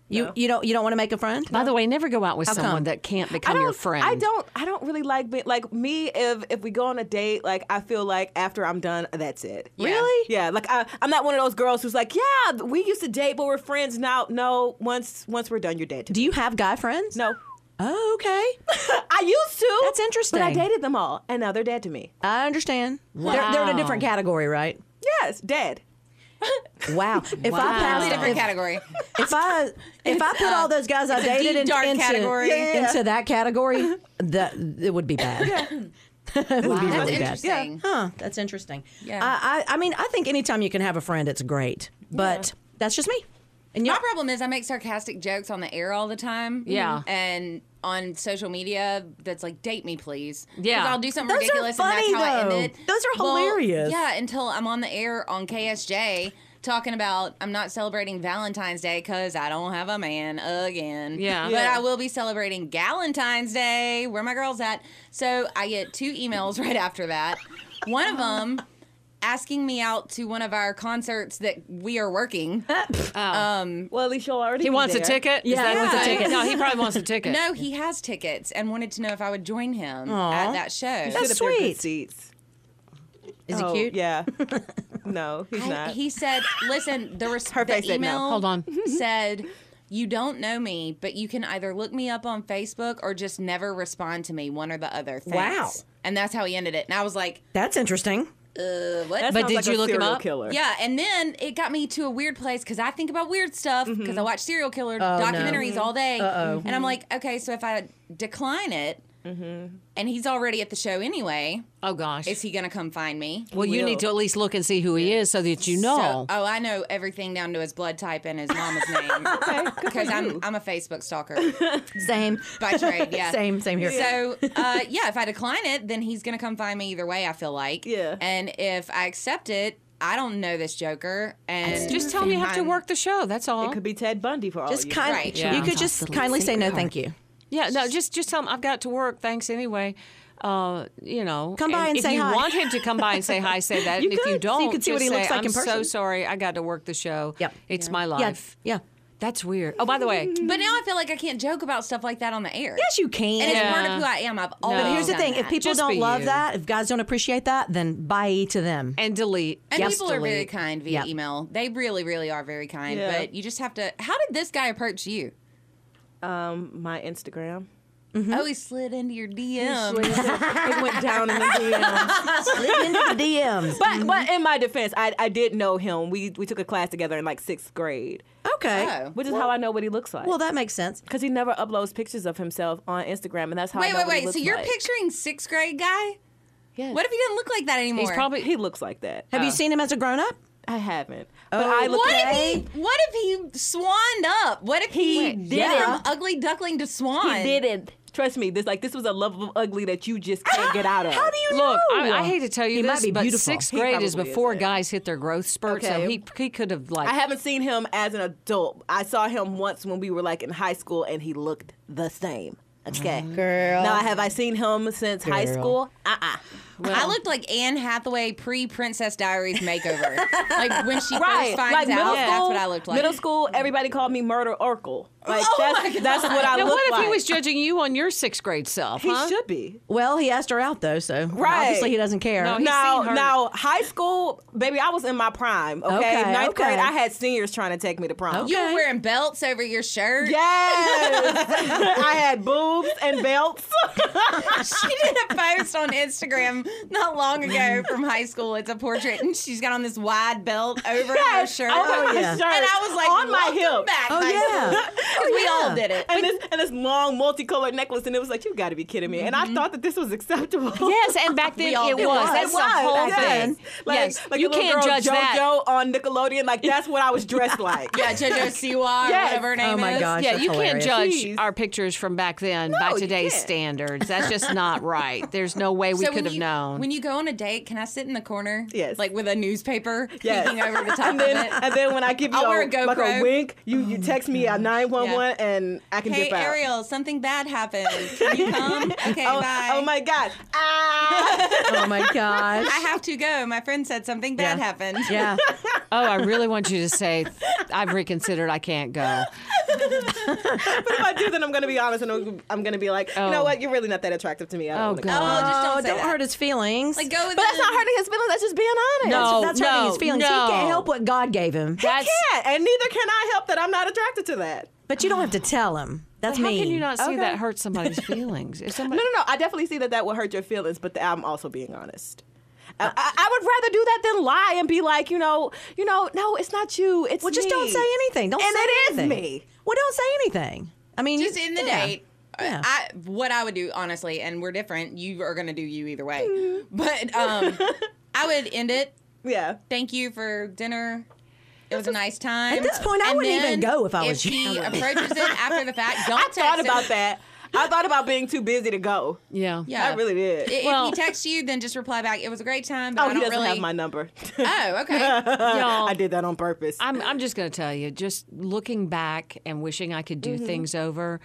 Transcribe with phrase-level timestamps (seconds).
[0.09, 0.33] You no.
[0.35, 1.51] you don't you don't want to make a friend.
[1.51, 2.85] By the way, never go out with How someone come?
[2.85, 4.05] that can't become your friend.
[4.05, 4.47] I don't.
[4.57, 6.11] I don't really like being like me.
[6.15, 9.45] If if we go on a date, like I feel like after I'm done, that's
[9.45, 9.71] it.
[9.77, 9.89] Yeah.
[9.89, 10.27] Really?
[10.29, 10.51] Yeah.
[10.51, 13.37] Like I, I'm not one of those girls who's like, yeah, we used to date,
[13.37, 14.27] but we're friends now.
[14.31, 16.07] No, once once we're done, you're dead.
[16.07, 17.17] To Do you have guy friends?
[17.17, 17.35] No.
[17.81, 18.77] Oh, okay.
[19.11, 19.81] I used to.
[19.85, 20.41] That's interesting.
[20.41, 22.13] But I dated them all, and now they're dead to me.
[22.23, 22.99] I understand.
[23.15, 24.81] They're, they're in a different category, right?
[25.23, 25.81] Yes, dead.
[26.91, 27.23] Wow.
[27.43, 27.59] If Wow.
[27.59, 28.79] I Totally passed, different if, category.
[29.19, 29.69] if I
[30.05, 32.49] if I put uh, all those guys I dated deep, in- into category.
[32.49, 32.87] Yeah.
[32.89, 35.47] into that category, that it would be bad.
[35.47, 35.67] Yeah.
[36.37, 37.21] it would be That's really bad.
[37.21, 37.81] interesting.
[37.85, 38.11] Huh?
[38.19, 38.85] That's interesting.
[39.03, 39.21] Yeah.
[39.23, 41.91] I, I I mean I think anytime you can have a friend, it's great.
[42.11, 43.25] But that's just me.
[43.79, 46.65] And you My problem is I make sarcastic jokes on the air all the time.
[46.67, 47.03] Yeah.
[47.07, 50.49] And on social media, that's like, date me, please.
[50.57, 50.81] Yeah.
[50.81, 52.87] Because I'll do something Those are ridiculous funny, and that's how I end it.
[52.89, 53.93] Those are Well, hilarious.
[53.93, 58.99] Yeah, until I'm on the air on KSJ talking about I'm not celebrating Valentine's Day
[58.99, 61.21] because I don't have a man again.
[61.21, 61.45] Yeah.
[61.45, 61.75] But Yeah.
[61.77, 64.09] I will be celebrating Galentine's Day.
[64.09, 64.83] Where my girls at?
[65.13, 67.39] So I get two emails right after that.
[67.87, 68.61] One of them
[69.23, 72.65] asking me out to one of our concerts that we are working.
[73.15, 74.63] Um, Well, at least you'll already.
[74.65, 75.45] He be wants a ticket.
[75.45, 76.31] Is Yeah, he what wants a ticket.
[76.31, 77.33] No, he probably wants a ticket.
[77.33, 80.33] No, he has tickets and wanted to know if I would join him Aw.
[80.33, 81.05] at that show.
[81.05, 81.81] Sit That's up good sweet.
[81.81, 82.31] Seats.
[83.49, 83.95] is Oh, he cute?
[83.95, 84.25] Yeah.
[85.05, 85.91] no, he's I- not.
[85.93, 88.09] he said, "Listen, the, res- Her the face said no.
[88.09, 88.65] email Hold on.
[88.87, 89.45] said."
[89.91, 93.41] You don't know me, but you can either look me up on Facebook or just
[93.41, 95.19] never respond to me, one or the other.
[95.19, 95.35] Thanks.
[95.35, 95.71] Wow.
[96.05, 96.85] And that's how he ended it.
[96.91, 98.29] And I was like, That's interesting.
[98.59, 99.21] Uh, what?
[99.21, 100.21] That But did like you a look him serial up?
[100.21, 100.53] Killer.
[100.53, 103.55] Yeah, and then it got me to a weird place because I think about weird
[103.55, 105.25] stuff because I watch serial killer Oh, no.
[105.25, 106.19] documentaries all day.
[106.21, 106.63] Uh-oh.
[106.65, 109.01] And I'm like, okay, so if I decline it
[109.97, 112.27] and he's already at the show anyway, Oh gosh.
[112.27, 113.47] is he going to come find me?
[113.53, 115.81] well, you need to at least look and see who he is so that you
[115.81, 115.99] know.
[115.99, 119.27] So, oh, I know everything down to his blood type and his mama's name.
[119.27, 121.37] okay, because I'm I'm a Facebook stalker
[121.99, 122.39] Same.
[122.61, 123.09] by trade.
[123.13, 123.61] Yeah, Same.
[123.61, 123.93] Same here.
[123.93, 127.27] So, uh, yeah, if I decline it, then he's gonna come find me either way.
[127.27, 127.85] I feel like.
[127.87, 128.17] Yeah.
[128.21, 132.39] And if I accept it, I don't know this Joker, and just tell me you
[132.39, 133.27] have to work the show.
[133.27, 133.69] That's all.
[133.71, 135.13] It could be Ted Bundy for all just you kind.
[135.13, 135.37] Right.
[135.55, 137.13] You could just kindly say no, thank you.
[137.51, 139.21] Yeah, no, just just tell him I've got to work.
[139.21, 139.95] Thanks anyway.
[140.41, 142.33] Uh, you know, Come by and if say you hi.
[142.33, 144.03] want him to come by and say hi, say that.
[144.03, 145.35] You and if you could, so don't, you can see what just he looks say,
[145.35, 146.27] like I'm in so sorry.
[146.27, 147.35] I got to work the show.
[147.39, 147.55] Yep.
[147.69, 148.57] it's my life.
[148.63, 148.79] Yeah.
[149.21, 149.75] That's weird.
[149.81, 152.21] Oh, by the way, But now I feel like I can't joke about stuff like
[152.21, 152.77] that on the air.
[152.79, 153.43] Yes, you can.
[153.43, 154.39] And it's part of who I am.
[154.39, 154.81] I've always.
[154.81, 156.27] But here's the done thing: if people Just don't love you.
[156.27, 158.95] that, if guys don't appreciate that, then bye to them.
[158.97, 159.61] and delete.
[159.73, 161.07] And Yes, people are very kind via Yep.
[161.09, 161.49] email.
[161.51, 162.97] They really, really are very kind.
[163.01, 163.19] Yeah.
[163.19, 163.93] But you just have to.
[163.99, 165.33] How did this guy approach you?
[166.23, 167.67] Um, my Instagram.
[168.15, 169.95] Oh, he slid into your DM.
[170.01, 172.43] it went down in the DMs.
[172.45, 173.79] Slip into the DMs.
[173.79, 176.11] But but in my defense, I I did know him.
[176.11, 178.23] We we took a class together in like sixth grade,
[178.55, 178.87] Okay.
[179.05, 179.11] Oh.
[179.11, 180.27] which is how I know what he looks like.
[180.27, 181.01] Well, that makes sense.
[181.03, 183.81] because he never uploads pictures of himself on Instagram, and that's how.
[183.81, 184.33] I Wait, know wait, what he wait.
[184.33, 184.67] So you're like.
[184.67, 186.19] picturing sixth grade guy?
[186.77, 186.95] Yes.
[186.95, 188.03] What if he didn't look like that anymore?
[188.07, 189.27] He's probably he looks like that?
[189.33, 190.35] Have you seen him as a grown up?
[190.69, 191.99] I haven't, but Oh, I look.
[192.05, 192.81] What at, if he?
[192.81, 193.15] What if
[193.53, 194.63] he swanned up?
[194.63, 195.83] What if he, did did it.
[195.83, 197.37] from ugly duckling to swan?
[197.37, 197.91] He didn't.
[198.13, 200.85] Trust me, this like this was a love of ugly that you just can't get
[200.87, 201.13] out of.
[201.15, 201.97] How do you Look, know?
[201.97, 203.39] I, I hate to tell you He this, might be but beautiful.
[203.41, 206.71] sixth grade is probably is, before guys hit their growth spurt, so he he could
[206.71, 207.09] have like.
[207.09, 208.83] I haven't seen him as an adult.
[208.89, 212.09] I saw him once when we were like in high school, and he looked the
[212.11, 212.57] same.
[212.89, 213.83] Okay, Girl.
[213.83, 215.91] Now have I seen him since high school?
[216.07, 216.37] Uh uh
[216.85, 220.17] I looked like Anne Hathaway pre Princess Diaries makeover.
[220.51, 222.27] like when she Right, first finds like middle out, school.
[222.29, 222.95] that's what I looked like.
[222.97, 225.09] Middle school, everybody called me Murder Oracle.
[225.29, 226.33] Like Oh that's my that's God.
[226.35, 227.05] what I now, look what if like.
[227.05, 229.03] he was judging you on your sixth grade self?
[229.03, 229.29] He huh?
[229.29, 229.81] should be.
[229.89, 231.63] Well, he asked her out though, so Right.
[231.67, 232.45] obviously he doesn't care.
[232.45, 233.15] No, He's now, seen her.
[233.15, 235.83] now, high school, baby, I was in my prime.
[235.85, 236.65] Okay, Okay, ninth okay.
[236.65, 238.49] grade, I had seniors trying to take me to prom.
[238.49, 240.29] you were wearing belts over your shirt.
[240.31, 240.39] Yes,
[241.99, 243.67] I had boobs and belts.
[244.65, 248.55] she did a post on Instagram not long ago from high school.
[248.55, 251.71] It's a portrait, and she's got on this wide belt over her shirt.
[251.71, 252.33] over my yeah.
[252.37, 253.87] shirt, And I was like, on my "Welcome hip.
[253.87, 255.18] back, Oh high yeah.
[255.19, 256.07] School." because we all did it.
[256.09, 258.85] And this and this long multicolored necklace, and it was like, you got to be
[258.85, 259.21] kidding me.
[259.21, 259.55] And I mm-hmm.
[259.55, 260.73] thought that this was acceptable.
[260.89, 262.07] Yes, and back then it did.
[262.07, 262.29] was.
[262.29, 263.45] It That's was, the whole yes.
[263.45, 263.57] thing.
[263.85, 265.37] Like, yes, like you can't girl judge that.
[265.39, 266.45] JoJo on Nickelodeon.
[266.45, 267.97] Like that's what I was dressed like.
[267.97, 269.27] yeah, JoJo Siwa, Yes.
[269.33, 269.75] whatever her oh name is.
[269.75, 270.01] Oh my is.
[270.01, 270.23] gosh.
[270.25, 270.85] Yeah, that's you hilarious.
[270.87, 271.39] can't judge Jeez.
[271.39, 274.09] our pictures from back then by today's standards.
[274.09, 275.31] That's just not right.
[275.31, 276.81] There's no way we So could have known.
[276.81, 278.67] When you go on a date, can I sit in the corner?
[278.73, 278.99] Yes.
[278.99, 280.49] Like with a newspaper Yes.
[280.49, 281.53] peeking over the top and then, of it.
[281.63, 283.23] and then when I give you a like a GoPro.
[283.23, 284.61] wink, you, you oh text me at
[285.17, 286.41] 911 and I can Hey dip out.
[286.43, 287.89] Ariel, something bad happened.
[288.19, 288.93] Can you come?
[289.09, 289.71] Okay, Oh, bye.
[289.75, 290.33] oh my God.
[290.55, 291.49] Ah.
[291.73, 292.67] Oh my gosh.
[292.67, 293.47] I have to go.
[293.47, 294.65] My friend said something bad Yeah.
[294.65, 294.99] happened.
[295.11, 295.37] Yeah.
[295.93, 297.25] oh, I really want you to say,
[297.73, 298.51] I've reconsidered.
[298.51, 299.23] I can't go.
[299.69, 299.79] but
[300.37, 302.91] if I do, then I'm going to be honest and I'm- I'm going to be
[302.91, 303.45] like, you know Oh.
[303.45, 303.61] what?
[303.61, 304.71] You're really not that attractive to me.
[304.71, 305.09] I don't Oh, wanna go.
[305.09, 305.23] God.
[305.45, 306.97] Oh, just don't Oh, don't hurt his feelings.
[306.97, 308.29] Like go with But that's the- not hurting his feelings.
[308.29, 308.69] That's just being
[309.03, 309.11] honest.
[309.11, 309.41] No.
[309.43, 310.25] that's hurting his feelings.
[310.25, 311.77] He can't help what God gave him.
[311.77, 314.69] That's can't, and neither can I help that I'm not attracted to that.
[314.89, 316.07] But you don't have to tell him.
[316.21, 316.57] That's how me.
[316.59, 317.17] How can you not see Okay.
[317.17, 318.61] that hurt somebody's feelings?
[318.61, 319.25] If No, somebody, no, no.
[319.27, 322.25] I definitely see that that will hurt your feelings, but I'm also being honest.
[322.81, 325.85] I, I, I would rather do that than lie and be like, you know, you
[325.85, 327.07] know, no, it's not you.
[327.11, 327.51] It's Well, just me.
[327.51, 328.31] don't say anything.
[328.31, 329.09] Don't and say it is anything.
[329.23, 329.45] me.
[329.65, 330.71] Well, don't say anything.
[330.97, 331.87] I mean, just you- in the yeah.
[331.87, 332.07] date.
[332.41, 332.63] Yeah.
[332.65, 334.97] I what I would do honestly, and we're different.
[334.97, 336.67] You are gonna do you either way, Mm.
[336.71, 337.59] but um,
[338.15, 338.95] I would end it.
[339.25, 339.57] Yeah.
[339.69, 341.05] Thank you for dinner.
[341.71, 342.55] It was a nice time.
[342.57, 344.51] At this point, I And wouldn't even go if I was if you.
[344.53, 346.67] he approaches it after the fact, don't I text thought him.
[346.67, 347.21] about that.
[347.55, 349.19] I thought about being too busy to go.
[349.31, 349.65] yeah.
[349.67, 350.51] Yeah, I really did.
[350.51, 352.21] I- If Well- he texts you, then just reply back.
[352.23, 353.49] It was a great time, but oh, I he don't doesn't really.
[353.49, 354.11] have my number.
[354.39, 354.99] Oh, okay.
[354.99, 356.77] Y'all, I did that on purpose.
[356.79, 360.35] I'm, I'm just going to tell you, just looking back and wishing I could do
[360.35, 360.45] Mm-hmm.
[360.47, 361.21] things over,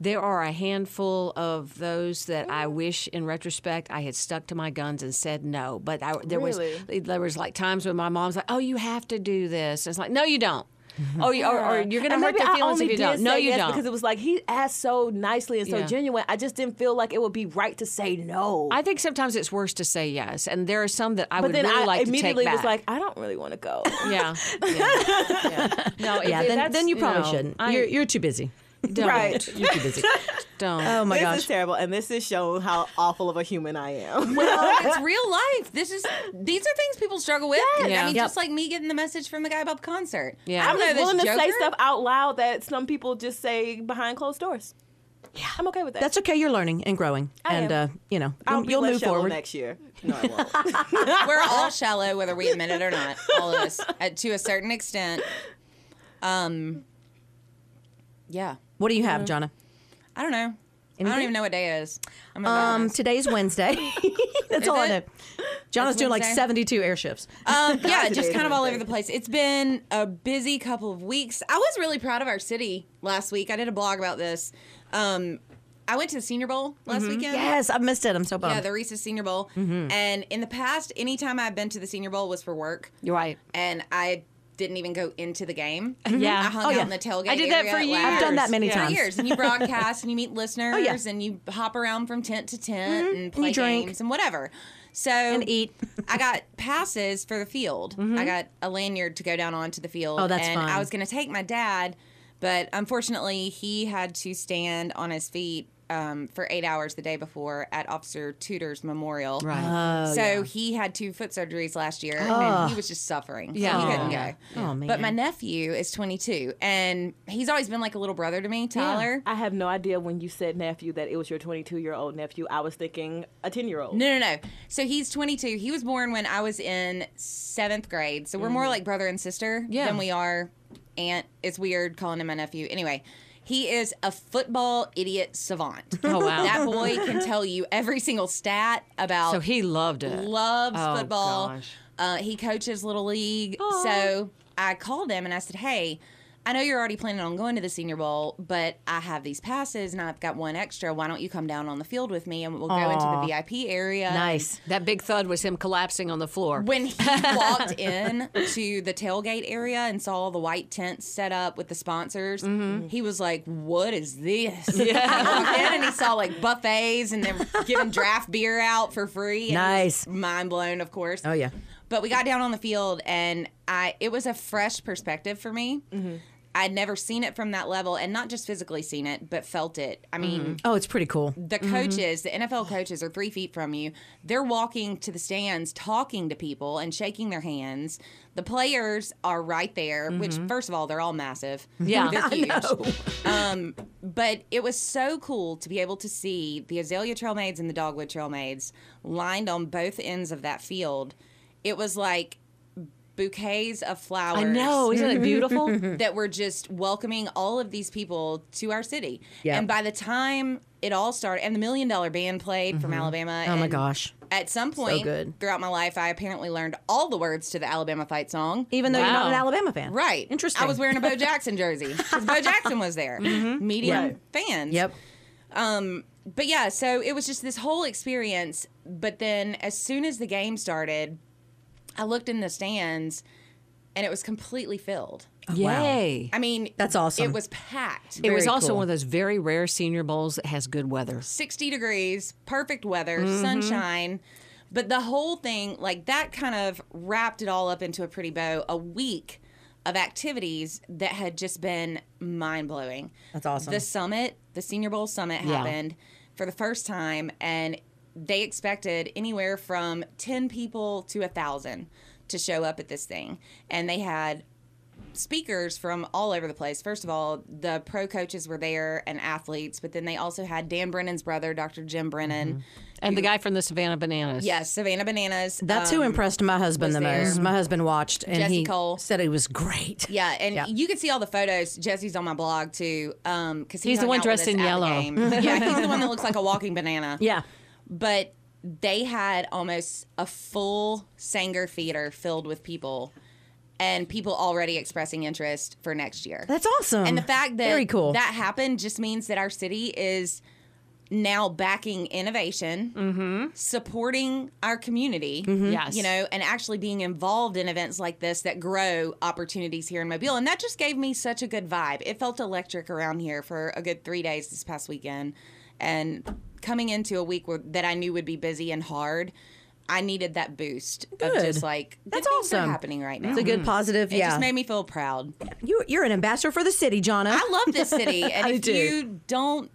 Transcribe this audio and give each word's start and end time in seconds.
there 0.00 0.20
are 0.20 0.42
a 0.42 0.52
handful 0.52 1.32
of 1.36 1.78
those 1.78 2.26
that 2.26 2.48
Mm. 2.48 2.50
I 2.50 2.66
wish, 2.66 3.08
in 3.08 3.24
retrospect, 3.24 3.90
I 3.90 4.02
had 4.02 4.14
stuck 4.14 4.46
to 4.48 4.54
my 4.54 4.70
guns 4.70 5.02
and 5.02 5.14
said 5.14 5.44
no. 5.44 5.80
But 5.82 6.02
I, 6.02 6.14
there 6.24 6.40
was 6.40 6.60
there 6.88 7.20
was 7.20 7.36
like 7.36 7.54
times 7.54 7.86
when 7.86 7.96
my 7.96 8.08
mom's 8.08 8.36
like, 8.36 8.44
"Oh, 8.50 8.58
you 8.58 8.76
have 8.76 9.06
to 9.08 9.18
do 9.18 9.48
this." 9.48 9.86
It's 9.86 9.98
like, 9.98 10.10
"No, 10.10 10.24
you 10.24 10.38
don't." 10.38 10.66
oh, 11.20 11.30
you, 11.30 11.44
or, 11.44 11.58
or 11.62 11.80
you're 11.82 12.00
going 12.00 12.08
to 12.08 12.14
And 12.14 12.24
hurt 12.24 12.32
maybe 12.32 12.42
their 12.46 12.54
feelings 12.56 12.80
if 12.80 12.90
you 12.90 12.96
don't. 12.96 13.20
No, 13.20 13.34
you 13.36 13.50
yes 13.50 13.58
don't. 13.58 13.70
Because 13.70 13.84
it 13.84 13.92
was 13.92 14.02
like 14.02 14.18
he 14.18 14.40
asked 14.48 14.78
so 14.80 15.10
nicely 15.12 15.60
and 15.60 15.68
so 15.68 15.76
Yeah. 15.76 15.84
genuine. 15.86 16.24
I 16.26 16.36
just 16.38 16.54
didn't 16.56 16.78
feel 16.78 16.94
like 16.96 17.12
it 17.12 17.20
would 17.20 17.34
be 17.34 17.44
right 17.44 17.76
to 17.76 17.84
say 17.84 18.16
no. 18.16 18.68
I 18.72 18.80
think 18.80 19.00
sometimes 19.00 19.36
it's 19.36 19.52
worse 19.52 19.74
to 19.74 19.84
say 19.84 20.08
yes, 20.08 20.46
and 20.46 20.66
there 20.66 20.82
are 20.82 20.88
some 20.88 21.16
that 21.16 21.28
I 21.30 21.42
but 21.42 21.48
would 21.48 21.54
then 21.54 21.66
really 21.66 21.82
I 21.82 21.84
like 21.84 21.98
to 22.00 22.04
take 22.06 22.08
immediately 22.08 22.44
back. 22.46 22.54
was 22.56 22.64
like, 22.64 22.82
I 22.88 22.98
don't 22.98 23.14
really 23.18 23.36
want 23.36 23.52
to 23.52 23.58
go. 23.58 23.82
yeah, 24.08 24.34
yeah, 24.62 24.70
yeah. 25.44 25.88
No, 25.98 26.20
if- 26.20 26.28
Yeah, 26.30 26.40
if 26.42 26.48
then, 26.48 26.56
that's, 26.58 26.74
then 26.74 26.88
you 26.88 26.96
probably 26.96 27.22
know, 27.22 27.30
shouldn't. 27.30 27.56
I 27.58 27.72
you're, 27.72 27.84
you're 27.84 28.06
too 28.06 28.20
busy. 28.20 28.50
don't, 28.92 29.08
Right. 29.08 29.46
You're 29.56 29.68
too 29.70 29.80
busy. 29.80 30.02
Don't. 30.58 30.84
Oh 30.86 31.04
my 31.04 31.16
this 31.16 31.22
gosh. 31.24 31.38
is 31.38 31.46
terrible, 31.46 31.74
and 31.74 31.92
this 31.92 32.10
is 32.10 32.26
showing 32.26 32.62
how 32.62 32.86
awful 32.96 33.28
of 33.28 33.36
a 33.36 33.42
human 33.42 33.76
I 33.76 33.90
am. 33.90 34.34
well, 34.34 34.76
it's 34.86 34.98
real 35.02 35.30
life. 35.30 35.72
This 35.72 35.90
is 35.90 36.02
these 36.32 36.62
are 36.62 36.74
things 36.76 36.96
people 36.98 37.18
struggle 37.20 37.48
with. 37.50 37.60
Yeah. 37.80 37.84
I 37.84 38.06
mean, 38.06 38.14
Yep. 38.16 38.24
just 38.24 38.36
like 38.36 38.50
me 38.50 38.68
getting 38.68 38.88
the 38.88 38.94
message 38.94 39.28
from 39.28 39.42
the 39.42 39.50
guy 39.50 39.60
about 39.60 39.76
the 39.76 39.82
concert. 39.82 40.36
Yeah. 40.46 40.66
I 40.66 40.70
I'm 40.70 40.78
just 40.78 40.94
this 40.94 41.02
willing 41.02 41.18
to 41.18 41.26
say 41.26 41.50
stuff 41.52 41.74
out 41.78 42.00
loud 42.02 42.38
that 42.38 42.64
some 42.64 42.86
people 42.86 43.16
just 43.16 43.40
say 43.40 43.80
behind 43.80 44.16
closed 44.16 44.40
doors. 44.40 44.74
Yeah, 45.34 45.44
I'm 45.58 45.68
okay 45.68 45.82
with 45.82 45.92
that. 45.92 46.00
That's 46.00 46.16
okay. 46.18 46.36
You're 46.36 46.50
learning 46.50 46.84
and 46.84 46.96
growing, 46.96 47.30
I 47.44 47.56
and 47.56 47.70
am. 47.70 47.90
uh, 47.90 47.92
you 48.10 48.18
know 48.18 48.32
I'll 48.46 48.56
you'll, 48.58 48.64
be 48.64 48.70
you'll 48.72 48.92
move 48.92 49.02
forward. 49.02 49.28
next 49.28 49.52
year. 49.52 49.76
No, 50.02 50.16
I 50.16 50.26
won't. 50.26 51.28
We're 51.28 51.42
all 51.50 51.68
shallow, 51.68 52.16
whether 52.16 52.34
we 52.34 52.50
admit 52.50 52.70
it 52.70 52.80
or 52.80 52.90
not. 52.90 53.18
All 53.38 53.52
of 53.52 53.60
us, 53.60 53.78
uh, 54.00 54.08
to 54.14 54.30
a 54.30 54.38
certain 54.38 54.70
extent. 54.70 55.22
Um. 56.22 56.84
Yeah, 58.30 58.56
What 58.78 58.88
do 58.90 58.94
you 58.96 59.04
have, 59.04 59.24
Johnna? 59.24 59.50
I 60.14 60.22
don't 60.22 60.32
know. 60.32 60.38
I 60.38 61.00
Anything? 61.02 61.12
don't 61.14 61.22
even 61.22 61.32
know 61.34 61.42
what 61.42 61.52
day 61.52 61.76
it 61.76 61.82
is. 61.82 62.00
I'm 62.34 62.46
Um, 62.46 62.72
embarrassed. 62.74 62.96
today's 62.96 63.28
Wednesday. 63.28 63.76
That's 64.48 64.62
Is 64.62 64.68
all 64.68 64.76
I 64.76 64.86
it? 64.86 65.08
know. 65.08 65.44
Johnna's 65.70 65.92
It's 65.94 65.98
doing 65.98 66.10
like 66.10 66.22
Wednesday? 66.22 66.40
72 66.40 66.82
air 66.82 66.96
shifts. 66.96 67.26
Um, 67.44 67.78
yeah, 67.84 68.08
just 68.08 68.32
kind 68.32 68.46
of 68.46 68.52
all 68.52 68.64
over 68.64 68.78
the 68.78 68.86
place. 68.86 69.10
It's 69.10 69.28
been 69.28 69.82
a 69.90 70.06
busy 70.06 70.58
couple 70.58 70.90
of 70.90 71.02
weeks. 71.02 71.42
I 71.50 71.58
was 71.58 71.76
really 71.78 71.98
proud 71.98 72.22
of 72.22 72.28
our 72.28 72.38
city 72.38 72.86
last 73.02 73.30
week. 73.30 73.50
I 73.50 73.56
did 73.56 73.68
a 73.68 73.72
blog 73.72 73.98
about 73.98 74.16
this. 74.16 74.52
Um, 74.94 75.40
I 75.88 75.96
went 75.98 76.08
to 76.10 76.16
the 76.16 76.22
Senior 76.22 76.46
Bowl 76.46 76.76
last 76.86 77.02
weekend. 77.02 77.34
yes, 77.34 77.68
I 77.68 77.76
missed 77.78 78.06
it. 78.06 78.16
I'm 78.16 78.24
so 78.24 78.38
bummed. 78.38 78.54
Yeah, 78.54 78.60
the 78.62 78.72
Reese's 78.72 79.00
Senior 79.02 79.22
Bowl. 79.22 79.50
And 79.54 80.24
in 80.30 80.40
the 80.40 80.46
past, 80.46 80.92
anytime 80.96 81.38
I've 81.38 81.54
been 81.54 81.68
to 81.68 81.78
the 81.78 81.86
Senior 81.86 82.10
Bowl 82.10 82.28
was 82.28 82.42
for 82.42 82.54
work, 82.54 82.90
You're 83.02 83.14
right. 83.14 83.38
and 83.52 83.84
I 83.92 84.22
didn't 84.56 84.76
even 84.78 84.92
go 84.92 85.12
into 85.16 85.44
the 85.46 85.54
game. 85.54 85.96
Yeah. 86.08 86.38
I 86.40 86.42
hung 86.44 86.64
Oh, 86.64 86.68
out 86.68 86.74
yeah. 86.74 86.82
in 86.82 86.88
the 86.88 86.98
tailgate. 86.98 87.28
I 87.28 87.36
did 87.36 87.50
that 87.50 87.66
area 87.66 87.72
for 87.72 87.78
years. 87.80 88.04
I've 88.04 88.20
done 88.20 88.36
that 88.36 88.50
many 88.50 88.66
Yeah. 88.68 88.74
times. 88.74 88.88
For 88.90 88.94
years, 88.96 89.18
and 89.18 89.28
you 89.28 89.36
broadcast 89.44 90.02
and 90.02 90.10
you 90.10 90.16
meet 90.16 90.32
listeners 90.32 90.74
oh, 90.74 90.78
yeah. 90.78 90.96
and 91.06 91.22
you 91.22 91.40
hop 91.48 91.76
around 91.76 92.06
from 92.06 92.22
tent 92.22 92.48
to 92.50 92.58
tent 92.58 93.06
mm-hmm. 93.08 93.16
and 93.16 93.24
you 93.26 93.30
play 93.30 93.52
drink. 93.52 93.86
games 93.86 94.00
and 94.00 94.08
whatever. 94.08 94.50
So 94.92 95.10
And 95.10 95.46
eat. 95.48 95.74
I 96.08 96.16
got 96.16 96.42
passes 96.56 97.24
for 97.24 97.38
the 97.38 97.44
field. 97.46 97.96
Mm-hmm. 97.96 98.18
I 98.18 98.24
got 98.24 98.46
a 98.62 98.70
lanyard 98.70 99.16
to 99.16 99.22
go 99.22 99.36
down 99.36 99.52
onto 99.52 99.80
the 99.82 99.88
field. 99.88 100.20
Oh, 100.20 100.26
that's 100.26 100.46
and 100.46 100.58
fun. 100.58 100.68
I 100.70 100.78
was 100.78 100.88
going 100.88 101.04
to 101.04 101.10
take 101.10 101.28
my 101.28 101.42
dad, 101.42 101.96
but 102.40 102.70
unfortunately, 102.72 103.50
he 103.50 103.84
had 103.84 104.14
to 104.16 104.32
stand 104.32 104.92
on 104.96 105.10
his 105.10 105.28
feet 105.28 105.68
um, 105.90 106.28
for 106.28 106.46
eight 106.50 106.64
hours 106.64 106.94
the 106.94 107.02
day 107.02 107.16
before 107.16 107.68
at 107.72 107.88
Officer 107.88 108.32
Tuder's 108.32 108.82
memorial. 108.82 109.40
Right. 109.40 110.12
so 110.14 110.42
he 110.42 110.72
had 110.74 110.94
two 110.94 111.12
foot 111.12 111.30
surgeries 111.30 111.76
last 111.76 112.02
year, 112.02 112.18
and 112.18 112.70
he 112.70 112.74
was 112.76 112.88
just 112.88 113.06
suffering. 113.06 113.50
So 113.54 113.60
Yeah. 113.60 113.80
he 113.80 113.92
couldn't 113.92 114.10
Yeah. 114.10 114.32
go. 114.32 114.36
Oh, 114.62 114.74
man. 114.74 114.88
But 114.88 115.00
my 115.00 115.10
nephew 115.10 115.72
is 115.72 115.90
22, 115.92 116.54
and 116.60 117.14
he's 117.28 117.48
always 117.48 117.68
been 117.68 117.80
like 117.80 117.94
a 117.94 117.98
little 117.98 118.14
brother 118.14 118.40
to 118.40 118.48
me, 118.48 118.66
Tyler. 118.68 119.22
I 119.26 119.34
have 119.34 119.52
no 119.52 119.68
idea 119.68 120.00
when 120.00 120.20
you 120.20 120.28
said 120.28 120.56
nephew 120.56 120.92
that 120.94 121.08
it 121.08 121.16
was 121.16 121.30
your 121.30 121.38
22 121.38 121.78
year 121.78 121.94
old 121.94 122.16
nephew. 122.16 122.46
I 122.50 122.60
was 122.60 122.74
thinking 122.74 123.24
a 123.44 123.50
10 123.50 123.68
year 123.68 123.80
old. 123.80 123.96
No, 123.96 124.18
no, 124.18 124.18
no. 124.18 124.36
So 124.68 124.84
he's 124.84 125.10
22. 125.10 125.56
He 125.56 125.70
was 125.70 125.84
born 125.84 126.12
when 126.12 126.26
I 126.26 126.40
was 126.40 126.58
in 126.60 127.06
seventh 127.16 127.88
grade. 127.88 128.26
So 128.28 128.38
we're 128.38 128.50
more 128.50 128.68
like 128.68 128.84
brother 128.84 129.06
and 129.06 129.20
sister 129.20 129.66
Yeah. 129.68 129.86
than 129.86 129.96
we 129.98 130.10
are 130.10 130.50
aunt. 130.98 131.26
It's 131.42 131.58
weird 131.58 131.96
calling 131.96 132.20
him 132.20 132.26
my 132.28 132.34
nephew. 132.34 132.66
Anyway, 132.70 133.02
he 133.46 133.68
is 133.70 133.94
a 134.02 134.10
football 134.10 134.90
idiot 134.96 135.36
savant. 135.36 135.84
Oh, 136.04 136.18
wow. 136.18 136.42
That 136.42 136.66
boy 136.66 136.96
can 136.96 137.24
tell 137.24 137.44
you 137.44 137.64
every 137.72 138.00
single 138.00 138.26
stat 138.26 138.84
about. 138.98 139.30
So 139.32 139.40
he 139.40 139.62
loved 139.62 140.02
it. 140.02 140.24
loves 140.24 140.76
Oh, 140.78 140.96
football. 140.96 141.48
gosh. 141.48 141.72
Uh, 141.98 142.16
he 142.16 142.36
coaches 142.36 142.82
little 142.84 143.04
league. 143.04 143.56
So 143.82 144.30
I 144.58 144.74
called 144.74 145.10
him 145.10 145.24
and 145.24 145.32
I 145.32 145.38
said, 145.38 145.56
"Hey, 145.56 146.00
I 146.46 146.52
know 146.52 146.60
you're 146.60 146.78
already 146.78 146.94
planning 146.96 147.20
on 147.20 147.34
going 147.34 147.56
to 147.56 147.60
the 147.60 147.68
Senior 147.68 147.96
Bowl, 147.96 148.36
but 148.38 148.76
I 148.86 149.00
have 149.00 149.24
these 149.24 149.40
passes 149.40 149.92
and 149.92 150.00
I've 150.00 150.20
got 150.20 150.36
one 150.36 150.54
extra. 150.54 150.94
Why 150.94 151.08
don't 151.08 151.20
you 151.20 151.28
come 151.28 151.48
down 151.48 151.68
on 151.68 151.80
the 151.80 151.84
field 151.84 152.12
with 152.12 152.28
me 152.28 152.44
and 152.44 152.58
we'll 152.60 152.68
go 152.68 152.88
into 152.90 153.04
the 153.04 153.26
VIP 153.26 153.68
area? 153.68 154.10
nice. 154.12 154.60
That 154.68 154.84
big 154.84 155.02
thud 155.02 155.26
was 155.26 155.42
him 155.42 155.56
collapsing 155.56 156.08
on 156.08 156.20
the 156.20 156.28
floor. 156.28 156.60
When 156.62 156.86
he 156.86 156.94
walked 157.36 157.72
in 157.80 158.28
to 158.32 158.80
the 158.80 158.94
tailgate 158.94 159.42
area 159.48 159.78
and 159.80 160.00
saw 160.00 160.14
all 160.16 160.30
the 160.30 160.38
white 160.38 160.70
tents 160.70 161.04
set 161.06 161.32
up 161.32 161.56
with 161.58 161.66
the 161.66 161.74
sponsors, 161.74 162.44
Mm-hmm. 162.44 162.86
he 162.88 163.02
was 163.02 163.18
like, 163.18 163.44
"What 163.46 163.92
is 163.92 164.16
this?" 164.18 164.68
Yeah. 164.76 165.18
he 165.18 165.26
walked 165.26 165.58
in 165.58 165.74
and 165.74 165.84
he 165.84 165.90
saw 165.90 166.12
like 166.14 166.40
buffets 166.40 167.10
and 167.10 167.24
they're 167.24 167.36
giving 167.66 167.90
draft 167.90 168.30
beer 168.30 168.60
out 168.60 168.94
for 168.94 169.08
free. 169.08 169.46
and 169.46 169.54
Nice. 169.54 170.06
mind 170.06 170.50
blown, 170.50 170.80
of 170.80 170.92
course. 170.92 171.22
Oh, 171.24 171.32
yeah. 171.32 171.50
But 171.88 172.02
we 172.02 172.08
got 172.08 172.24
down 172.24 172.40
on 172.40 172.50
the 172.52 172.58
field 172.58 173.00
and 173.04 173.48
I 173.66 173.94
it 173.98 174.12
was 174.12 174.26
a 174.26 174.34
fresh 174.34 174.82
perspective 174.84 175.38
for 175.40 175.52
me. 175.52 175.82
Mm-hmm. 175.92 176.16
I'd 176.56 176.72
never 176.72 176.96
seen 176.96 177.22
it 177.22 177.36
from 177.36 177.50
that 177.50 177.68
level, 177.68 177.96
and 177.96 178.14
not 178.14 178.30
just 178.30 178.46
physically 178.46 178.80
seen 178.80 179.06
it, 179.06 179.28
but 179.28 179.44
felt 179.44 179.76
it. 179.76 180.06
I 180.10 180.16
mean, 180.16 180.40
mm-hmm. 180.40 180.54
Oh, 180.64 180.74
it's 180.74 180.86
pretty 180.86 181.04
cool. 181.04 181.34
the 181.36 181.58
mm-hmm. 181.58 181.70
coaches, 181.70 182.22
the 182.22 182.30
NFL 182.30 182.68
coaches 182.68 183.02
are 183.02 183.10
three 183.10 183.28
feet 183.28 183.52
from 183.52 183.74
you. 183.74 183.92
They're 184.24 184.42
walking 184.42 184.96
to 184.98 185.12
the 185.12 185.18
stands, 185.18 185.74
talking 185.74 186.30
to 186.30 186.34
people 186.34 186.78
and 186.78 186.94
shaking 186.94 187.28
their 187.28 187.42
hands. 187.42 187.98
The 188.36 188.42
players 188.42 189.12
are 189.22 189.42
right 189.42 189.74
there, 189.74 190.10
which, 190.10 190.32
mm-hmm. 190.32 190.46
first 190.46 190.70
of 190.70 190.74
all, 190.74 190.86
they're 190.86 191.00
all 191.00 191.12
massive. 191.12 191.68
Yeah. 191.78 192.08
they're 192.10 192.28
huge. 192.30 192.96
Um, 193.26 193.74
but 194.02 194.44
it 194.50 194.62
was 194.62 194.80
so 194.80 195.18
cool 195.18 195.58
to 195.58 195.68
be 195.68 195.80
able 195.80 195.98
to 195.98 196.08
see 196.08 196.64
the 196.68 196.78
Azalea 196.78 197.14
Trail 197.14 197.34
Maids 197.34 197.60
and 197.60 197.68
the 197.68 197.74
Dogwood 197.74 198.08
Trail 198.08 198.30
Maids 198.30 198.72
lined 199.04 199.50
on 199.50 199.66
both 199.66 200.00
ends 200.02 200.32
of 200.32 200.40
that 200.40 200.62
field. 200.62 201.14
It 201.64 201.76
was 201.76 201.98
like 201.98 202.38
bouquets 203.16 203.82
of 203.82 203.98
flowers 203.98 204.40
I 204.40 204.44
know. 204.44 204.92
Isn't 204.92 205.10
it 205.10 205.22
beautiful? 205.22 205.78
that 205.98 206.14
were 206.14 206.28
just 206.28 206.70
welcoming 206.70 207.28
all 207.34 207.58
of 207.58 207.70
these 207.70 207.90
people 207.90 208.44
to 208.52 208.72
our 208.72 208.82
city. 208.82 209.20
Yeah. 209.42 209.58
And 209.58 209.66
by 209.66 209.82
the 209.82 209.92
time 209.92 210.60
it 210.82 210.92
all 210.92 211.12
started, 211.12 211.44
and 211.44 211.54
the 211.54 211.58
Million 211.58 211.88
Dollar 211.88 212.10
Band 212.10 212.40
played 212.40 212.80
from 212.80 212.92
Alabama. 212.92 213.46
Oh 213.48 213.56
my 213.56 213.66
gosh. 213.66 214.14
At 214.30 214.50
some 214.50 214.72
point 214.72 215.04
good. 215.04 215.38
throughout 215.40 215.60
my 215.60 215.68
life, 215.68 215.96
I 215.96 216.08
apparently 216.08 216.50
learned 216.50 216.76
all 216.88 217.08
the 217.08 217.16
words 217.16 217.50
to 217.50 217.58
the 217.58 217.66
Alabama 217.66 218.04
fight 218.06 218.30
song. 218.30 218.66
Even 218.70 218.92
though 218.92 218.98
you're 218.98 219.08
not 219.08 219.28
an 219.28 219.34
Alabama 219.34 219.72
fan. 219.72 219.92
Right. 219.92 220.26
Interesting. 220.30 220.60
Mm-hmm. 220.60 220.66
I 220.66 220.68
was 220.68 220.78
wearing 220.78 220.96
a 220.96 221.00
Bo 221.00 221.16
Jackson 221.16 221.56
jersey 221.56 221.94
because 221.94 222.24
Bo 222.24 222.40
Jackson 222.40 222.78
was 222.78 222.94
there. 222.94 223.20
Medium 223.20 224.20
fans. 224.32 224.74
Yep. 224.74 224.92
Um, 225.52 226.04
but 226.34 226.46
yeah, 226.46 226.68
so 226.68 227.00
it 227.00 227.14
was 227.14 227.26
just 227.26 227.42
this 227.42 227.56
whole 227.56 227.84
experience. 227.84 228.66
But 228.84 229.18
then 229.18 229.54
as 229.56 229.78
soon 229.78 230.04
as 230.04 230.18
the 230.18 230.26
game 230.26 230.56
started, 230.56 231.18
I 231.98 232.04
looked 232.04 232.28
in 232.28 232.40
the 232.40 232.48
stands 232.48 233.22
and 233.94 234.04
it 234.04 234.10
was 234.10 234.22
completely 234.22 234.78
filled. 234.78 235.26
Yay. 235.54 236.28
I 236.32 236.38
mean, 236.38 236.70
That's 236.76 236.94
awesome. 236.96 237.24
It 237.26 237.32
was 237.32 237.48
packed. 237.48 238.20
It 238.22 238.30
was 238.30 238.46
also 238.46 238.68
cool. 238.68 238.76
one 238.78 238.82
of 238.84 238.88
those 238.88 239.04
very 239.04 239.38
rare 239.38 239.66
senior 239.66 240.02
bowls 240.02 240.36
that 240.36 240.46
has 240.46 240.66
good 240.66 240.90
weather. 240.90 241.22
60 241.22 241.70
degrees, 241.70 242.34
perfect 242.46 242.84
weather, 242.84 243.20
Mm-hmm. 243.20 243.42
sunshine. 243.42 244.20
But 244.72 244.88
the 244.88 245.00
whole 245.00 245.36
thing, 245.36 245.76
like 245.78 246.06
that 246.06 246.32
kind 246.32 246.54
of 246.54 246.82
wrapped 246.92 247.40
it 247.42 247.48
all 247.48 247.68
up 247.68 247.80
into 247.82 248.02
a 248.02 248.08
pretty 248.08 248.30
bow. 248.30 248.64
A 248.68 248.76
week 248.76 249.40
of 249.86 249.94
activities 249.94 250.80
that 250.88 251.12
had 251.12 251.38
just 251.38 251.60
been 251.60 252.00
mind 252.18 252.66
blowing. 252.66 253.12
That's 253.32 253.46
awesome. 253.46 253.72
The 253.72 253.78
summit, 253.78 254.36
the 254.54 254.62
Senior 254.62 254.90
Bowl 254.90 255.06
summit 255.06 255.42
Yeah. 255.44 255.58
happened 255.58 255.94
for 256.34 256.44
the 256.44 256.50
first 256.52 256.86
time, 256.86 257.30
and 257.40 257.80
they 258.16 258.42
expected 258.42 259.12
anywhere 259.14 259.56
from 259.56 260.04
10 260.18 260.48
people 260.48 261.02
to 261.02 261.18
a 261.20 261.28
1,000 261.28 261.86
to 262.28 262.38
show 262.38 262.64
up 262.64 262.80
at 262.80 262.88
this 262.88 263.04
thing. 263.04 263.38
And 263.70 263.88
they 263.88 264.00
had 264.00 264.42
speakers 265.12 265.78
from 265.78 266.06
all 266.12 266.32
over 266.32 266.46
the 266.46 266.54
place. 266.54 266.82
First 266.82 267.04
of 267.04 267.10
all, 267.10 267.42
the 267.60 267.82
pro 267.86 268.06
coaches 268.06 268.46
were 268.48 268.58
there 268.58 269.02
and 269.06 269.20
athletes, 269.20 269.80
but 269.80 269.92
then 269.92 270.04
they 270.04 270.16
also 270.16 270.44
had 270.44 270.68
Dan 270.68 270.90
Brennan's 270.90 271.22
brother, 271.22 271.54
Dr. 271.54 271.84
Jim 271.84 272.10
Brennan. 272.10 272.64
And 273.02 273.16
the 273.16 273.22
guy 273.22 273.38
from 273.38 273.54
the 273.54 273.62
Savannah 273.62 273.96
Bananas. 273.96 274.44
Yes, 274.44 274.70
Savannah 274.70 275.04
Bananas. 275.04 275.60
That's 275.62 275.90
who 275.90 275.98
um, 276.00 276.06
impressed 276.06 276.42
my 276.42 276.58
husband 276.58 276.94
the 276.94 277.00
there. 277.00 277.24
most. 277.24 277.40
My 277.40 277.52
husband 277.52 277.84
watched 277.84 278.24
and 278.24 278.36
Jesse 278.36 278.54
he 278.58 278.64
Cole. 278.64 278.96
said 278.96 279.20
it 279.20 279.28
was 279.28 279.46
great. 279.46 280.08
Yeah, 280.08 280.36
and 280.40 280.54
Yeah. 280.54 280.66
you 280.66 280.86
can 280.86 280.96
see 280.96 281.10
all 281.10 281.18
the 281.18 281.26
photos. 281.26 281.76
Jesse's 281.76 282.16
on 282.16 282.24
my 282.24 282.34
blog 282.34 282.72
too, 282.72 283.12
because 283.22 283.82
He's 283.82 284.00
the 284.00 284.06
one 284.06 284.20
dressed 284.20 284.48
in 284.48 284.58
yellow. 284.58 284.98
yeah, 285.00 285.58
he's 285.62 285.80
the 285.82 285.88
one 285.88 286.00
that 286.00 286.08
looks 286.08 286.24
like 286.24 286.36
a 286.36 286.42
walking 286.42 286.74
banana. 286.74 287.18
Yeah. 287.20 287.42
But 287.88 288.34
they 288.62 289.04
had 289.04 289.46
almost 289.52 290.06
a 290.18 290.26
full 290.26 291.06
Saenger 291.18 291.68
theater 291.68 292.10
filled 292.10 292.46
with 292.46 292.62
people, 292.62 293.12
and 293.78 294.08
people 294.08 294.34
already 294.34 294.76
expressing 294.76 295.22
interest 295.24 295.76
for 295.82 295.94
next 295.94 296.26
year. 296.26 296.44
That's 296.48 296.66
awesome. 296.66 297.06
And 297.06 297.16
the 297.16 297.22
fact 297.22 297.58
that 297.58 297.68
Very 297.68 297.86
cool. 297.86 298.12
that 298.14 298.32
happened 298.34 298.78
just 298.80 298.98
means 298.98 299.26
that 299.28 299.38
our 299.38 299.50
city 299.50 299.86
is 299.96 300.42
now 301.08 301.48
backing 301.48 302.06
innovation, 302.06 302.92
Mm-hmm. 302.96 303.46
supporting 303.54 304.50
our 304.64 304.76
community, 304.76 305.44
Yes. 305.46 305.94
you 305.94 306.02
know, 306.02 306.26
and 306.32 306.42
actually 306.42 306.78
being 306.78 307.02
involved 307.02 307.56
in 307.56 307.68
events 307.68 308.00
like 308.00 308.18
this 308.18 308.42
that 308.42 308.58
grow 308.58 309.14
opportunities 309.22 309.86
here 309.86 310.02
in 310.02 310.08
Mobile. 310.08 310.34
And 310.34 310.46
that 310.48 310.58
just 310.58 310.78
gave 310.78 310.96
me 310.96 311.14
such 311.14 311.42
a 311.42 311.46
good 311.46 311.68
vibe. 311.68 312.02
It 312.04 312.18
felt 312.18 312.40
electric 312.40 312.90
around 312.90 313.20
here 313.20 313.42
for 313.42 313.72
a 313.76 313.82
good 313.82 314.02
three 314.02 314.22
days 314.22 314.48
this 314.48 314.64
past 314.64 314.88
weekend. 314.88 315.34
And 315.78 316.24
coming 316.60 316.88
into 316.88 317.18
a 317.18 317.24
week 317.24 317.48
where, 317.48 317.58
that 317.58 317.84
I 317.84 317.94
knew 317.94 318.12
would 318.12 318.24
be 318.24 318.36
busy 318.36 318.72
and 318.72 318.82
hard, 318.82 319.32
I 319.88 320.00
needed 320.00 320.34
that 320.34 320.56
boost 320.56 321.06
of 321.20 321.34
just 321.34 321.62
like 321.62 321.98
good 322.04 322.14
That's 322.14 322.28
things 322.28 322.52
awesome. 322.52 322.70
happening 322.70 323.02
right 323.02 323.20
now. 323.20 323.30
It's 323.30 323.38
a 323.38 323.44
good 323.44 323.60
mm-hmm. 323.60 323.66
positive. 323.66 324.12
It 324.12 324.16
yeah. 324.16 324.30
just 324.30 324.40
made 324.40 324.54
me 324.54 324.64
feel 324.64 324.84
proud. 324.84 325.32
you, 325.62 325.82
you're 325.86 326.04
an 326.04 326.12
ambassador 326.12 326.50
for 326.50 326.64
the 326.64 326.72
city, 326.72 327.00
Johnna. 327.00 327.30
I 327.32 327.48
love 327.50 327.74
this 327.74 327.90
city, 327.90 328.22
and 328.32 328.46
I 328.46 328.50
if 328.52 328.62
do. 328.62 328.72
you 328.72 329.20
don't 329.26 329.70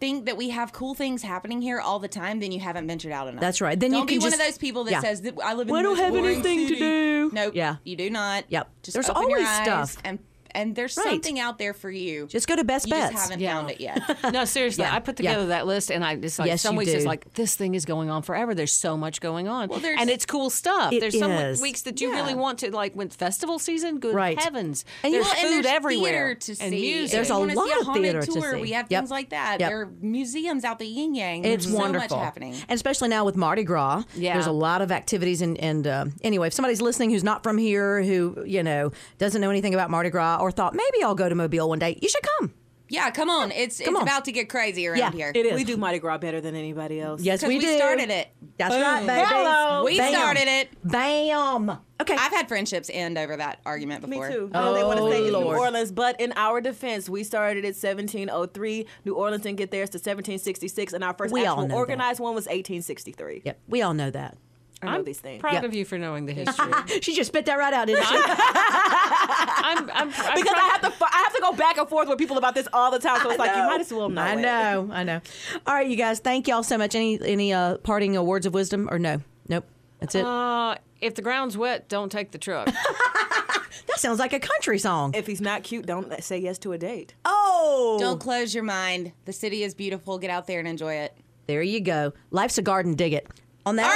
think 0.00 0.26
that 0.26 0.36
we 0.36 0.50
have 0.50 0.72
cool 0.72 0.94
things 0.94 1.22
happening 1.22 1.60
here 1.60 1.80
all 1.80 1.98
the 1.98 2.08
time, 2.08 2.40
then 2.40 2.52
you 2.52 2.60
haven't 2.60 2.86
ventured 2.86 3.12
out 3.12 3.28
enough. 3.28 3.40
That's 3.40 3.60
right. 3.60 3.78
Then 3.78 3.92
you 3.92 3.98
don't 3.98 4.06
be 4.06 4.14
can 4.14 4.22
one 4.22 4.30
just- 4.30 4.40
of 4.40 4.46
those 4.46 4.58
people 4.58 4.84
that 4.84 4.92
yeah. 4.92 5.00
says 5.00 5.22
that 5.22 5.34
I 5.42 5.54
live 5.54 5.68
in. 5.68 5.74
We 5.74 5.80
the 5.80 5.82
don't 5.84 5.96
have 5.96 6.12
boring 6.12 6.26
anything 6.26 6.68
to 6.68 6.76
do. 6.76 7.30
Nope. 7.32 7.54
Yeah. 7.54 7.76
you 7.84 7.96
do 7.96 8.10
not. 8.10 8.44
Yep. 8.48 8.68
Just 8.82 8.94
There's 8.94 9.08
open 9.10 9.22
your 9.22 9.38
always 9.38 9.48
eyes 9.48 9.90
stuff. 9.90 10.02
and 10.04 10.18
and 10.52 10.74
there's 10.74 10.96
Right. 10.96 11.04
something 11.06 11.38
out 11.38 11.58
there 11.58 11.72
for 11.74 11.90
you. 11.90 12.26
Just 12.26 12.46
go 12.48 12.56
to 12.56 12.64
Best 12.64 12.86
you 12.86 12.92
Bets. 12.94 13.12
just 13.12 13.22
haven't 13.24 13.40
Yeah. 13.40 13.54
found 13.54 13.70
it 13.70 13.80
yet. 13.80 14.00
No, 14.32 14.44
seriously, 14.44 14.84
Yeah. 14.84 14.94
I 14.94 15.00
put 15.00 15.18
Yeah. 15.20 15.30
together 15.32 15.46
that 15.48 15.66
list, 15.66 15.90
and 15.90 16.04
I 16.04 16.16
just 16.16 16.38
like 16.38 16.48
Yes, 16.48 16.62
some 16.62 16.74
you 16.74 16.80
weeks 16.80 16.92
it's 16.92 17.06
like 17.06 17.32
this 17.34 17.54
thing 17.56 17.74
is 17.74 17.84
going 17.84 18.10
on 18.10 18.22
forever. 18.22 18.54
There's 18.54 18.72
so 18.72 18.96
much 18.96 19.20
going 19.20 19.48
on, 19.48 19.68
Well, 19.68 19.80
there's- 19.80 19.98
and 20.00 20.10
it's 20.10 20.26
cool 20.26 20.50
stuff. 20.50 20.92
It 20.92 21.00
there's 21.00 21.18
some 21.18 21.30
is. 21.32 21.60
weeks 21.60 21.82
that 21.82 22.00
you 22.00 22.10
Yeah. 22.10 22.16
really 22.20 22.34
want 22.34 22.58
to 22.60 22.70
like 22.74 22.94
when 22.94 23.08
festival 23.08 23.58
season. 23.58 23.98
Good 23.98 24.14
Right. 24.14 24.38
heavens, 24.38 24.84
And 25.02 25.12
there's 25.14 25.24
know- 25.24 25.30
Well, 25.32 25.38
and 25.46 25.54
food 25.54 25.64
there's 25.64 25.74
everywhere 25.74 26.10
theater 26.10 26.34
to 26.56 26.62
and 26.64 26.70
music. 26.72 27.10
There's 27.12 27.30
If 27.30 27.36
you 27.36 27.44
a 27.44 27.48
see 27.50 27.54
lot 27.56 27.80
of 27.80 27.86
haunted 27.86 28.02
theater 28.02 28.20
to 28.22 28.32
see. 28.32 28.60
We 28.60 28.70
have 28.72 28.86
Yep. 28.88 29.00
things 29.00 29.10
like 29.10 29.30
that. 29.30 29.60
Yep. 29.60 29.68
There 29.70 29.80
are 29.82 29.88
museums 30.00 30.64
out 30.64 30.78
the 30.78 30.86
yin 30.86 31.14
yang. 31.14 31.44
It's 31.44 31.64
There's 31.64 31.74
wonderful. 31.76 32.08
So 32.08 32.16
much 32.16 32.24
happening. 32.24 32.52
And 32.68 32.76
especially 32.76 33.08
now 33.08 33.24
with 33.24 33.36
Mardi 33.36 33.62
Gras, 33.64 34.04
Yeah. 34.14 34.34
there's 34.34 34.46
a 34.46 34.52
lot 34.52 34.82
of 34.82 34.90
activities. 34.92 35.42
And, 35.42 35.58
and 35.58 35.86
uh, 35.86 36.04
anyway, 36.22 36.48
if 36.48 36.54
somebody's 36.54 36.80
listening 36.80 37.10
who's 37.10 37.24
not 37.24 37.42
from 37.42 37.58
here, 37.58 38.02
who, 38.02 38.42
you 38.46 38.62
know, 38.62 38.92
doesn't 39.18 39.40
know 39.40 39.50
anything 39.50 39.74
about 39.74 39.90
Mardi 39.90 40.10
Gras 40.10 40.37
or 40.40 40.50
thought 40.50 40.74
maybe 40.74 41.02
I'll 41.02 41.14
go 41.14 41.28
to 41.28 41.34
Mobile 41.34 41.68
one 41.68 41.78
day, 41.78 41.98
you 42.02 42.08
should 42.08 42.22
come. 42.38 42.54
Yeah, 42.90 43.10
come 43.10 43.28
on. 43.28 43.52
It's 43.52 43.78
Come 43.82 43.96
it's 43.96 44.00
on. 44.00 44.02
about 44.08 44.24
to 44.24 44.32
get 44.32 44.48
crazy 44.48 44.86
around 44.86 44.98
Yeah, 44.98 45.10
here. 45.10 45.30
it 45.34 45.44
is. 45.44 45.54
We 45.56 45.64
do 45.64 45.76
Mardi 45.76 45.98
Gras 45.98 46.16
better 46.16 46.40
than 46.40 46.54
anybody 46.54 46.98
else. 47.02 47.20
Yes, 47.20 47.40
'Cause 47.40 47.48
we 47.48 47.58
we 47.58 47.60
do. 47.66 47.76
started 47.76 48.08
it. 48.08 48.28
That's 48.56 48.74
right, 48.74 49.00
Boom. 49.00 49.06
baby. 49.08 49.26
Hello. 49.28 49.84
We 49.84 49.98
Bam. 49.98 50.10
started 50.14 50.48
it. 50.48 50.68
Bam. 50.82 51.70
Okay. 52.00 52.14
I've 52.18 52.32
had 52.32 52.48
friendships 52.48 52.88
end 52.90 53.18
over 53.18 53.36
that 53.36 53.58
argument 53.66 54.00
before. 54.00 54.28
Me 54.30 54.34
before. 54.34 54.46
too. 54.48 54.50
Oh, 54.54 54.72
they 54.72 54.84
want 54.84 55.00
to 55.00 55.10
say 55.10 55.18
in 55.18 55.24
New 55.24 55.38
Lord. 55.38 55.58
Orleans, 55.58 55.92
but 55.92 56.18
in 56.18 56.32
our 56.34 56.62
defense, 56.62 57.10
we 57.10 57.24
started 57.24 57.66
at 57.66 57.76
1703. 57.76 58.86
New 59.04 59.14
Orleans 59.14 59.42
didn't 59.42 59.58
get 59.58 59.70
theirs 59.70 59.90
to 59.90 59.98
1766, 59.98 60.94
and 60.94 61.04
our 61.04 61.12
first 61.12 61.30
We 61.34 61.40
all 61.44 61.56
actual 61.56 61.62
know 61.64 61.74
that. 61.74 61.76
organized 61.78 62.20
one 62.20 62.34
was 62.34 62.46
1863. 62.46 63.42
Yep. 63.44 63.60
We 63.68 63.82
all 63.82 63.92
know 63.92 64.10
that. 64.10 64.38
I 64.82 64.86
know 64.86 64.92
I'm 64.92 65.04
these 65.04 65.18
things. 65.20 65.40
proud 65.40 65.54
Yeah. 65.54 65.64
of 65.64 65.74
you 65.74 65.84
for 65.84 65.98
knowing 65.98 66.26
the 66.26 66.32
history. 66.40 66.72
She 67.02 67.14
just 67.14 67.28
spit 67.28 67.46
that 67.46 67.58
right 67.58 67.72
out, 67.74 67.86
didn't 67.88 68.04
she? 68.06 68.14
I'm, 68.16 69.78
I'm, 69.90 69.90
I'm 69.92 70.08
because 70.36 70.54
I 70.54 70.68
have 70.72 70.80
to, 70.82 71.04
I 71.04 71.22
have 71.24 71.34
to 71.34 71.40
go 71.40 71.52
back 71.52 71.78
and 71.78 71.88
forth 71.88 72.08
with 72.08 72.18
people 72.18 72.38
about 72.38 72.54
this 72.54 72.68
all 72.72 72.90
the 72.90 72.98
time. 72.98 73.20
So 73.22 73.30
it's 73.30 73.38
like 73.38 73.56
you 73.56 73.62
might 73.62 73.80
as 73.80 73.92
well 73.92 74.08
know. 74.08 74.22
I 74.22 74.32
it. 74.34 74.36
know. 74.40 74.88
I 74.92 75.02
know. 75.04 75.20
All 75.66 75.74
right, 75.74 75.86
you 75.88 75.96
guys. 75.96 76.20
Thank 76.20 76.46
y'all 76.48 76.62
so 76.62 76.78
much. 76.78 76.94
Any 76.94 77.18
any 77.24 77.52
uh, 77.52 77.78
parting 77.78 78.16
uh, 78.16 78.22
words 78.22 78.46
of 78.46 78.54
wisdom 78.54 78.88
or 78.90 78.98
no? 78.98 79.20
Nope. 79.48 79.64
That's 80.00 80.14
it. 80.14 80.24
Uh, 80.24 80.76
if 81.00 81.14
the 81.16 81.22
ground's 81.22 81.56
wet, 81.56 81.88
don't 81.88 82.10
take 82.12 82.30
the 82.30 82.38
truck. 82.38 82.66
that 83.86 83.96
sounds 83.96 84.18
like 84.18 84.32
a 84.32 84.40
country 84.40 84.78
song. 84.78 85.12
If 85.14 85.26
he's 85.26 85.40
not 85.40 85.64
cute, 85.64 85.86
don't 85.86 86.22
say 86.22 86.38
yes 86.38 86.58
to 86.58 86.72
a 86.72 86.78
date. 86.78 87.14
oh, 87.24 87.96
Don't 88.00 88.20
close 88.20 88.54
your 88.54 88.64
mind. 88.64 89.12
The 89.24 89.32
city 89.32 89.64
is 89.64 89.74
beautiful. 89.74 90.18
Get 90.18 90.30
out 90.30 90.46
there 90.46 90.58
and 90.60 90.68
enjoy 90.68 90.94
it. 90.94 91.16
there 91.46 91.62
you 91.62 91.80
go. 91.80 92.12
Life's 92.30 92.58
a 92.58 92.62
garden. 92.62 92.94
Dig 92.94 93.12
it. 93.12 93.26
On 93.68 93.76
that. 93.76 93.84
All 93.84 93.92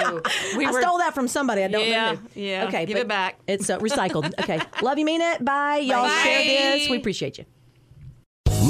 right, 0.00 0.22
Joe 0.22 0.56
we 0.58 0.64
I 0.66 0.70
were 0.70 0.80
stole 0.80 0.96
that 0.98 1.14
from 1.14 1.28
somebody. 1.28 1.62
I 1.62 1.68
don't 1.68 1.86
Yeah, 1.86 2.12
know. 2.12 2.18
who. 2.34 2.40
yeah. 2.40 2.64
Okay, 2.68 2.86
Give 2.86 2.96
it 2.96 3.06
back. 3.08 3.38
It's 3.46 3.68
uh, 3.68 3.78
recycled. 3.78 4.32
okay. 4.40 4.60
Love 4.82 4.98
you, 4.98 5.04
mean 5.04 5.20
it. 5.20 5.44
Bye. 5.44 5.78
Y'all 5.78 6.04
Bye. 6.04 6.20
share 6.24 6.44
this. 6.78 6.88
We 6.88 6.96
appreciate 6.96 7.36
you. 7.38 7.44